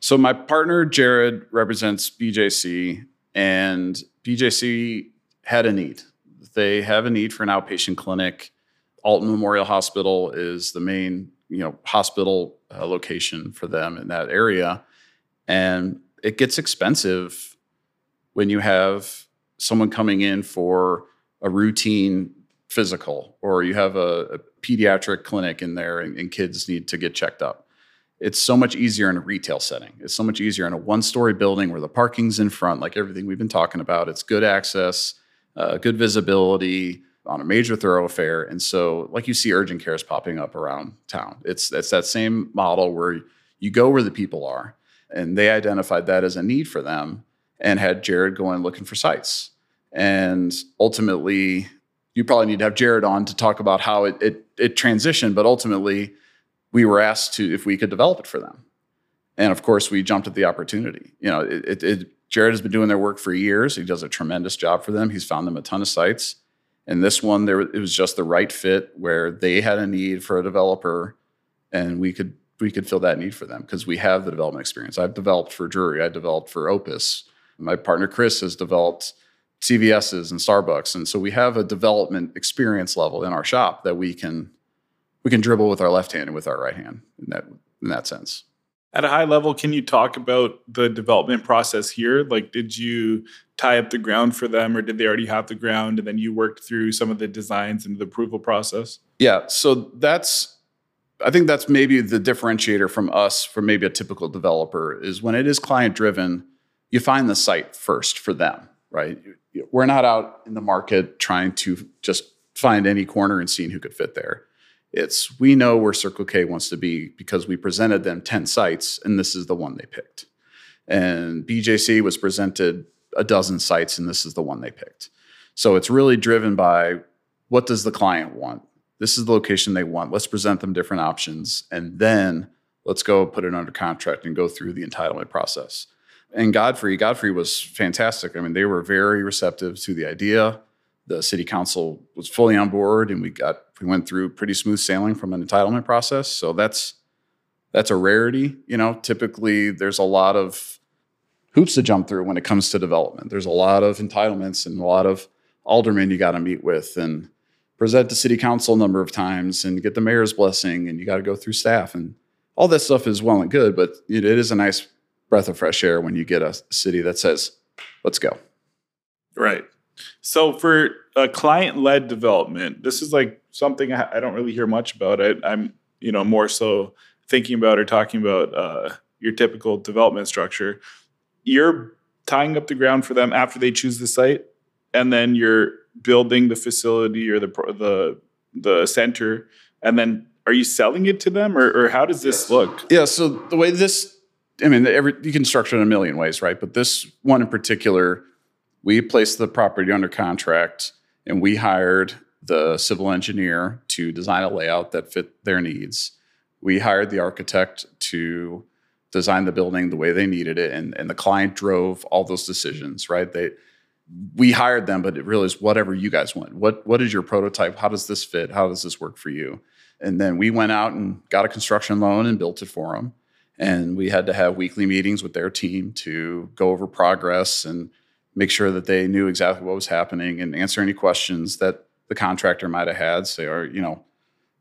So 0.00 0.16
my 0.16 0.32
partner 0.32 0.86
Jared 0.86 1.42
represents 1.50 2.08
BJC, 2.08 3.04
and 3.34 4.02
BJC 4.24 5.10
had 5.44 5.66
a 5.66 5.72
need. 5.72 6.00
They 6.54 6.80
have 6.80 7.04
a 7.04 7.10
need 7.10 7.34
for 7.34 7.42
an 7.42 7.50
outpatient 7.50 7.98
clinic. 7.98 8.52
Alton 9.02 9.30
Memorial 9.30 9.64
Hospital 9.64 10.30
is 10.30 10.72
the 10.72 10.80
main, 10.80 11.30
you 11.48 11.58
know, 11.58 11.78
hospital 11.84 12.58
uh, 12.74 12.86
location 12.86 13.52
for 13.52 13.66
them 13.66 13.98
in 13.98 14.08
that 14.08 14.28
area, 14.28 14.82
and 15.48 16.00
it 16.22 16.38
gets 16.38 16.58
expensive 16.58 17.56
when 18.32 18.48
you 18.48 18.60
have 18.60 19.26
someone 19.58 19.90
coming 19.90 20.20
in 20.20 20.42
for 20.42 21.04
a 21.42 21.50
routine 21.50 22.30
physical 22.68 23.36
or 23.42 23.62
you 23.62 23.74
have 23.74 23.96
a, 23.96 24.26
a 24.32 24.38
pediatric 24.62 25.24
clinic 25.24 25.60
in 25.60 25.74
there 25.74 26.00
and, 26.00 26.18
and, 26.18 26.30
kids 26.30 26.68
need 26.68 26.88
to 26.88 26.96
get 26.96 27.14
checked 27.14 27.42
up. 27.42 27.66
It's 28.18 28.38
so 28.38 28.56
much 28.56 28.74
easier 28.74 29.10
in 29.10 29.16
a 29.16 29.20
retail 29.20 29.60
setting. 29.60 29.92
It's 30.00 30.14
so 30.14 30.22
much 30.22 30.40
easier 30.40 30.66
in 30.66 30.72
a 30.72 30.76
one 30.76 31.02
story 31.02 31.34
building 31.34 31.70
where 31.70 31.80
the 31.80 31.88
parking's 31.88 32.40
in 32.40 32.48
front, 32.48 32.80
like 32.80 32.96
everything 32.96 33.26
we've 33.26 33.38
been 33.38 33.48
talking 33.48 33.80
about. 33.80 34.08
It's 34.08 34.22
good 34.22 34.44
access, 34.44 35.14
uh, 35.56 35.76
good 35.76 35.98
visibility 35.98 37.02
on 37.26 37.40
a 37.40 37.44
major 37.44 37.76
thoroughfare. 37.76 38.42
And 38.42 38.60
so, 38.60 39.08
like 39.12 39.28
you 39.28 39.34
see 39.34 39.52
urgent 39.52 39.82
cares 39.82 40.02
popping 40.02 40.38
up 40.38 40.54
around 40.54 40.94
town. 41.08 41.36
It's, 41.44 41.72
it's 41.72 41.90
that 41.90 42.04
same 42.04 42.50
model 42.52 42.92
where 42.92 43.20
you 43.58 43.70
go 43.70 43.88
where 43.88 44.02
the 44.02 44.10
people 44.10 44.46
are. 44.46 44.74
And 45.10 45.36
they 45.36 45.50
identified 45.50 46.06
that 46.06 46.24
as 46.24 46.36
a 46.36 46.42
need 46.42 46.64
for 46.64 46.82
them 46.82 47.24
and 47.60 47.78
had 47.78 48.02
Jared 48.02 48.36
going 48.36 48.62
looking 48.62 48.84
for 48.84 48.94
sites. 48.94 49.50
And 49.92 50.52
ultimately, 50.80 51.68
you 52.14 52.24
probably 52.24 52.46
need 52.46 52.58
to 52.58 52.64
have 52.64 52.74
Jared 52.74 53.04
on 53.04 53.24
to 53.26 53.36
talk 53.36 53.60
about 53.60 53.80
how 53.80 54.04
it, 54.04 54.16
it, 54.20 54.46
it 54.58 54.76
transitioned, 54.76 55.34
but 55.34 55.46
ultimately 55.46 56.14
we 56.72 56.84
were 56.84 57.00
asked 57.00 57.34
to 57.34 57.54
if 57.54 57.66
we 57.66 57.76
could 57.76 57.90
develop 57.90 58.20
it 58.20 58.26
for 58.26 58.38
them. 58.38 58.64
And 59.36 59.52
of 59.52 59.62
course, 59.62 59.90
we 59.90 60.02
jumped 60.02 60.26
at 60.26 60.34
the 60.34 60.44
opportunity. 60.44 61.12
You 61.20 61.30
know, 61.30 61.40
it, 61.40 61.82
it, 61.82 62.08
Jared 62.28 62.52
has 62.52 62.62
been 62.62 62.72
doing 62.72 62.88
their 62.88 62.98
work 62.98 63.18
for 63.18 63.32
years. 63.32 63.76
He 63.76 63.84
does 63.84 64.02
a 64.02 64.08
tremendous 64.08 64.56
job 64.56 64.82
for 64.82 64.92
them. 64.92 65.10
He's 65.10 65.24
found 65.24 65.46
them 65.46 65.56
a 65.56 65.62
ton 65.62 65.82
of 65.82 65.88
sites. 65.88 66.36
And 66.86 67.02
this 67.02 67.22
one, 67.22 67.44
there 67.44 67.60
it 67.60 67.78
was 67.78 67.94
just 67.94 68.16
the 68.16 68.24
right 68.24 68.50
fit 68.50 68.90
where 68.96 69.30
they 69.30 69.60
had 69.60 69.78
a 69.78 69.86
need 69.86 70.24
for 70.24 70.38
a 70.38 70.42
developer, 70.42 71.16
and 71.70 72.00
we 72.00 72.12
could 72.12 72.34
we 72.60 72.70
could 72.70 72.88
fill 72.88 73.00
that 73.00 73.18
need 73.18 73.34
for 73.34 73.46
them 73.46 73.62
because 73.62 73.86
we 73.86 73.96
have 73.98 74.24
the 74.24 74.30
development 74.30 74.62
experience. 74.62 74.98
I've 74.98 75.14
developed 75.14 75.52
for 75.52 75.68
Drury. 75.68 76.02
I 76.02 76.08
developed 76.08 76.48
for 76.48 76.68
Opus. 76.68 77.24
My 77.58 77.76
partner 77.76 78.08
Chris 78.08 78.40
has 78.40 78.56
developed 78.56 79.14
CVS's 79.62 80.32
and 80.32 80.40
Starbucks. 80.40 80.94
And 80.94 81.06
so 81.06 81.18
we 81.18 81.30
have 81.30 81.56
a 81.56 81.64
development 81.64 82.36
experience 82.36 82.96
level 82.96 83.24
in 83.24 83.32
our 83.32 83.44
shop 83.44 83.84
that 83.84 83.96
we 83.96 84.12
can 84.12 84.50
we 85.22 85.30
can 85.30 85.40
dribble 85.40 85.68
with 85.68 85.80
our 85.80 85.90
left 85.90 86.12
hand 86.12 86.24
and 86.24 86.34
with 86.34 86.48
our 86.48 86.60
right 86.60 86.74
hand 86.74 87.02
in 87.18 87.26
that 87.28 87.44
in 87.80 87.88
that 87.88 88.06
sense. 88.06 88.44
At 88.94 89.04
a 89.04 89.08
high 89.08 89.24
level, 89.24 89.54
can 89.54 89.72
you 89.72 89.80
talk 89.80 90.16
about 90.16 90.60
the 90.68 90.88
development 90.88 91.44
process 91.44 91.88
here? 91.88 92.24
Like, 92.24 92.52
did 92.52 92.76
you 92.76 93.24
tie 93.62 93.78
up 93.78 93.90
the 93.90 93.98
ground 93.98 94.34
for 94.36 94.48
them, 94.48 94.76
or 94.76 94.82
did 94.82 94.98
they 94.98 95.06
already 95.06 95.26
have 95.26 95.46
the 95.46 95.54
ground, 95.54 95.98
and 95.98 96.08
then 96.08 96.18
you 96.18 96.34
worked 96.34 96.64
through 96.64 96.90
some 96.90 97.10
of 97.10 97.18
the 97.18 97.28
designs 97.28 97.86
and 97.86 97.98
the 97.98 98.04
approval 98.04 98.38
process? 98.38 98.98
Yeah, 99.18 99.46
so 99.46 99.92
that's 99.94 100.58
I 101.24 101.30
think 101.30 101.46
that's 101.46 101.68
maybe 101.68 102.00
the 102.00 102.18
differentiator 102.18 102.90
from 102.90 103.08
us 103.12 103.44
from 103.44 103.66
maybe 103.66 103.86
a 103.86 103.90
typical 103.90 104.28
developer 104.28 105.00
is 105.00 105.22
when 105.22 105.36
it 105.36 105.46
is 105.46 105.60
client 105.60 105.94
driven, 105.94 106.44
you 106.90 106.98
find 106.98 107.30
the 107.30 107.36
site 107.36 107.76
first 107.76 108.18
for 108.18 108.34
them, 108.34 108.68
right? 108.90 109.18
we're 109.70 109.84
not 109.84 110.02
out 110.02 110.40
in 110.46 110.54
the 110.54 110.62
market 110.62 111.18
trying 111.18 111.52
to 111.52 111.86
just 112.00 112.24
find 112.54 112.86
any 112.86 113.04
corner 113.04 113.38
and 113.38 113.50
seeing 113.50 113.68
who 113.68 113.78
could 113.78 113.94
fit 113.94 114.14
there. 114.14 114.44
It's 114.92 115.38
we 115.38 115.54
know 115.54 115.76
where 115.76 115.92
Circle 115.92 116.24
K 116.24 116.44
wants 116.44 116.70
to 116.70 116.76
be 116.76 117.08
because 117.18 117.46
we 117.46 117.56
presented 117.56 118.02
them 118.02 118.22
10 118.22 118.46
sites 118.46 118.98
and 119.04 119.18
this 119.18 119.34
is 119.34 119.46
the 119.46 119.54
one 119.54 119.76
they 119.76 119.84
picked. 119.84 120.24
And 120.88 121.46
BJC 121.46 122.00
was 122.00 122.16
presented 122.16 122.86
a 123.16 123.24
dozen 123.24 123.58
sites 123.58 123.98
and 123.98 124.08
this 124.08 124.24
is 124.24 124.34
the 124.34 124.42
one 124.42 124.60
they 124.60 124.70
picked. 124.70 125.10
So 125.54 125.76
it's 125.76 125.90
really 125.90 126.16
driven 126.16 126.56
by 126.56 127.00
what 127.48 127.66
does 127.66 127.84
the 127.84 127.90
client 127.90 128.34
want? 128.34 128.62
This 128.98 129.18
is 129.18 129.24
the 129.24 129.32
location 129.32 129.74
they 129.74 129.84
want. 129.84 130.12
Let's 130.12 130.26
present 130.26 130.60
them 130.60 130.72
different 130.72 131.02
options 131.02 131.64
and 131.70 131.98
then 131.98 132.48
let's 132.84 133.02
go 133.02 133.26
put 133.26 133.44
it 133.44 133.54
under 133.54 133.72
contract 133.72 134.24
and 134.24 134.34
go 134.34 134.48
through 134.48 134.72
the 134.72 134.84
entitlement 134.84 135.28
process 135.28 135.86
and 136.34 136.52
Godfrey, 136.52 136.96
Godfrey 136.96 137.30
was 137.30 137.60
fantastic. 137.60 138.36
I 138.36 138.40
mean, 138.40 138.54
they 138.54 138.64
were 138.64 138.82
very 138.82 139.22
receptive 139.22 139.78
to 139.80 139.94
the 139.94 140.06
idea. 140.06 140.60
The 141.06 141.22
city 141.22 141.44
council 141.44 142.02
was 142.14 142.28
fully 142.28 142.56
on 142.56 142.70
board, 142.70 143.10
and 143.10 143.20
we 143.20 143.30
got 143.30 143.58
we 143.80 143.86
went 143.86 144.08
through 144.08 144.30
pretty 144.30 144.54
smooth 144.54 144.78
sailing 144.78 145.14
from 145.14 145.32
an 145.32 145.44
entitlement 145.44 145.84
process. 145.84 146.28
So 146.28 146.52
that's 146.52 146.94
that's 147.72 147.90
a 147.90 147.96
rarity. 147.96 148.56
You 148.66 148.76
know, 148.76 148.94
typically 148.94 149.70
there's 149.70 149.98
a 149.98 150.04
lot 150.04 150.36
of 150.36 150.78
hoops 151.52 151.74
to 151.74 151.82
jump 151.82 152.08
through 152.08 152.24
when 152.24 152.36
it 152.36 152.44
comes 152.44 152.70
to 152.70 152.78
development. 152.78 153.30
There's 153.30 153.46
a 153.46 153.50
lot 153.50 153.82
of 153.82 153.98
entitlements 153.98 154.66
and 154.66 154.80
a 154.80 154.84
lot 154.84 155.06
of 155.06 155.28
aldermen 155.64 156.10
you 156.10 156.18
got 156.18 156.32
to 156.32 156.40
meet 156.40 156.64
with, 156.64 156.96
and 156.96 157.28
present 157.82 158.08
to 158.08 158.14
city 158.14 158.36
council 158.36 158.74
a 158.74 158.78
number 158.78 159.00
of 159.00 159.10
times 159.10 159.64
and 159.64 159.82
get 159.82 159.96
the 159.96 160.00
mayor's 160.00 160.32
blessing 160.32 160.88
and 160.88 161.00
you 161.00 161.04
got 161.04 161.16
to 161.16 161.22
go 161.22 161.34
through 161.34 161.52
staff 161.52 161.96
and 161.96 162.14
all 162.54 162.68
that 162.68 162.78
stuff 162.78 163.08
is 163.08 163.20
well 163.20 163.42
and 163.42 163.50
good 163.50 163.74
but 163.74 163.90
it 164.08 164.24
is 164.24 164.52
a 164.52 164.54
nice 164.54 164.86
breath 165.28 165.48
of 165.48 165.58
fresh 165.58 165.82
air 165.82 166.00
when 166.00 166.14
you 166.14 166.24
get 166.24 166.42
a 166.42 166.54
city 166.70 167.00
that 167.00 167.18
says 167.18 167.56
let's 168.04 168.20
go. 168.20 168.38
Right. 169.34 169.64
So 170.20 170.52
for 170.52 170.90
a 171.16 171.28
client-led 171.28 172.06
development 172.06 172.84
this 172.84 173.02
is 173.02 173.12
like 173.12 173.42
something 173.50 173.92
i 173.92 174.20
don't 174.20 174.34
really 174.34 174.52
hear 174.52 174.68
much 174.68 174.94
about. 174.94 175.18
It 175.18 175.38
i'm 175.42 175.72
you 176.00 176.12
know 176.12 176.22
more 176.22 176.46
so 176.46 176.94
thinking 177.28 177.56
about 177.56 177.80
or 177.80 177.84
talking 177.84 178.20
about 178.20 178.54
uh, 178.54 178.94
your 179.18 179.32
typical 179.32 179.76
development 179.76 180.28
structure 180.28 180.80
you're 181.44 181.92
tying 182.26 182.56
up 182.56 182.66
the 182.66 182.74
ground 182.74 183.04
for 183.04 183.14
them 183.14 183.32
after 183.32 183.58
they 183.58 183.70
choose 183.70 183.98
the 183.98 184.06
site 184.06 184.44
and 184.94 185.12
then 185.12 185.34
you're 185.34 185.72
building 186.00 186.48
the 186.48 186.56
facility 186.56 187.28
or 187.30 187.38
the 187.38 187.46
the 187.46 188.20
the 188.54 188.86
center, 188.86 189.48
and 189.82 189.98
then 189.98 190.26
are 190.46 190.52
you 190.52 190.64
selling 190.64 191.06
it 191.06 191.20
to 191.20 191.30
them, 191.30 191.56
or, 191.56 191.70
or 191.70 191.88
how 191.88 192.04
does 192.04 192.22
this 192.22 192.50
look? 192.50 192.86
Yeah. 192.90 193.04
So 193.04 193.28
the 193.28 193.56
way 193.56 193.70
this, 193.70 194.16
I 194.62 194.68
mean, 194.68 194.86
every 194.86 195.14
you 195.22 195.32
can 195.32 195.44
structure 195.44 195.76
it 195.76 195.80
in 195.80 195.86
a 195.86 195.88
million 195.88 196.16
ways, 196.16 196.42
right? 196.42 196.58
But 196.58 196.74
this 196.74 197.06
one 197.22 197.42
in 197.42 197.48
particular, 197.48 198.24
we 198.82 199.00
placed 199.00 199.38
the 199.38 199.48
property 199.48 199.92
under 199.92 200.08
contract, 200.08 200.92
and 201.26 201.40
we 201.40 201.56
hired 201.56 202.14
the 202.42 202.76
civil 202.76 203.10
engineer 203.10 203.82
to 203.88 204.10
design 204.10 204.42
a 204.42 204.50
layout 204.50 204.92
that 204.92 205.12
fit 205.12 205.44
their 205.44 205.60
needs. 205.60 206.12
We 206.60 206.80
hired 206.80 207.10
the 207.10 207.20
architect 207.20 207.86
to 208.00 208.64
design 209.12 209.44
the 209.44 209.52
building 209.52 209.90
the 209.90 209.96
way 209.96 210.10
they 210.10 210.26
needed 210.26 210.58
it, 210.58 210.72
and, 210.72 210.96
and 210.98 211.08
the 211.08 211.14
client 211.14 211.54
drove 211.54 212.04
all 212.06 212.24
those 212.24 212.46
decisions, 212.46 213.08
right? 213.08 213.32
They 213.32 213.50
we 214.34 214.52
hired 214.52 214.86
them, 214.86 215.00
but 215.00 215.16
it 215.16 215.24
really 215.24 215.46
is 215.46 215.60
whatever 215.60 215.94
you 215.94 216.10
guys 216.10 216.34
want. 216.34 216.54
What 216.54 216.86
what 216.86 217.00
is 217.00 217.12
your 217.12 217.22
prototype? 217.22 217.78
How 217.78 217.88
does 217.88 218.06
this 218.06 218.24
fit? 218.24 218.50
How 218.50 218.68
does 218.68 218.82
this 218.82 219.00
work 219.00 219.16
for 219.16 219.30
you? 219.30 219.60
And 220.00 220.20
then 220.20 220.36
we 220.36 220.50
went 220.50 220.72
out 220.72 220.92
and 220.92 221.22
got 221.28 221.44
a 221.44 221.48
construction 221.48 222.00
loan 222.00 222.26
and 222.26 222.38
built 222.38 222.60
it 222.60 222.66
for 222.66 222.96
them. 222.96 223.14
And 223.58 223.96
we 223.96 224.10
had 224.10 224.26
to 224.26 224.32
have 224.32 224.56
weekly 224.56 224.86
meetings 224.86 225.22
with 225.22 225.34
their 225.34 225.48
team 225.48 225.92
to 225.92 226.50
go 226.56 226.70
over 226.70 226.86
progress 226.86 227.64
and 227.64 227.90
make 228.34 228.50
sure 228.50 228.72
that 228.72 228.86
they 228.86 229.06
knew 229.06 229.28
exactly 229.28 229.64
what 229.64 229.74
was 229.74 229.86
happening 229.86 230.40
and 230.40 230.56
answer 230.56 230.80
any 230.80 230.92
questions 230.92 231.58
that 231.58 231.84
the 232.08 232.14
contractor 232.14 232.68
might 232.68 232.88
have 232.88 232.96
had. 232.96 233.26
Say, 233.26 233.44
or 233.44 233.64
you 233.64 233.80
know, 233.80 234.04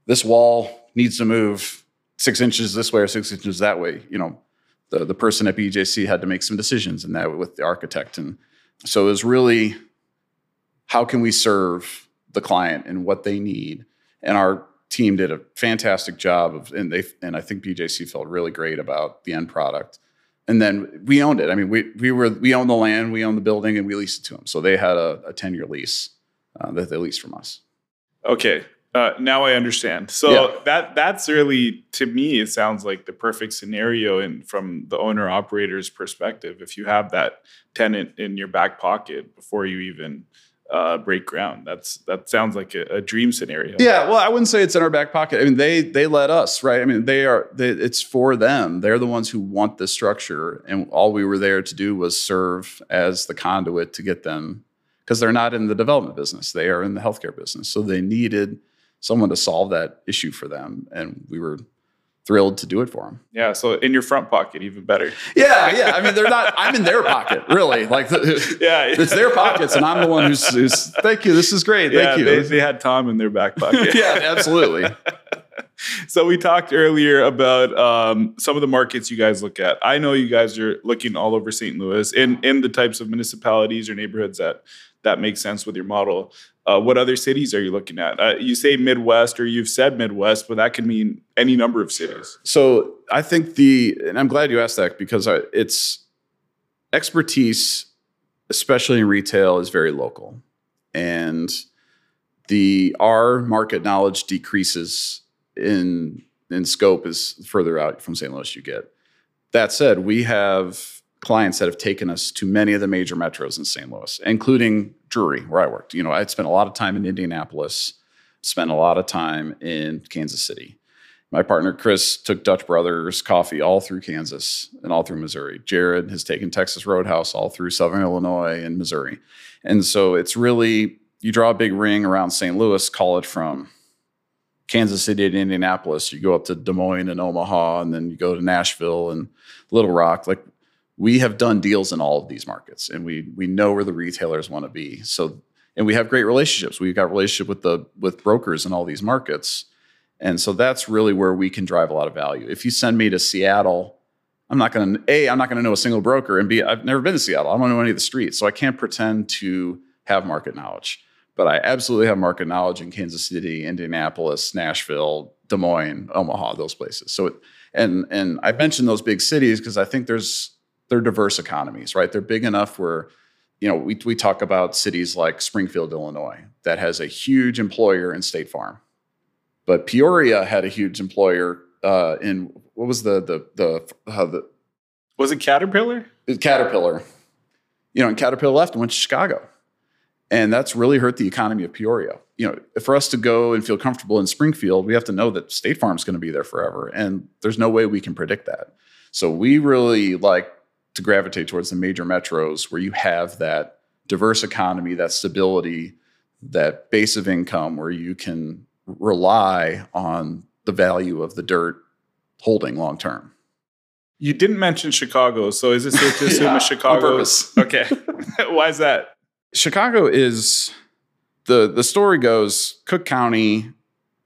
this 0.06 0.24
wall 0.24 0.70
needs 0.94 1.18
to 1.18 1.26
move 1.26 1.81
six 2.22 2.40
inches 2.40 2.76
this 2.76 2.94
way 2.94 3.02
or 3.02 3.08
six 3.08 3.32
inches 3.32 3.58
that 3.58 3.80
way. 3.80 4.04
You 4.10 4.20
know, 4.20 4.40
the 4.92 5.06
the 5.06 5.16
person 5.16 5.48
at 5.48 5.56
BJC 5.56 6.06
had 6.06 6.22
to 6.22 6.28
make 6.28 6.44
some 6.44 6.56
decisions 6.56 7.04
in 7.04 7.14
that 7.14 7.36
with 7.36 7.56
the 7.56 7.64
architect. 7.64 8.20
And 8.20 8.38
so 8.86 9.08
it 9.08 9.10
was 9.10 9.24
really 9.24 9.76
how 10.86 11.04
can 11.04 11.22
we 11.22 11.32
serve 11.32 12.08
the 12.32 12.42
client 12.42 12.86
and 12.86 13.06
what 13.06 13.24
they 13.24 13.40
need? 13.40 13.86
And 14.22 14.38
our 14.38 14.68
team 14.90 15.16
did 15.16 15.32
a 15.32 15.40
fantastic 15.56 16.18
job 16.18 16.54
of 16.54 16.72
and 16.74 16.92
they 16.92 17.04
and 17.24 17.36
I 17.36 17.42
think 17.42 17.64
BJC 17.64 18.08
felt 18.08 18.28
really 18.28 18.52
great 18.52 18.78
about 18.78 19.24
the 19.24 19.34
end 19.34 19.50
product. 19.50 19.98
And 20.48 20.62
then 20.62 21.02
we 21.06 21.24
owned 21.24 21.40
it. 21.40 21.50
I 21.50 21.56
mean 21.56 21.70
we 21.70 21.92
we 21.98 22.12
were 22.12 22.30
we 22.30 22.54
owned 22.54 22.70
the 22.70 22.76
land 22.76 23.12
we 23.12 23.26
owned 23.26 23.38
the 23.38 23.42
building 23.50 23.80
and 23.80 23.88
we 23.88 23.96
leased 23.96 24.20
it 24.20 24.28
to 24.28 24.36
them. 24.36 24.46
So 24.46 24.62
they 24.62 24.78
had 24.78 24.96
a, 24.96 25.34
10 25.36 25.56
year 25.56 25.66
lease 25.66 26.10
uh, 26.60 26.72
that 26.74 26.92
they 26.92 26.98
leased 26.98 27.22
from 27.22 27.34
us. 27.34 27.62
Okay 28.24 28.64
uh, 28.94 29.12
now 29.20 29.46
I 29.46 29.54
understand. 29.54 30.12
So 30.12 30.32
yeah. 30.32 30.60
that 30.66 30.96
that's 30.96 31.30
really 31.30 31.86
to 31.94 32.06
me 32.06 32.42
it 32.42 32.48
sounds 32.48 32.84
like 32.84 33.06
the 33.06 33.14
perfect 33.14 33.54
scenario 33.54 34.20
and 34.20 34.48
from 34.48 34.86
the 34.90 34.98
owner 34.98 35.30
operator's 35.30 35.90
perspective. 35.90 36.62
If 36.62 36.78
you 36.78 36.86
have 36.86 37.12
that 37.12 37.42
tenant 37.74 38.20
in 38.20 38.36
your 38.36 38.50
back 38.50 38.80
pocket 38.80 39.34
before 39.34 39.66
you 39.66 39.80
even 39.80 40.26
uh, 40.70 40.98
break 40.98 41.26
ground, 41.26 41.66
that's 41.66 42.00
that 42.08 42.30
sounds 42.30 42.54
like 42.54 42.76
a, 42.76 42.82
a, 42.84 43.02
dream 43.02 43.32
scenario. 43.32 43.78
Yeah, 43.80 44.10
well, 44.10 44.18
I 44.18 44.28
wouldn't 44.28 44.50
say 44.50 44.62
it's 44.62 44.76
in 44.76 44.82
our 44.82 44.90
back 44.90 45.14
pocket. 45.14 45.42
I 45.42 45.46
mean, 45.46 45.56
they 45.56 45.82
they 45.82 46.08
let 46.08 46.30
us 46.30 46.62
right. 46.62 46.82
I 46.82 46.86
mean, 46.86 47.06
they 47.06 47.26
are 47.26 47.50
they, 47.54 47.70
it's 47.70 48.02
for 48.02 48.36
them. 48.36 48.82
They're 48.82 49.00
the 49.00 49.08
ones 49.08 49.30
who 49.30 49.40
want 49.40 49.78
the 49.78 49.88
structure, 49.88 50.66
and 50.68 50.90
all 50.90 51.14
we 51.14 51.24
were 51.24 51.38
there 51.38 51.62
to 51.62 51.76
do 51.76 51.96
was 51.96 52.22
serve 52.22 52.82
as 52.90 53.28
the 53.28 53.34
conduit 53.34 53.94
to 53.94 54.04
get 54.04 54.24
them 54.24 54.66
because 55.00 55.22
they're 55.22 55.32
not 55.32 55.54
in 55.54 55.68
the 55.68 55.76
development 55.76 56.18
business. 56.18 56.52
They 56.52 56.68
are 56.68 56.84
in 56.84 56.94
the 56.94 57.02
healthcare 57.02 57.36
business, 57.36 57.70
so 57.70 57.82
they 57.82 58.02
needed 58.02 58.60
someone 59.02 59.30
to 59.30 59.36
solve 59.36 59.72
that 59.72 60.02
issue 60.08 60.32
for 60.32 60.48
them. 60.48 60.88
And 60.92 61.26
we 61.30 61.40
were 61.40 61.60
thrilled 62.26 62.60
to 62.60 62.68
do 62.68 62.82
it 62.82 62.90
for 62.90 63.06
them. 63.06 63.20
Yeah. 63.34 63.54
So 63.54 63.74
in 63.74 63.94
your 63.94 64.04
front 64.04 64.30
pocket, 64.30 64.62
even 64.62 64.86
better. 64.86 65.12
Yeah. 65.36 65.76
Yeah. 65.76 65.92
I 65.96 66.02
mean, 66.02 66.14
they're 66.14 66.30
not, 66.30 66.54
I'm 66.56 66.76
in 66.76 66.84
their 66.84 67.04
pocket, 67.04 67.44
really. 67.50 67.88
Like, 67.88 68.10
yeah, 68.12 68.86
it's 68.86 69.14
their 69.14 69.32
pockets. 69.32 69.76
And 69.76 69.84
I'm 69.84 70.02
the 70.02 70.08
one 70.08 70.28
who's, 70.28 70.48
who's 70.48 70.92
thank 71.02 71.26
you. 71.26 71.34
This 71.34 71.52
is 71.52 71.64
great. 71.64 71.92
Thank 71.92 72.20
you. 72.20 72.26
They, 72.26 72.40
they 72.42 72.60
had 72.60 72.80
Tom 72.80 73.10
in 73.10 73.18
their 73.18 73.32
back 73.32 73.56
pocket. 73.56 73.90
yeah, 73.96 74.20
absolutely. 74.22 74.96
so 76.08 76.26
we 76.26 76.38
talked 76.38 76.72
earlier 76.72 77.24
about 77.24 77.78
um, 77.78 78.36
some 78.38 78.56
of 78.56 78.62
the 78.62 78.68
markets 78.68 79.10
you 79.10 79.18
guys 79.18 79.42
look 79.42 79.60
at. 79.60 79.80
I 79.82 79.98
know 79.98 80.14
you 80.14 80.30
guys 80.30 80.60
are 80.60 80.80
looking 80.84 81.16
all 81.16 81.34
over 81.34 81.52
St. 81.52 81.78
Louis 81.78 82.14
in 82.14 82.40
in 82.44 82.62
the 82.62 82.70
types 82.70 83.02
of 83.02 83.10
municipalities 83.10 83.90
or 83.90 83.96
neighborhoods 83.96 84.38
that 84.38 84.64
that 85.04 85.20
make 85.20 85.38
sense 85.38 85.66
with 85.66 85.76
your 85.76 85.86
model. 85.86 86.34
Uh, 86.68 86.80
what 86.80 86.98
other 86.98 87.16
cities 87.16 87.54
are 87.56 87.62
you 87.62 87.72
looking 87.72 87.98
at? 87.98 88.20
Uh, 88.20 88.36
you 88.40 88.54
say 88.54 88.78
Midwest, 88.78 89.40
or 89.40 89.46
you've 89.46 89.68
said 89.68 89.98
Midwest, 89.98 90.48
but 90.48 90.58
that 90.58 90.74
can 90.74 90.86
mean 90.86 91.22
any 91.36 91.56
number 91.56 91.82
of 91.82 91.92
cities. 91.92 92.38
So 92.44 92.96
I 93.12 93.24
think 93.24 93.56
the, 93.56 94.00
and 94.08 94.20
I'm 94.20 94.28
glad 94.28 94.52
you 94.52 94.62
asked 94.62 94.76
that 94.76 95.00
because 95.00 95.28
I, 95.28 95.40
it's 95.54 96.06
expertise, 96.94 97.88
especially 98.50 99.00
in 99.00 99.08
retail, 99.08 99.58
is 99.58 99.70
very 99.70 99.92
local, 99.92 100.40
and 100.94 101.50
the 102.48 102.96
our 103.00 103.40
market 103.40 103.84
knowledge 103.84 104.26
decreases 104.26 105.22
in 105.56 106.24
in 106.52 106.66
scope 106.66 107.06
as 107.06 107.34
further 107.46 107.80
out 107.80 108.02
from 108.02 108.14
St. 108.14 108.32
Louis 108.32 108.56
you 108.56 108.62
get. 108.62 108.92
That 109.52 109.72
said, 109.72 110.00
we 110.00 110.24
have 110.24 111.01
clients 111.22 111.60
that 111.60 111.68
have 111.68 111.78
taken 111.78 112.10
us 112.10 112.32
to 112.32 112.46
many 112.46 112.74
of 112.74 112.82
the 112.82 112.88
major 112.88 113.16
metros 113.16 113.58
in 113.58 113.66
St. 113.66 113.92
Louis, 113.92 114.20
including 114.26 114.96
Drury, 115.10 115.42
where 115.42 115.62
I 115.62 115.68
worked. 115.68 115.94
You 115.94 116.04
know, 116.04 116.12
I'd 116.12 116.32
spent 116.32 116.48
a 116.48 116.52
lot 116.52 116.68
of 116.68 116.74
time 116.74 116.96
in 116.96 117.06
Indianapolis, 117.06 117.94
spent 118.42 118.72
a 118.72 118.76
lot 118.76 118.98
of 118.98 119.06
time 119.06 119.56
in 119.62 120.04
Kansas 120.10 120.42
City. 120.42 120.78
My 121.32 121.44
partner 121.44 121.72
Chris 121.72 122.18
took 122.18 122.44
Dutch 122.44 122.68
Brothers 122.68 123.22
coffee 123.22 123.62
all 123.62 123.80
through 123.80 124.02
Kansas 124.02 124.70
and 124.84 124.92
all 124.92 125.04
through 125.04 125.22
Missouri. 125.22 125.62
Jared 125.64 126.10
has 126.10 126.26
taken 126.26 126.52
Texas 126.52 126.86
Roadhouse 126.86 127.34
all 127.34 127.50
through 127.50 127.70
Southern 127.70 128.02
Illinois 128.02 128.62
and 128.62 128.78
Missouri. 128.78 129.20
And 129.64 129.86
so 129.86 130.16
it's 130.16 130.36
really, 130.36 130.98
you 131.22 131.32
draw 131.32 131.52
a 131.52 131.54
big 131.54 131.72
ring 131.72 132.04
around 132.04 132.32
St. 132.32 132.58
Louis, 132.58 132.90
call 132.90 133.18
it 133.18 133.26
from 133.26 133.70
Kansas 134.68 135.04
City 135.04 135.30
to 135.30 135.38
Indianapolis. 135.38 136.12
You 136.12 136.20
go 136.20 136.34
up 136.34 136.46
to 136.46 136.56
Des 136.56 136.74
Moines 136.74 137.08
and 137.08 137.22
Omaha, 137.22 137.82
and 137.82 137.94
then 137.94 138.10
you 138.10 138.18
go 138.18 138.36
to 138.36 138.42
Nashville 138.42 139.12
and 139.12 139.30
Little 139.70 139.92
Rock. 139.92 140.28
Like 140.28 140.44
we 141.02 141.18
have 141.18 141.40
done 141.40 141.60
deals 141.60 141.92
in 141.92 142.00
all 142.00 142.22
of 142.22 142.30
these 142.30 142.46
markets 142.46 142.88
and 142.88 143.04
we 143.04 143.28
we 143.36 143.48
know 143.48 143.74
where 143.74 143.84
the 143.84 143.92
retailers 143.92 144.52
want 144.52 144.66
to 144.66 144.70
be. 144.70 145.02
So 145.02 145.42
and 145.76 145.88
we 145.88 145.96
have 145.96 146.10
great 146.10 146.26
relationships. 146.26 146.80
We've 146.80 146.94
got 146.94 147.10
relationship 147.10 147.48
with 147.48 147.64
the 147.64 147.88
with 148.00 148.24
brokers 148.24 148.68
in 148.68 148.72
all 148.72 148.86
these 148.86 149.02
markets 149.02 149.66
and 150.20 150.40
so 150.40 150.54
that's 150.54 150.88
really 150.88 151.14
where 151.14 151.34
we 151.34 151.50
can 151.50 151.66
drive 151.66 151.90
a 151.90 151.96
lot 151.96 152.08
of 152.08 152.14
value. 152.14 152.48
If 152.48 152.64
you 152.66 152.70
send 152.70 153.00
me 153.00 153.10
to 153.10 153.18
seattle 153.18 153.98
i'm 154.52 154.60
not 154.60 154.74
going 154.74 154.94
to 154.94 155.02
a 155.08 155.28
i'm 155.28 155.40
not 155.40 155.50
going 155.50 155.58
to 155.58 155.64
know 155.64 155.74
a 155.74 155.78
single 155.86 156.02
broker 156.02 156.38
and 156.38 156.48
b 156.48 156.62
i've 156.62 156.86
never 156.86 157.02
been 157.02 157.14
to 157.14 157.20
seattle. 157.20 157.52
I 157.52 157.58
don't 157.58 157.70
know 157.70 157.82
any 157.82 157.90
of 157.90 157.96
the 157.96 158.08
streets 158.12 158.38
so 158.38 158.46
i 158.46 158.52
can't 158.52 158.78
pretend 158.78 159.28
to 159.42 159.80
have 160.04 160.28
market 160.28 160.56
knowledge. 160.56 161.04
But 161.36 161.48
i 161.48 161.60
absolutely 161.64 162.08
have 162.08 162.20
market 162.20 162.48
knowledge 162.48 162.80
in 162.80 162.92
kansas 162.92 163.28
city 163.28 163.66
indianapolis 163.66 164.54
nashville 164.54 165.34
des 165.48 165.58
moines 165.58 166.10
omaha 166.14 166.54
those 166.54 166.76
places. 166.76 167.12
So 167.12 167.38
and 167.74 168.06
and 168.12 168.40
i 168.44 168.52
mentioned 168.52 168.88
those 168.88 169.02
big 169.02 169.20
cities 169.20 169.60
because 169.60 169.78
i 169.78 169.86
think 169.86 170.06
there's 170.06 170.58
they're 170.92 171.00
diverse 171.00 171.40
economies, 171.40 171.96
right? 171.96 172.12
They're 172.12 172.20
big 172.20 172.44
enough 172.44 172.78
where, 172.78 173.08
you 173.62 173.70
know, 173.70 173.78
we, 173.78 173.98
we 174.04 174.14
talk 174.14 174.42
about 174.42 174.76
cities 174.76 175.16
like 175.16 175.40
Springfield, 175.40 175.94
Illinois, 175.94 176.40
that 176.64 176.80
has 176.80 177.00
a 177.00 177.08
huge 177.08 177.62
employer 177.62 178.14
in 178.14 178.22
State 178.22 178.50
Farm. 178.50 178.78
But 179.66 179.88
Peoria 179.88 180.44
had 180.44 180.66
a 180.66 180.68
huge 180.68 181.00
employer 181.00 181.62
uh, 181.82 182.18
in 182.22 182.52
what 182.74 182.90
was 182.90 183.04
the 183.04 183.22
the 183.22 183.48
the, 183.56 184.12
uh, 184.12 184.26
the 184.26 184.50
was 185.18 185.32
it 185.32 185.40
Caterpillar? 185.40 186.08
Caterpillar. 186.42 187.04
You 187.94 188.04
know, 188.04 188.10
and 188.10 188.18
Caterpillar 188.18 188.54
left 188.54 188.74
and 188.74 188.82
went 188.82 188.92
to 188.92 188.98
Chicago. 188.98 189.48
And 190.30 190.52
that's 190.52 190.76
really 190.76 190.98
hurt 190.98 191.16
the 191.16 191.28
economy 191.28 191.64
of 191.64 191.72
Peoria. 191.72 192.20
You 192.38 192.48
know, 192.48 192.60
for 192.82 192.98
us 192.98 193.08
to 193.10 193.18
go 193.18 193.54
and 193.54 193.66
feel 193.66 193.78
comfortable 193.78 194.20
in 194.20 194.28
Springfield, 194.28 194.86
we 194.86 194.94
have 194.94 195.06
to 195.06 195.14
know 195.14 195.30
that 195.30 195.54
State 195.54 195.78
Farm's 195.78 196.04
going 196.04 196.16
to 196.16 196.20
be 196.20 196.32
there 196.32 196.44
forever. 196.44 196.88
And 196.90 197.30
there's 197.42 197.58
no 197.58 197.70
way 197.70 197.86
we 197.86 198.02
can 198.02 198.14
predict 198.14 198.46
that. 198.48 198.74
So 199.12 199.32
we 199.32 199.58
really 199.58 200.16
like 200.16 200.52
to 200.96 201.02
gravitate 201.02 201.48
towards 201.48 201.70
the 201.70 201.76
major 201.76 202.06
metros 202.06 202.72
where 202.72 202.82
you 202.82 202.92
have 202.92 203.38
that 203.40 203.80
diverse 204.08 204.44
economy, 204.44 204.94
that 204.96 205.12
stability, 205.12 205.94
that 206.42 206.90
base 206.92 207.16
of 207.16 207.28
income 207.28 207.78
where 207.78 207.90
you 207.90 208.16
can 208.16 208.66
rely 208.86 209.86
on 209.94 210.44
the 210.66 210.72
value 210.72 211.22
of 211.22 211.36
the 211.36 211.44
dirt 211.44 211.78
holding 212.42 212.76
long 212.76 212.98
term. 212.98 213.32
You 214.20 214.34
didn't 214.34 214.60
mention 214.60 214.92
Chicago, 214.92 215.50
so 215.50 215.72
is 215.72 215.86
it 215.86 215.94
safe 215.94 216.20
to 216.20 216.26
assume 216.28 216.44
yeah, 216.44 216.58
Chicago? 216.60 217.12
Purpose. 217.12 217.52
Okay. 217.58 217.88
Why 218.50 218.70
is 218.70 218.78
that? 218.78 219.16
Chicago 219.54 220.08
is 220.08 220.72
the 221.46 221.72
the 221.72 221.84
story 221.84 222.18
goes 222.18 222.82
Cook 222.86 223.06
County 223.06 223.72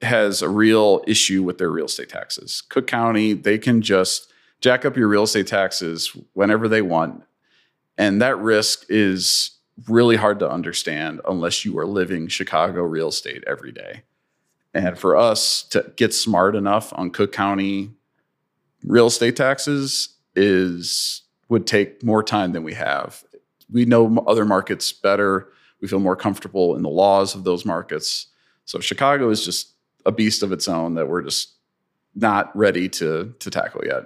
has 0.01 0.41
a 0.41 0.49
real 0.49 1.03
issue 1.07 1.43
with 1.43 1.57
their 1.57 1.69
real 1.69 1.85
estate 1.85 2.09
taxes. 2.09 2.61
Cook 2.69 2.87
County, 2.87 3.33
they 3.33 3.57
can 3.57 3.81
just 3.81 4.31
jack 4.61 4.85
up 4.85 4.97
your 4.97 5.07
real 5.07 5.23
estate 5.23 5.47
taxes 5.47 6.15
whenever 6.33 6.67
they 6.67 6.81
want. 6.81 7.23
And 7.97 8.21
that 8.21 8.37
risk 8.39 8.85
is 8.89 9.51
really 9.87 10.15
hard 10.15 10.39
to 10.39 10.49
understand 10.49 11.21
unless 11.27 11.65
you 11.65 11.77
are 11.77 11.85
living 11.85 12.27
Chicago 12.27 12.81
real 12.83 13.09
estate 13.09 13.43
every 13.45 13.71
day. 13.71 14.03
And 14.73 14.97
for 14.97 15.15
us 15.15 15.63
to 15.69 15.91
get 15.95 16.13
smart 16.13 16.55
enough 16.55 16.91
on 16.95 17.11
Cook 17.11 17.31
County 17.31 17.91
real 18.83 19.07
estate 19.07 19.35
taxes 19.35 20.09
is 20.35 21.23
would 21.47 21.67
take 21.67 22.03
more 22.03 22.23
time 22.23 22.51
than 22.51 22.63
we 22.63 22.73
have. 22.73 23.23
We 23.71 23.85
know 23.85 24.23
other 24.27 24.45
markets 24.45 24.91
better. 24.91 25.49
We 25.79 25.87
feel 25.87 25.99
more 25.99 26.15
comfortable 26.15 26.75
in 26.75 26.81
the 26.81 26.89
laws 26.89 27.35
of 27.35 27.43
those 27.43 27.65
markets. 27.65 28.27
So 28.65 28.79
Chicago 28.79 29.29
is 29.29 29.45
just 29.45 29.73
a 30.05 30.11
beast 30.11 30.43
of 30.43 30.51
its 30.51 30.67
own 30.67 30.95
that 30.95 31.07
we're 31.07 31.21
just 31.21 31.53
not 32.15 32.55
ready 32.55 32.89
to 32.89 33.33
to 33.39 33.49
tackle 33.49 33.81
yet. 33.85 34.05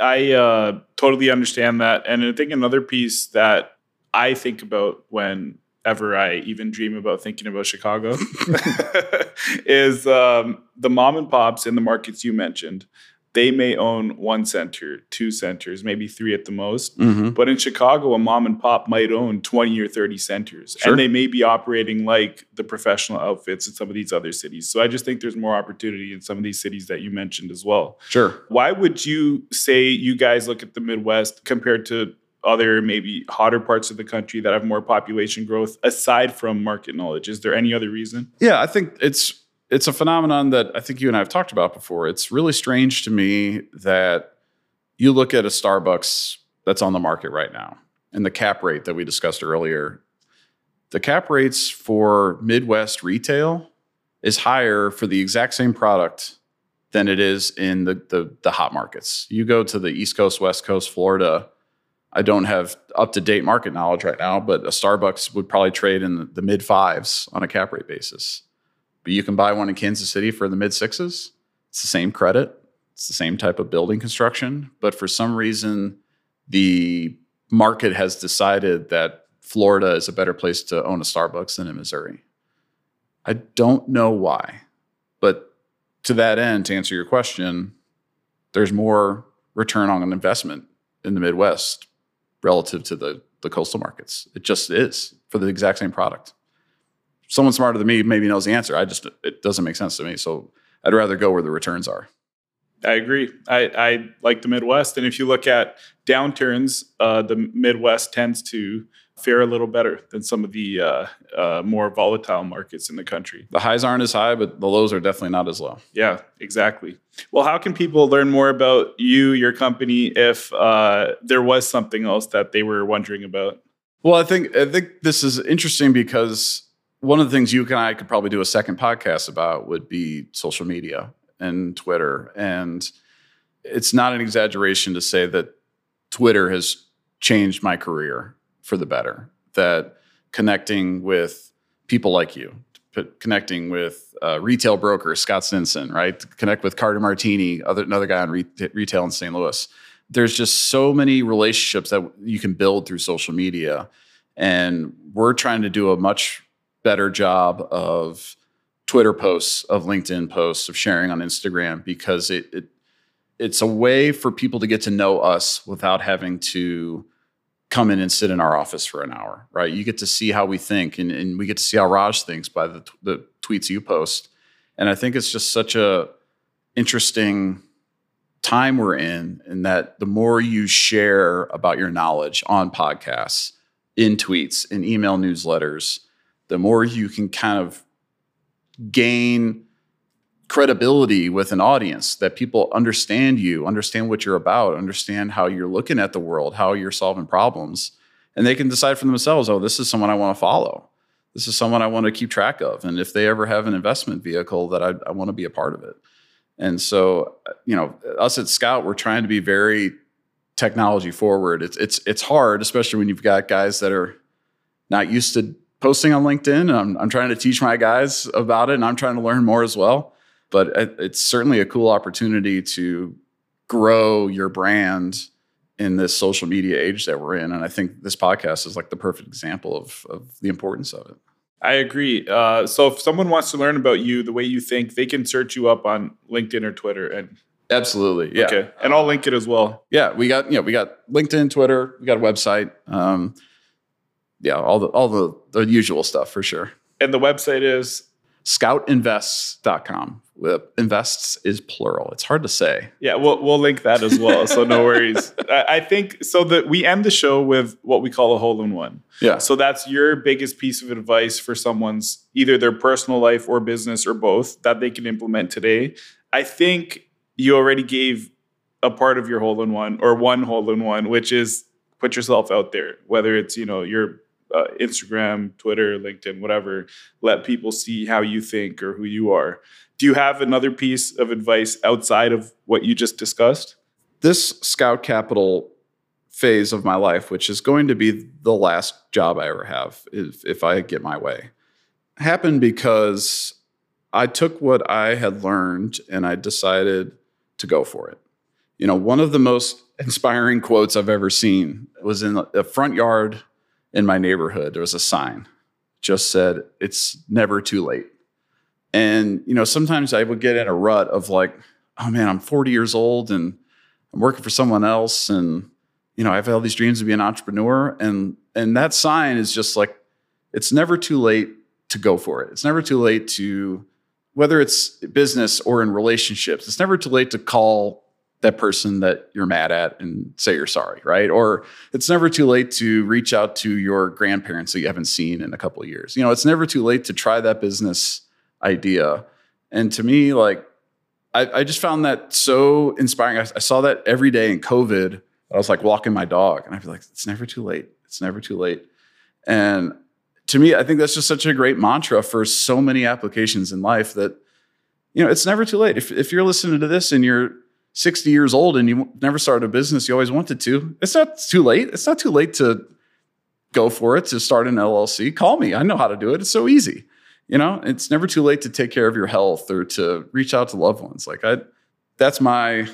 I 0.00 0.32
uh, 0.32 0.80
totally 0.96 1.30
understand 1.30 1.80
that, 1.80 2.04
and 2.06 2.24
I 2.24 2.32
think 2.32 2.52
another 2.52 2.80
piece 2.80 3.26
that 3.28 3.72
I 4.14 4.34
think 4.34 4.62
about 4.62 5.04
whenever 5.08 6.16
I 6.16 6.36
even 6.36 6.70
dream 6.70 6.96
about 6.96 7.22
thinking 7.22 7.46
about 7.46 7.66
Chicago 7.66 8.16
is 9.66 10.06
um, 10.06 10.64
the 10.76 10.90
mom 10.90 11.16
and 11.16 11.30
pops 11.30 11.66
in 11.66 11.74
the 11.74 11.80
markets 11.80 12.24
you 12.24 12.32
mentioned 12.32 12.86
they 13.34 13.50
may 13.50 13.76
own 13.76 14.10
one 14.18 14.44
center, 14.44 14.98
two 15.10 15.30
centers, 15.30 15.82
maybe 15.82 16.06
three 16.06 16.34
at 16.34 16.44
the 16.44 16.52
most. 16.52 16.98
Mm-hmm. 16.98 17.30
But 17.30 17.48
in 17.48 17.56
Chicago, 17.56 18.12
a 18.14 18.18
mom 18.18 18.44
and 18.44 18.60
pop 18.60 18.88
might 18.88 19.10
own 19.10 19.40
20 19.40 19.80
or 19.80 19.88
30 19.88 20.18
centers. 20.18 20.76
Sure. 20.78 20.92
And 20.92 21.00
they 21.00 21.08
may 21.08 21.26
be 21.26 21.42
operating 21.42 22.04
like 22.04 22.46
the 22.54 22.64
professional 22.64 23.20
outfits 23.20 23.66
in 23.66 23.72
some 23.72 23.88
of 23.88 23.94
these 23.94 24.12
other 24.12 24.32
cities. 24.32 24.68
So 24.68 24.82
I 24.82 24.88
just 24.88 25.04
think 25.04 25.20
there's 25.20 25.36
more 25.36 25.56
opportunity 25.56 26.12
in 26.12 26.20
some 26.20 26.36
of 26.36 26.44
these 26.44 26.60
cities 26.60 26.86
that 26.88 27.00
you 27.00 27.10
mentioned 27.10 27.50
as 27.50 27.64
well. 27.64 27.98
Sure. 28.08 28.42
Why 28.48 28.72
would 28.72 29.06
you 29.06 29.44
say 29.50 29.88
you 29.88 30.16
guys 30.16 30.46
look 30.46 30.62
at 30.62 30.74
the 30.74 30.80
Midwest 30.80 31.44
compared 31.44 31.86
to 31.86 32.14
other 32.44 32.82
maybe 32.82 33.24
hotter 33.30 33.60
parts 33.60 33.90
of 33.90 33.96
the 33.96 34.04
country 34.04 34.40
that 34.40 34.52
have 34.52 34.64
more 34.64 34.82
population 34.82 35.46
growth 35.46 35.76
aside 35.82 36.34
from 36.34 36.62
market 36.62 36.94
knowledge? 36.94 37.28
Is 37.28 37.40
there 37.40 37.54
any 37.54 37.72
other 37.72 37.88
reason? 37.88 38.32
Yeah, 38.40 38.60
I 38.60 38.66
think 38.66 38.96
it's 39.00 39.41
it's 39.72 39.88
a 39.88 39.92
phenomenon 39.92 40.50
that 40.50 40.70
I 40.74 40.80
think 40.80 41.00
you 41.00 41.08
and 41.08 41.16
I 41.16 41.20
have 41.20 41.30
talked 41.30 41.50
about 41.50 41.72
before. 41.72 42.06
It's 42.06 42.30
really 42.30 42.52
strange 42.52 43.04
to 43.04 43.10
me 43.10 43.62
that 43.72 44.34
you 44.98 45.12
look 45.12 45.32
at 45.32 45.46
a 45.46 45.48
Starbucks 45.48 46.36
that's 46.66 46.82
on 46.82 46.92
the 46.92 46.98
market 46.98 47.30
right 47.30 47.50
now 47.54 47.78
and 48.12 48.24
the 48.24 48.30
cap 48.30 48.62
rate 48.62 48.84
that 48.84 48.92
we 48.92 49.02
discussed 49.06 49.42
earlier. 49.42 50.02
The 50.90 51.00
cap 51.00 51.30
rates 51.30 51.70
for 51.70 52.38
Midwest 52.42 53.02
retail 53.02 53.70
is 54.22 54.36
higher 54.36 54.90
for 54.90 55.06
the 55.06 55.20
exact 55.20 55.54
same 55.54 55.72
product 55.72 56.36
than 56.90 57.08
it 57.08 57.18
is 57.18 57.50
in 57.52 57.84
the, 57.84 57.94
the, 57.94 58.36
the 58.42 58.50
hot 58.50 58.74
markets. 58.74 59.26
You 59.30 59.46
go 59.46 59.64
to 59.64 59.78
the 59.78 59.88
East 59.88 60.18
Coast, 60.18 60.38
West 60.38 60.66
Coast, 60.66 60.90
Florida. 60.90 61.48
I 62.12 62.20
don't 62.20 62.44
have 62.44 62.76
up 62.94 63.12
to 63.12 63.22
date 63.22 63.42
market 63.42 63.72
knowledge 63.72 64.04
right 64.04 64.18
now, 64.18 64.38
but 64.38 64.64
a 64.64 64.68
Starbucks 64.68 65.34
would 65.34 65.48
probably 65.48 65.70
trade 65.70 66.02
in 66.02 66.18
the, 66.18 66.24
the 66.26 66.42
mid 66.42 66.62
fives 66.62 67.26
on 67.32 67.42
a 67.42 67.48
cap 67.48 67.72
rate 67.72 67.88
basis 67.88 68.42
but 69.04 69.12
you 69.12 69.22
can 69.22 69.36
buy 69.36 69.52
one 69.52 69.68
in 69.68 69.74
Kansas 69.74 70.10
City 70.10 70.30
for 70.30 70.48
the 70.48 70.56
mid 70.56 70.72
sixes. 70.74 71.32
It's 71.70 71.82
the 71.82 71.88
same 71.88 72.12
credit, 72.12 72.58
it's 72.92 73.08
the 73.08 73.14
same 73.14 73.36
type 73.36 73.58
of 73.58 73.70
building 73.70 73.98
construction, 73.98 74.70
but 74.80 74.94
for 74.94 75.08
some 75.08 75.34
reason, 75.34 75.98
the 76.48 77.16
market 77.50 77.94
has 77.94 78.16
decided 78.16 78.90
that 78.90 79.26
Florida 79.40 79.94
is 79.94 80.08
a 80.08 80.12
better 80.12 80.34
place 80.34 80.62
to 80.64 80.84
own 80.84 81.00
a 81.00 81.04
Starbucks 81.04 81.56
than 81.56 81.66
in 81.66 81.76
Missouri. 81.76 82.22
I 83.24 83.34
don't 83.34 83.88
know 83.88 84.10
why, 84.10 84.62
but 85.20 85.54
to 86.04 86.14
that 86.14 86.38
end, 86.38 86.66
to 86.66 86.74
answer 86.74 86.94
your 86.94 87.04
question, 87.04 87.74
there's 88.52 88.72
more 88.72 89.24
return 89.54 89.90
on 89.90 90.02
an 90.02 90.12
investment 90.12 90.64
in 91.04 91.14
the 91.14 91.20
Midwest 91.20 91.86
relative 92.42 92.82
to 92.84 92.96
the, 92.96 93.22
the 93.40 93.50
coastal 93.50 93.80
markets. 93.80 94.28
It 94.34 94.42
just 94.42 94.70
is 94.70 95.14
for 95.28 95.38
the 95.38 95.46
exact 95.46 95.78
same 95.78 95.92
product 95.92 96.34
someone 97.32 97.54
smarter 97.54 97.78
than 97.78 97.86
me 97.86 98.02
maybe 98.02 98.28
knows 98.28 98.44
the 98.44 98.52
answer. 98.52 98.76
I 98.76 98.84
just 98.84 99.06
it 99.24 99.40
doesn't 99.40 99.64
make 99.64 99.76
sense 99.76 99.96
to 99.96 100.04
me. 100.04 100.16
So 100.16 100.50
I'd 100.84 100.92
rather 100.92 101.16
go 101.16 101.30
where 101.30 101.40
the 101.42 101.50
returns 101.50 101.88
are. 101.88 102.08
I 102.84 102.92
agree. 102.92 103.30
I, 103.48 103.70
I 103.78 104.08
like 104.22 104.42
the 104.42 104.48
Midwest, 104.48 104.98
and 104.98 105.06
if 105.06 105.18
you 105.18 105.24
look 105.24 105.46
at 105.46 105.76
downturns, 106.04 106.84
uh, 106.98 107.22
the 107.22 107.36
Midwest 107.54 108.12
tends 108.12 108.42
to 108.50 108.86
fare 109.16 109.40
a 109.40 109.46
little 109.46 109.68
better 109.68 110.00
than 110.10 110.20
some 110.20 110.42
of 110.42 110.50
the 110.50 110.80
uh, 110.80 111.06
uh, 111.36 111.62
more 111.64 111.90
volatile 111.90 112.42
markets 112.42 112.90
in 112.90 112.96
the 112.96 113.04
country. 113.04 113.46
The 113.50 113.60
highs 113.60 113.84
aren't 113.84 114.02
as 114.02 114.12
high, 114.12 114.34
but 114.34 114.58
the 114.58 114.66
lows 114.66 114.92
are 114.92 114.98
definitely 114.98 115.30
not 115.30 115.48
as 115.48 115.60
low. 115.60 115.78
Yeah, 115.92 116.22
exactly. 116.40 116.98
Well, 117.30 117.44
how 117.44 117.56
can 117.56 117.72
people 117.72 118.08
learn 118.08 118.30
more 118.30 118.48
about 118.48 118.94
you, 118.98 119.30
your 119.30 119.52
company, 119.52 120.06
if 120.06 120.52
uh, 120.52 121.14
there 121.22 121.42
was 121.42 121.68
something 121.68 122.04
else 122.04 122.26
that 122.28 122.50
they 122.50 122.64
were 122.64 122.84
wondering 122.84 123.22
about? 123.22 123.62
Well, 124.02 124.16
I 124.20 124.24
think 124.24 124.56
I 124.56 124.66
think 124.66 125.02
this 125.02 125.22
is 125.22 125.38
interesting 125.38 125.92
because 125.92 126.64
one 127.02 127.18
of 127.18 127.28
the 127.28 127.36
things 127.36 127.52
you 127.52 127.62
and 127.66 127.74
I 127.74 127.94
could 127.94 128.06
probably 128.06 128.30
do 128.30 128.40
a 128.40 128.44
second 128.44 128.78
podcast 128.78 129.28
about 129.28 129.66
would 129.66 129.88
be 129.88 130.28
social 130.30 130.64
media 130.64 131.12
and 131.40 131.76
Twitter. 131.76 132.32
And 132.36 132.88
it's 133.64 133.92
not 133.92 134.12
an 134.12 134.20
exaggeration 134.20 134.94
to 134.94 135.00
say 135.00 135.26
that 135.26 135.56
Twitter 136.10 136.48
has 136.50 136.86
changed 137.18 137.60
my 137.60 137.76
career 137.76 138.36
for 138.62 138.76
the 138.76 138.86
better. 138.86 139.28
That 139.54 139.96
connecting 140.30 141.02
with 141.02 141.50
people 141.88 142.12
like 142.12 142.36
you, 142.36 142.54
connecting 143.18 143.68
with 143.68 144.14
uh, 144.22 144.40
retail 144.40 144.76
broker 144.76 145.16
Scott 145.16 145.44
Stinson, 145.44 145.90
right? 145.90 146.24
Connect 146.36 146.62
with 146.62 146.76
Carter 146.76 147.00
Martini, 147.00 147.62
other, 147.64 147.82
another 147.82 148.06
guy 148.06 148.22
on 148.22 148.30
re- 148.30 148.46
retail 148.74 149.02
in 149.02 149.10
St. 149.10 149.34
Louis. 149.34 149.66
There's 150.08 150.36
just 150.36 150.68
so 150.68 150.94
many 150.94 151.24
relationships 151.24 151.90
that 151.90 152.12
you 152.22 152.38
can 152.38 152.54
build 152.54 152.86
through 152.86 152.98
social 152.98 153.34
media. 153.34 153.88
And 154.36 154.94
we're 155.12 155.34
trying 155.34 155.62
to 155.62 155.70
do 155.70 155.90
a 155.90 155.96
much 155.96 156.44
better 156.82 157.10
job 157.10 157.66
of 157.70 158.36
Twitter 158.86 159.12
posts, 159.12 159.64
of 159.64 159.84
LinkedIn 159.84 160.28
posts, 160.30 160.68
of 160.68 160.76
sharing 160.76 161.10
on 161.10 161.20
Instagram 161.20 161.84
because 161.84 162.30
it, 162.30 162.46
it 162.52 162.64
it's 163.38 163.62
a 163.62 163.66
way 163.66 164.12
for 164.12 164.30
people 164.30 164.60
to 164.60 164.66
get 164.66 164.82
to 164.82 164.90
know 164.90 165.18
us 165.18 165.66
without 165.66 166.00
having 166.00 166.38
to 166.38 167.04
come 167.70 167.90
in 167.90 167.98
and 167.98 168.12
sit 168.12 168.30
in 168.30 168.38
our 168.38 168.54
office 168.56 168.84
for 168.84 169.02
an 169.02 169.12
hour, 169.12 169.48
right? 169.50 169.72
You 169.72 169.82
get 169.82 169.98
to 169.98 170.06
see 170.06 170.30
how 170.30 170.44
we 170.44 170.58
think 170.58 170.98
and, 170.98 171.10
and 171.10 171.38
we 171.38 171.46
get 171.46 171.56
to 171.56 171.62
see 171.62 171.78
how 171.78 171.86
Raj 171.86 172.22
thinks 172.22 172.48
by 172.48 172.66
the, 172.66 172.84
the 173.02 173.26
tweets 173.40 173.70
you 173.70 173.80
post. 173.80 174.28
And 174.76 174.90
I 174.90 174.94
think 174.94 175.16
it's 175.16 175.32
just 175.32 175.52
such 175.52 175.74
a 175.74 176.10
interesting 176.76 177.62
time 178.42 178.76
we're 178.76 178.96
in 178.96 179.40
in 179.46 179.62
that 179.62 179.98
the 180.00 180.06
more 180.06 180.40
you 180.40 180.66
share 180.66 181.44
about 181.44 181.78
your 181.78 181.90
knowledge 181.90 182.44
on 182.46 182.70
podcasts, 182.70 183.52
in 183.96 184.16
tweets, 184.16 184.70
in 184.70 184.84
email 184.84 185.16
newsletters, 185.16 186.00
the 186.52 186.58
more 186.58 186.84
you 186.84 187.08
can 187.08 187.30
kind 187.30 187.58
of 187.58 187.82
gain 188.90 189.64
credibility 190.48 191.30
with 191.30 191.50
an 191.50 191.62
audience 191.62 192.14
that 192.16 192.36
people 192.36 192.68
understand 192.74 193.40
you, 193.40 193.66
understand 193.66 194.10
what 194.10 194.26
you're 194.26 194.36
about, 194.36 194.76
understand 194.76 195.32
how 195.32 195.46
you're 195.46 195.66
looking 195.66 195.98
at 195.98 196.12
the 196.12 196.20
world, 196.20 196.56
how 196.56 196.74
you're 196.74 196.90
solving 196.90 197.26
problems, 197.26 197.92
and 198.36 198.46
they 198.46 198.54
can 198.54 198.68
decide 198.68 198.98
for 198.98 199.06
themselves, 199.06 199.48
oh, 199.48 199.58
this 199.58 199.80
is 199.80 199.88
someone 199.88 200.10
I 200.10 200.14
want 200.14 200.36
to 200.36 200.40
follow. 200.40 200.90
This 201.32 201.48
is 201.48 201.56
someone 201.56 201.80
I 201.80 201.86
want 201.86 202.04
to 202.04 202.12
keep 202.12 202.28
track 202.28 202.60
of. 202.60 202.84
And 202.84 202.98
if 202.98 203.14
they 203.14 203.26
ever 203.26 203.46
have 203.46 203.66
an 203.66 203.72
investment 203.72 204.22
vehicle, 204.22 204.68
that 204.68 204.82
I, 204.82 204.92
I 205.06 205.12
want 205.12 205.30
to 205.30 205.32
be 205.32 205.44
a 205.44 205.50
part 205.50 205.72
of 205.72 205.82
it. 205.84 205.96
And 206.58 206.78
so, 206.78 207.36
you 207.64 207.74
know, 207.74 207.94
us 208.18 208.36
at 208.36 208.46
Scout, 208.46 208.84
we're 208.84 208.92
trying 208.92 209.22
to 209.22 209.28
be 209.28 209.38
very 209.38 209.92
technology 210.56 211.12
forward. 211.12 211.62
It's 211.62 211.78
it's 211.78 211.98
it's 212.06 212.20
hard, 212.20 212.60
especially 212.60 212.98
when 212.98 213.08
you've 213.08 213.22
got 213.22 213.48
guys 213.48 213.80
that 213.80 213.90
are 213.90 214.16
not 214.90 215.10
used 215.10 215.32
to 215.32 215.56
posting 215.82 216.14
on 216.14 216.22
LinkedIn. 216.24 216.72
I'm, 216.72 216.96
I'm 216.96 217.10
trying 217.10 217.28
to 217.28 217.36
teach 217.36 217.60
my 217.60 217.76
guys 217.76 218.28
about 218.32 218.70
it 218.70 218.74
and 218.74 218.84
I'm 218.84 218.96
trying 218.96 219.16
to 219.16 219.20
learn 219.20 219.44
more 219.44 219.62
as 219.62 219.76
well. 219.76 220.14
But 220.50 220.68
it's 220.98 221.20
certainly 221.20 221.60
a 221.60 221.66
cool 221.66 221.88
opportunity 221.88 222.62
to 222.62 223.16
grow 223.68 224.28
your 224.28 224.48
brand 224.48 225.18
in 225.78 225.96
this 225.96 226.16
social 226.16 226.46
media 226.46 226.80
age 226.80 227.06
that 227.06 227.18
we're 227.18 227.36
in. 227.36 227.52
And 227.52 227.64
I 227.64 227.68
think 227.68 228.02
this 228.02 228.14
podcast 228.14 228.66
is 228.66 228.76
like 228.76 228.90
the 228.90 228.96
perfect 228.96 229.26
example 229.28 229.76
of, 229.76 230.06
of 230.10 230.38
the 230.40 230.48
importance 230.48 230.92
of 230.92 231.10
it. 231.10 231.16
I 231.62 231.74
agree. 231.74 232.26
Uh, 232.28 232.66
so 232.66 232.88
if 232.88 233.00
someone 233.00 233.28
wants 233.28 233.50
to 233.52 233.56
learn 233.56 233.76
about 233.76 234.00
you, 234.00 234.22
the 234.22 234.32
way 234.32 234.42
you 234.42 234.60
think, 234.60 234.94
they 234.94 235.06
can 235.06 235.24
search 235.24 235.56
you 235.56 235.68
up 235.68 235.86
on 235.86 236.16
LinkedIn 236.30 236.64
or 236.64 236.72
Twitter 236.72 237.08
and 237.08 237.36
Absolutely. 237.70 238.38
Yeah. 238.38 238.46
Okay. 238.46 238.70
And 238.82 238.92
I'll 238.92 239.06
link 239.06 239.26
it 239.26 239.32
as 239.32 239.48
well. 239.48 239.86
Yeah. 239.90 240.12
We 240.12 240.28
got, 240.28 240.52
yeah, 240.52 240.60
we 240.60 240.72
got 240.72 241.08
LinkedIn, 241.10 241.48
Twitter, 241.50 241.96
we 241.98 242.06
got 242.06 242.18
a 242.18 242.20
website. 242.20 242.72
Um, 242.86 243.34
yeah, 244.42 244.56
all 244.56 244.78
the 244.78 244.88
all 244.88 245.08
the, 245.08 245.34
the 245.52 245.60
usual 245.60 246.02
stuff 246.02 246.30
for 246.30 246.42
sure. 246.42 246.72
And 247.00 247.14
the 247.14 247.18
website 247.18 247.62
is 247.62 248.02
scoutinvests.com. 248.44 250.22
Invests 250.76 251.38
is 251.44 251.60
plural. 251.60 252.10
It's 252.10 252.24
hard 252.24 252.42
to 252.42 252.48
say. 252.48 252.90
Yeah, 252.98 253.14
we'll 253.14 253.40
we'll 253.42 253.60
link 253.60 253.82
that 253.82 254.02
as 254.02 254.18
well. 254.18 254.46
So 254.48 254.64
no 254.64 254.84
worries. 254.84 255.32
I, 255.48 255.64
I 255.68 255.80
think 255.80 256.24
so 256.24 256.42
that 256.44 256.68
we 256.68 256.84
end 256.84 257.04
the 257.04 257.10
show 257.10 257.40
with 257.40 257.76
what 257.82 258.02
we 258.02 258.10
call 258.10 258.34
a 258.34 258.38
hole 258.38 258.60
in 258.62 258.72
one. 258.72 259.02
Yeah. 259.20 259.38
So 259.38 259.54
that's 259.54 259.88
your 259.88 260.16
biggest 260.16 260.58
piece 260.58 260.82
of 260.82 260.90
advice 260.90 261.38
for 261.38 261.54
someone's 261.54 262.26
either 262.34 262.58
their 262.58 262.72
personal 262.72 263.20
life 263.20 263.48
or 263.48 263.60
business 263.60 264.06
or 264.06 264.14
both 264.14 264.60
that 264.62 264.80
they 264.80 264.90
can 264.90 265.06
implement 265.06 265.52
today. 265.52 265.94
I 266.32 266.42
think 266.42 267.02
you 267.36 267.54
already 267.54 267.84
gave 267.84 268.30
a 268.82 268.90
part 268.90 269.18
of 269.18 269.28
your 269.28 269.38
hole 269.38 269.62
in 269.62 269.72
one 269.72 270.00
or 270.02 270.16
one 270.16 270.42
hole 270.42 270.68
in 270.70 270.82
one, 270.82 271.08
which 271.08 271.30
is 271.30 271.64
put 272.00 272.16
yourself 272.16 272.50
out 272.50 272.72
there, 272.72 272.96
whether 273.06 273.36
it's, 273.36 273.56
you 273.56 273.64
know, 273.64 273.82
your 273.82 274.21
uh, 274.54 274.64
Instagram, 274.80 275.56
Twitter, 275.58 275.98
LinkedIn, 275.98 276.40
whatever, 276.40 276.86
let 277.20 277.44
people 277.44 277.72
see 277.72 278.06
how 278.06 278.20
you 278.20 278.40
think 278.40 278.82
or 278.82 278.94
who 278.94 279.04
you 279.04 279.32
are. 279.32 279.60
Do 279.98 280.06
you 280.06 280.14
have 280.14 280.40
another 280.40 280.70
piece 280.70 281.16
of 281.16 281.30
advice 281.30 281.78
outside 281.84 282.32
of 282.32 282.52
what 282.66 282.84
you 282.84 282.94
just 282.94 283.18
discussed? 283.18 283.76
This 284.20 284.50
Scout 284.60 285.02
Capital 285.02 285.70
phase 286.30 286.72
of 286.72 286.84
my 286.84 286.94
life, 286.94 287.30
which 287.30 287.50
is 287.50 287.60
going 287.60 287.88
to 287.88 287.94
be 287.94 288.28
the 288.42 288.54
last 288.54 288.94
job 289.12 289.38
I 289.38 289.48
ever 289.48 289.64
have 289.64 290.02
if, 290.12 290.44
if 290.44 290.64
I 290.64 290.80
get 290.80 291.02
my 291.02 291.16
way, 291.16 291.50
happened 292.16 292.60
because 292.60 293.54
I 294.12 294.26
took 294.26 294.60
what 294.60 294.88
I 294.90 295.14
had 295.14 295.44
learned 295.44 296.00
and 296.10 296.26
I 296.26 296.34
decided 296.36 297.12
to 297.58 297.66
go 297.66 297.84
for 297.84 298.08
it. 298.10 298.18
You 298.78 298.86
know, 298.86 298.94
one 298.94 299.20
of 299.20 299.32
the 299.32 299.38
most 299.38 299.82
inspiring 299.98 300.60
quotes 300.60 300.96
I've 300.96 301.08
ever 301.08 301.30
seen 301.30 301.86
was 302.02 302.22
in 302.22 302.34
the 302.34 302.64
front 302.64 302.94
yard 302.94 303.42
in 303.92 304.06
my 304.06 304.18
neighborhood. 304.18 304.74
There 304.74 304.80
was 304.80 304.94
a 304.94 305.00
sign 305.00 305.46
just 306.02 306.30
said, 306.30 306.62
It's 306.80 307.16
never 307.28 307.62
too 307.62 307.84
late. 307.84 308.06
And, 308.92 309.42
you 309.46 309.54
know, 309.54 309.64
sometimes 309.64 310.12
I 310.12 310.22
would 310.22 310.40
get 310.40 310.56
in 310.56 310.68
a 310.68 310.74
rut 310.74 311.08
of 311.08 311.30
like, 311.30 311.58
oh 311.96 312.10
man, 312.10 312.28
I'm 312.28 312.40
40 312.40 312.70
years 312.70 312.94
old 312.94 313.30
and 313.30 313.56
I'm 314.12 314.20
working 314.20 314.42
for 314.42 314.50
someone 314.50 314.84
else. 314.84 315.30
And, 315.30 315.70
you 316.16 316.24
know, 316.24 316.32
I've 316.32 316.46
all 316.48 316.60
these 316.60 316.74
dreams 316.74 316.98
to 316.98 317.06
be 317.06 317.12
an 317.12 317.20
entrepreneur. 317.20 317.96
And 318.00 318.36
and 318.54 318.76
that 318.76 318.92
sign 318.92 319.38
is 319.38 319.54
just 319.54 319.78
like, 319.78 319.96
it's 320.52 320.72
never 320.72 320.98
too 320.98 321.18
late 321.18 321.48
to 321.88 321.98
go 321.98 322.18
for 322.18 322.42
it. 322.42 322.52
It's 322.52 322.64
never 322.64 322.82
too 322.82 323.00
late 323.00 323.28
to 323.28 323.86
whether 324.34 324.60
it's 324.60 324.88
business 324.88 325.60
or 325.60 325.82
in 325.82 325.90
relationships, 325.90 326.66
it's 326.66 326.78
never 326.78 326.96
too 326.96 327.10
late 327.10 327.30
to 327.30 327.38
call 327.38 328.04
that 328.42 328.58
person 328.58 329.00
that 329.00 329.30
you're 329.32 329.46
mad 329.46 329.72
at 329.72 329.98
and 330.00 330.34
say 330.36 330.54
you're 330.54 330.66
sorry, 330.66 331.00
right? 331.04 331.30
Or 331.30 331.64
it's 331.92 332.08
never 332.08 332.28
too 332.28 332.44
late 332.44 332.70
to 332.72 333.04
reach 333.06 333.32
out 333.32 333.56
to 333.56 333.78
your 333.78 334.10
grandparents 334.10 334.72
that 334.72 334.80
you 334.80 334.88
haven't 334.88 335.06
seen 335.06 335.40
in 335.40 335.54
a 335.54 335.56
couple 335.56 335.82
of 335.82 335.88
years. 335.88 336.16
You 336.16 336.22
know, 336.22 336.30
it's 336.30 336.44
never 336.44 336.66
too 336.66 336.82
late 336.82 337.04
to 337.04 337.12
try 337.12 337.40
that 337.40 337.60
business 337.60 338.22
idea. 338.62 339.24
And 339.70 339.92
to 339.92 340.02
me, 340.02 340.34
like, 340.34 340.66
I, 341.32 341.60
I 341.60 341.64
just 341.64 341.78
found 341.78 342.04
that 342.04 342.32
so 342.34 342.94
inspiring. 342.96 343.38
I, 343.38 343.42
I, 343.42 343.60
saw 343.60 343.80
that 343.82 344.02
every 344.06 344.30
day 344.30 344.52
in 344.52 344.60
COVID. 344.60 345.22
I 345.52 345.56
was 345.56 345.68
like 345.68 345.82
walking 345.82 346.12
my 346.12 346.24
dog, 346.24 346.64
and 346.66 346.74
I'd 346.74 346.82
be 346.82 346.88
like, 346.88 347.00
it's 347.00 347.26
never 347.26 347.46
too 347.46 347.62
late. 347.62 347.88
It's 348.04 348.20
never 348.20 348.40
too 348.40 348.58
late. 348.58 348.84
And 349.46 349.94
to 350.48 350.58
me, 350.58 350.74
I 350.74 350.82
think 350.82 350.98
that's 350.98 351.14
just 351.14 351.28
such 351.28 351.46
a 351.46 351.54
great 351.54 351.78
mantra 351.78 352.22
for 352.22 352.44
so 352.44 352.82
many 352.82 353.06
applications 353.06 353.72
in 353.72 353.82
life 353.82 354.14
that, 354.14 354.36
you 355.14 355.24
know, 355.24 355.30
it's 355.30 355.46
never 355.46 355.64
too 355.64 355.78
late. 355.78 355.96
If, 355.96 356.10
if 356.10 356.32
you're 356.32 356.42
listening 356.42 356.80
to 356.80 356.88
this 356.88 357.12
and 357.12 357.24
you're 357.24 357.52
60 357.94 358.30
years 358.30 358.54
old 358.54 358.76
and 358.76 358.88
you 358.88 359.12
never 359.20 359.38
started 359.38 359.66
a 359.66 359.68
business 359.68 360.08
you 360.08 360.14
always 360.14 360.30
wanted 360.30 360.60
to, 360.60 360.96
it's 361.02 361.14
not 361.14 361.38
too 361.38 361.62
late. 361.62 361.88
It's 361.88 362.06
not 362.06 362.18
too 362.18 362.30
late 362.30 362.54
to 362.54 362.86
go 363.72 363.90
for 363.90 364.16
it, 364.16 364.26
to 364.26 364.40
start 364.40 364.66
an 364.66 364.76
LLC. 364.76 365.34
Call 365.34 365.58
me. 365.58 365.74
I 365.74 365.82
know 365.82 365.96
how 365.96 366.08
to 366.08 366.16
do 366.16 366.32
it. 366.34 366.40
It's 366.40 366.50
so 366.50 366.68
easy. 366.68 367.04
You 367.48 367.58
know, 367.58 367.80
it's 367.84 368.10
never 368.10 368.26
too 368.26 368.42
late 368.42 368.62
to 368.62 368.70
take 368.70 368.90
care 368.90 369.06
of 369.06 369.16
your 369.16 369.26
health 369.26 369.70
or 369.70 369.84
to 369.84 370.26
reach 370.32 370.54
out 370.54 370.70
to 370.70 370.76
loved 370.76 371.02
ones. 371.02 371.26
Like 371.26 371.44
I, 371.44 371.58
that's 372.16 372.40
my 372.40 372.88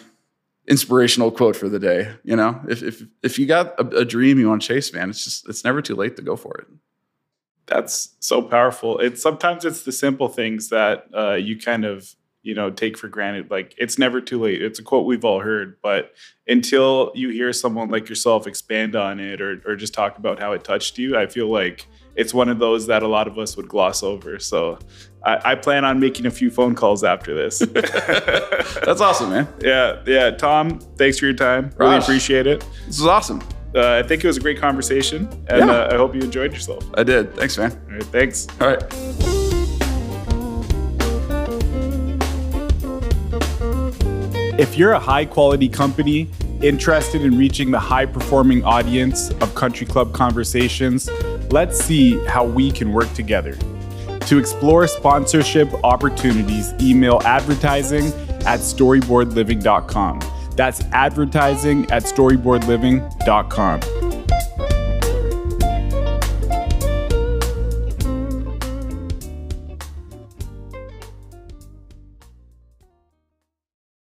inspirational 0.66 1.30
quote 1.30 1.54
for 1.54 1.68
the 1.68 1.78
day. 1.78 2.12
You 2.24 2.34
know, 2.34 2.60
if 2.68 2.82
if 2.82 3.02
if 3.22 3.38
you 3.38 3.46
got 3.46 3.78
a, 3.78 3.98
a 3.98 4.04
dream 4.04 4.38
you 4.38 4.48
want 4.48 4.62
to 4.62 4.68
chase, 4.68 4.92
man, 4.92 5.10
it's 5.10 5.22
just 5.22 5.48
it's 5.48 5.64
never 5.64 5.80
too 5.80 5.94
late 5.94 6.16
to 6.16 6.22
go 6.22 6.34
for 6.34 6.56
it 6.58 6.66
that's 7.68 8.16
so 8.18 8.42
powerful. 8.42 8.98
It's 8.98 9.22
sometimes 9.22 9.64
it's 9.64 9.82
the 9.82 9.92
simple 9.92 10.28
things 10.28 10.70
that 10.70 11.06
uh, 11.16 11.34
you 11.34 11.58
kind 11.58 11.84
of 11.84 12.14
you 12.42 12.54
know 12.54 12.70
take 12.70 12.96
for 12.96 13.08
granted. 13.08 13.50
Like 13.50 13.74
it's 13.78 13.98
never 13.98 14.20
too 14.20 14.40
late. 14.40 14.62
It's 14.62 14.78
a 14.78 14.82
quote 14.82 15.06
we've 15.06 15.24
all 15.24 15.40
heard, 15.40 15.76
but 15.82 16.12
until 16.46 17.12
you 17.14 17.30
hear 17.30 17.52
someone 17.52 17.90
like 17.90 18.08
yourself 18.08 18.46
expand 18.46 18.96
on 18.96 19.20
it 19.20 19.40
or 19.40 19.60
or 19.66 19.76
just 19.76 19.94
talk 19.94 20.18
about 20.18 20.38
how 20.38 20.52
it 20.52 20.64
touched 20.64 20.98
you, 20.98 21.16
I 21.16 21.26
feel 21.26 21.48
like 21.48 21.86
it's 22.16 22.34
one 22.34 22.48
of 22.48 22.58
those 22.58 22.86
that 22.88 23.02
a 23.02 23.08
lot 23.08 23.28
of 23.28 23.38
us 23.38 23.56
would 23.56 23.68
gloss 23.68 24.02
over. 24.02 24.38
So 24.40 24.78
I, 25.24 25.52
I 25.52 25.54
plan 25.54 25.84
on 25.84 26.00
making 26.00 26.26
a 26.26 26.30
few 26.30 26.50
phone 26.50 26.74
calls 26.74 27.04
after 27.04 27.34
this. 27.34 27.58
That's 28.84 29.00
awesome, 29.00 29.30
man. 29.30 29.48
Yeah, 29.60 30.02
yeah. 30.06 30.30
Tom, 30.32 30.80
thanks 30.96 31.18
for 31.18 31.26
your 31.26 31.34
time. 31.34 31.70
Really 31.76 31.92
Raj, 31.92 32.02
appreciate 32.02 32.46
it. 32.46 32.64
This 32.86 32.98
is 32.98 33.06
awesome. 33.06 33.40
Uh, 33.74 33.92
I 33.92 34.02
think 34.02 34.24
it 34.24 34.26
was 34.26 34.38
a 34.38 34.40
great 34.40 34.58
conversation, 34.58 35.28
and 35.48 35.68
yeah. 35.68 35.70
uh, 35.70 35.90
I 35.92 35.96
hope 35.96 36.14
you 36.14 36.22
enjoyed 36.22 36.52
yourself. 36.52 36.84
I 36.94 37.02
did. 37.02 37.34
Thanks, 37.36 37.58
man. 37.58 37.70
All 37.88 37.94
right, 37.94 38.04
thanks. 38.04 38.46
All 38.60 38.66
right. 38.66 39.27
If 44.58 44.76
you're 44.76 44.90
a 44.90 44.98
high 44.98 45.24
quality 45.24 45.68
company 45.68 46.28
interested 46.62 47.22
in 47.22 47.38
reaching 47.38 47.70
the 47.70 47.78
high 47.78 48.06
performing 48.06 48.64
audience 48.64 49.30
of 49.30 49.54
Country 49.54 49.86
Club 49.86 50.12
Conversations, 50.12 51.08
let's 51.52 51.78
see 51.78 52.18
how 52.26 52.44
we 52.44 52.72
can 52.72 52.92
work 52.92 53.10
together. 53.14 53.56
To 54.26 54.36
explore 54.36 54.88
sponsorship 54.88 55.72
opportunities, 55.84 56.74
email 56.80 57.20
advertising 57.24 58.06
at 58.46 58.58
storyboardliving.com. 58.58 60.20
That's 60.56 60.80
advertising 60.86 61.88
at 61.92 62.02
storyboardliving.com. 62.02 64.07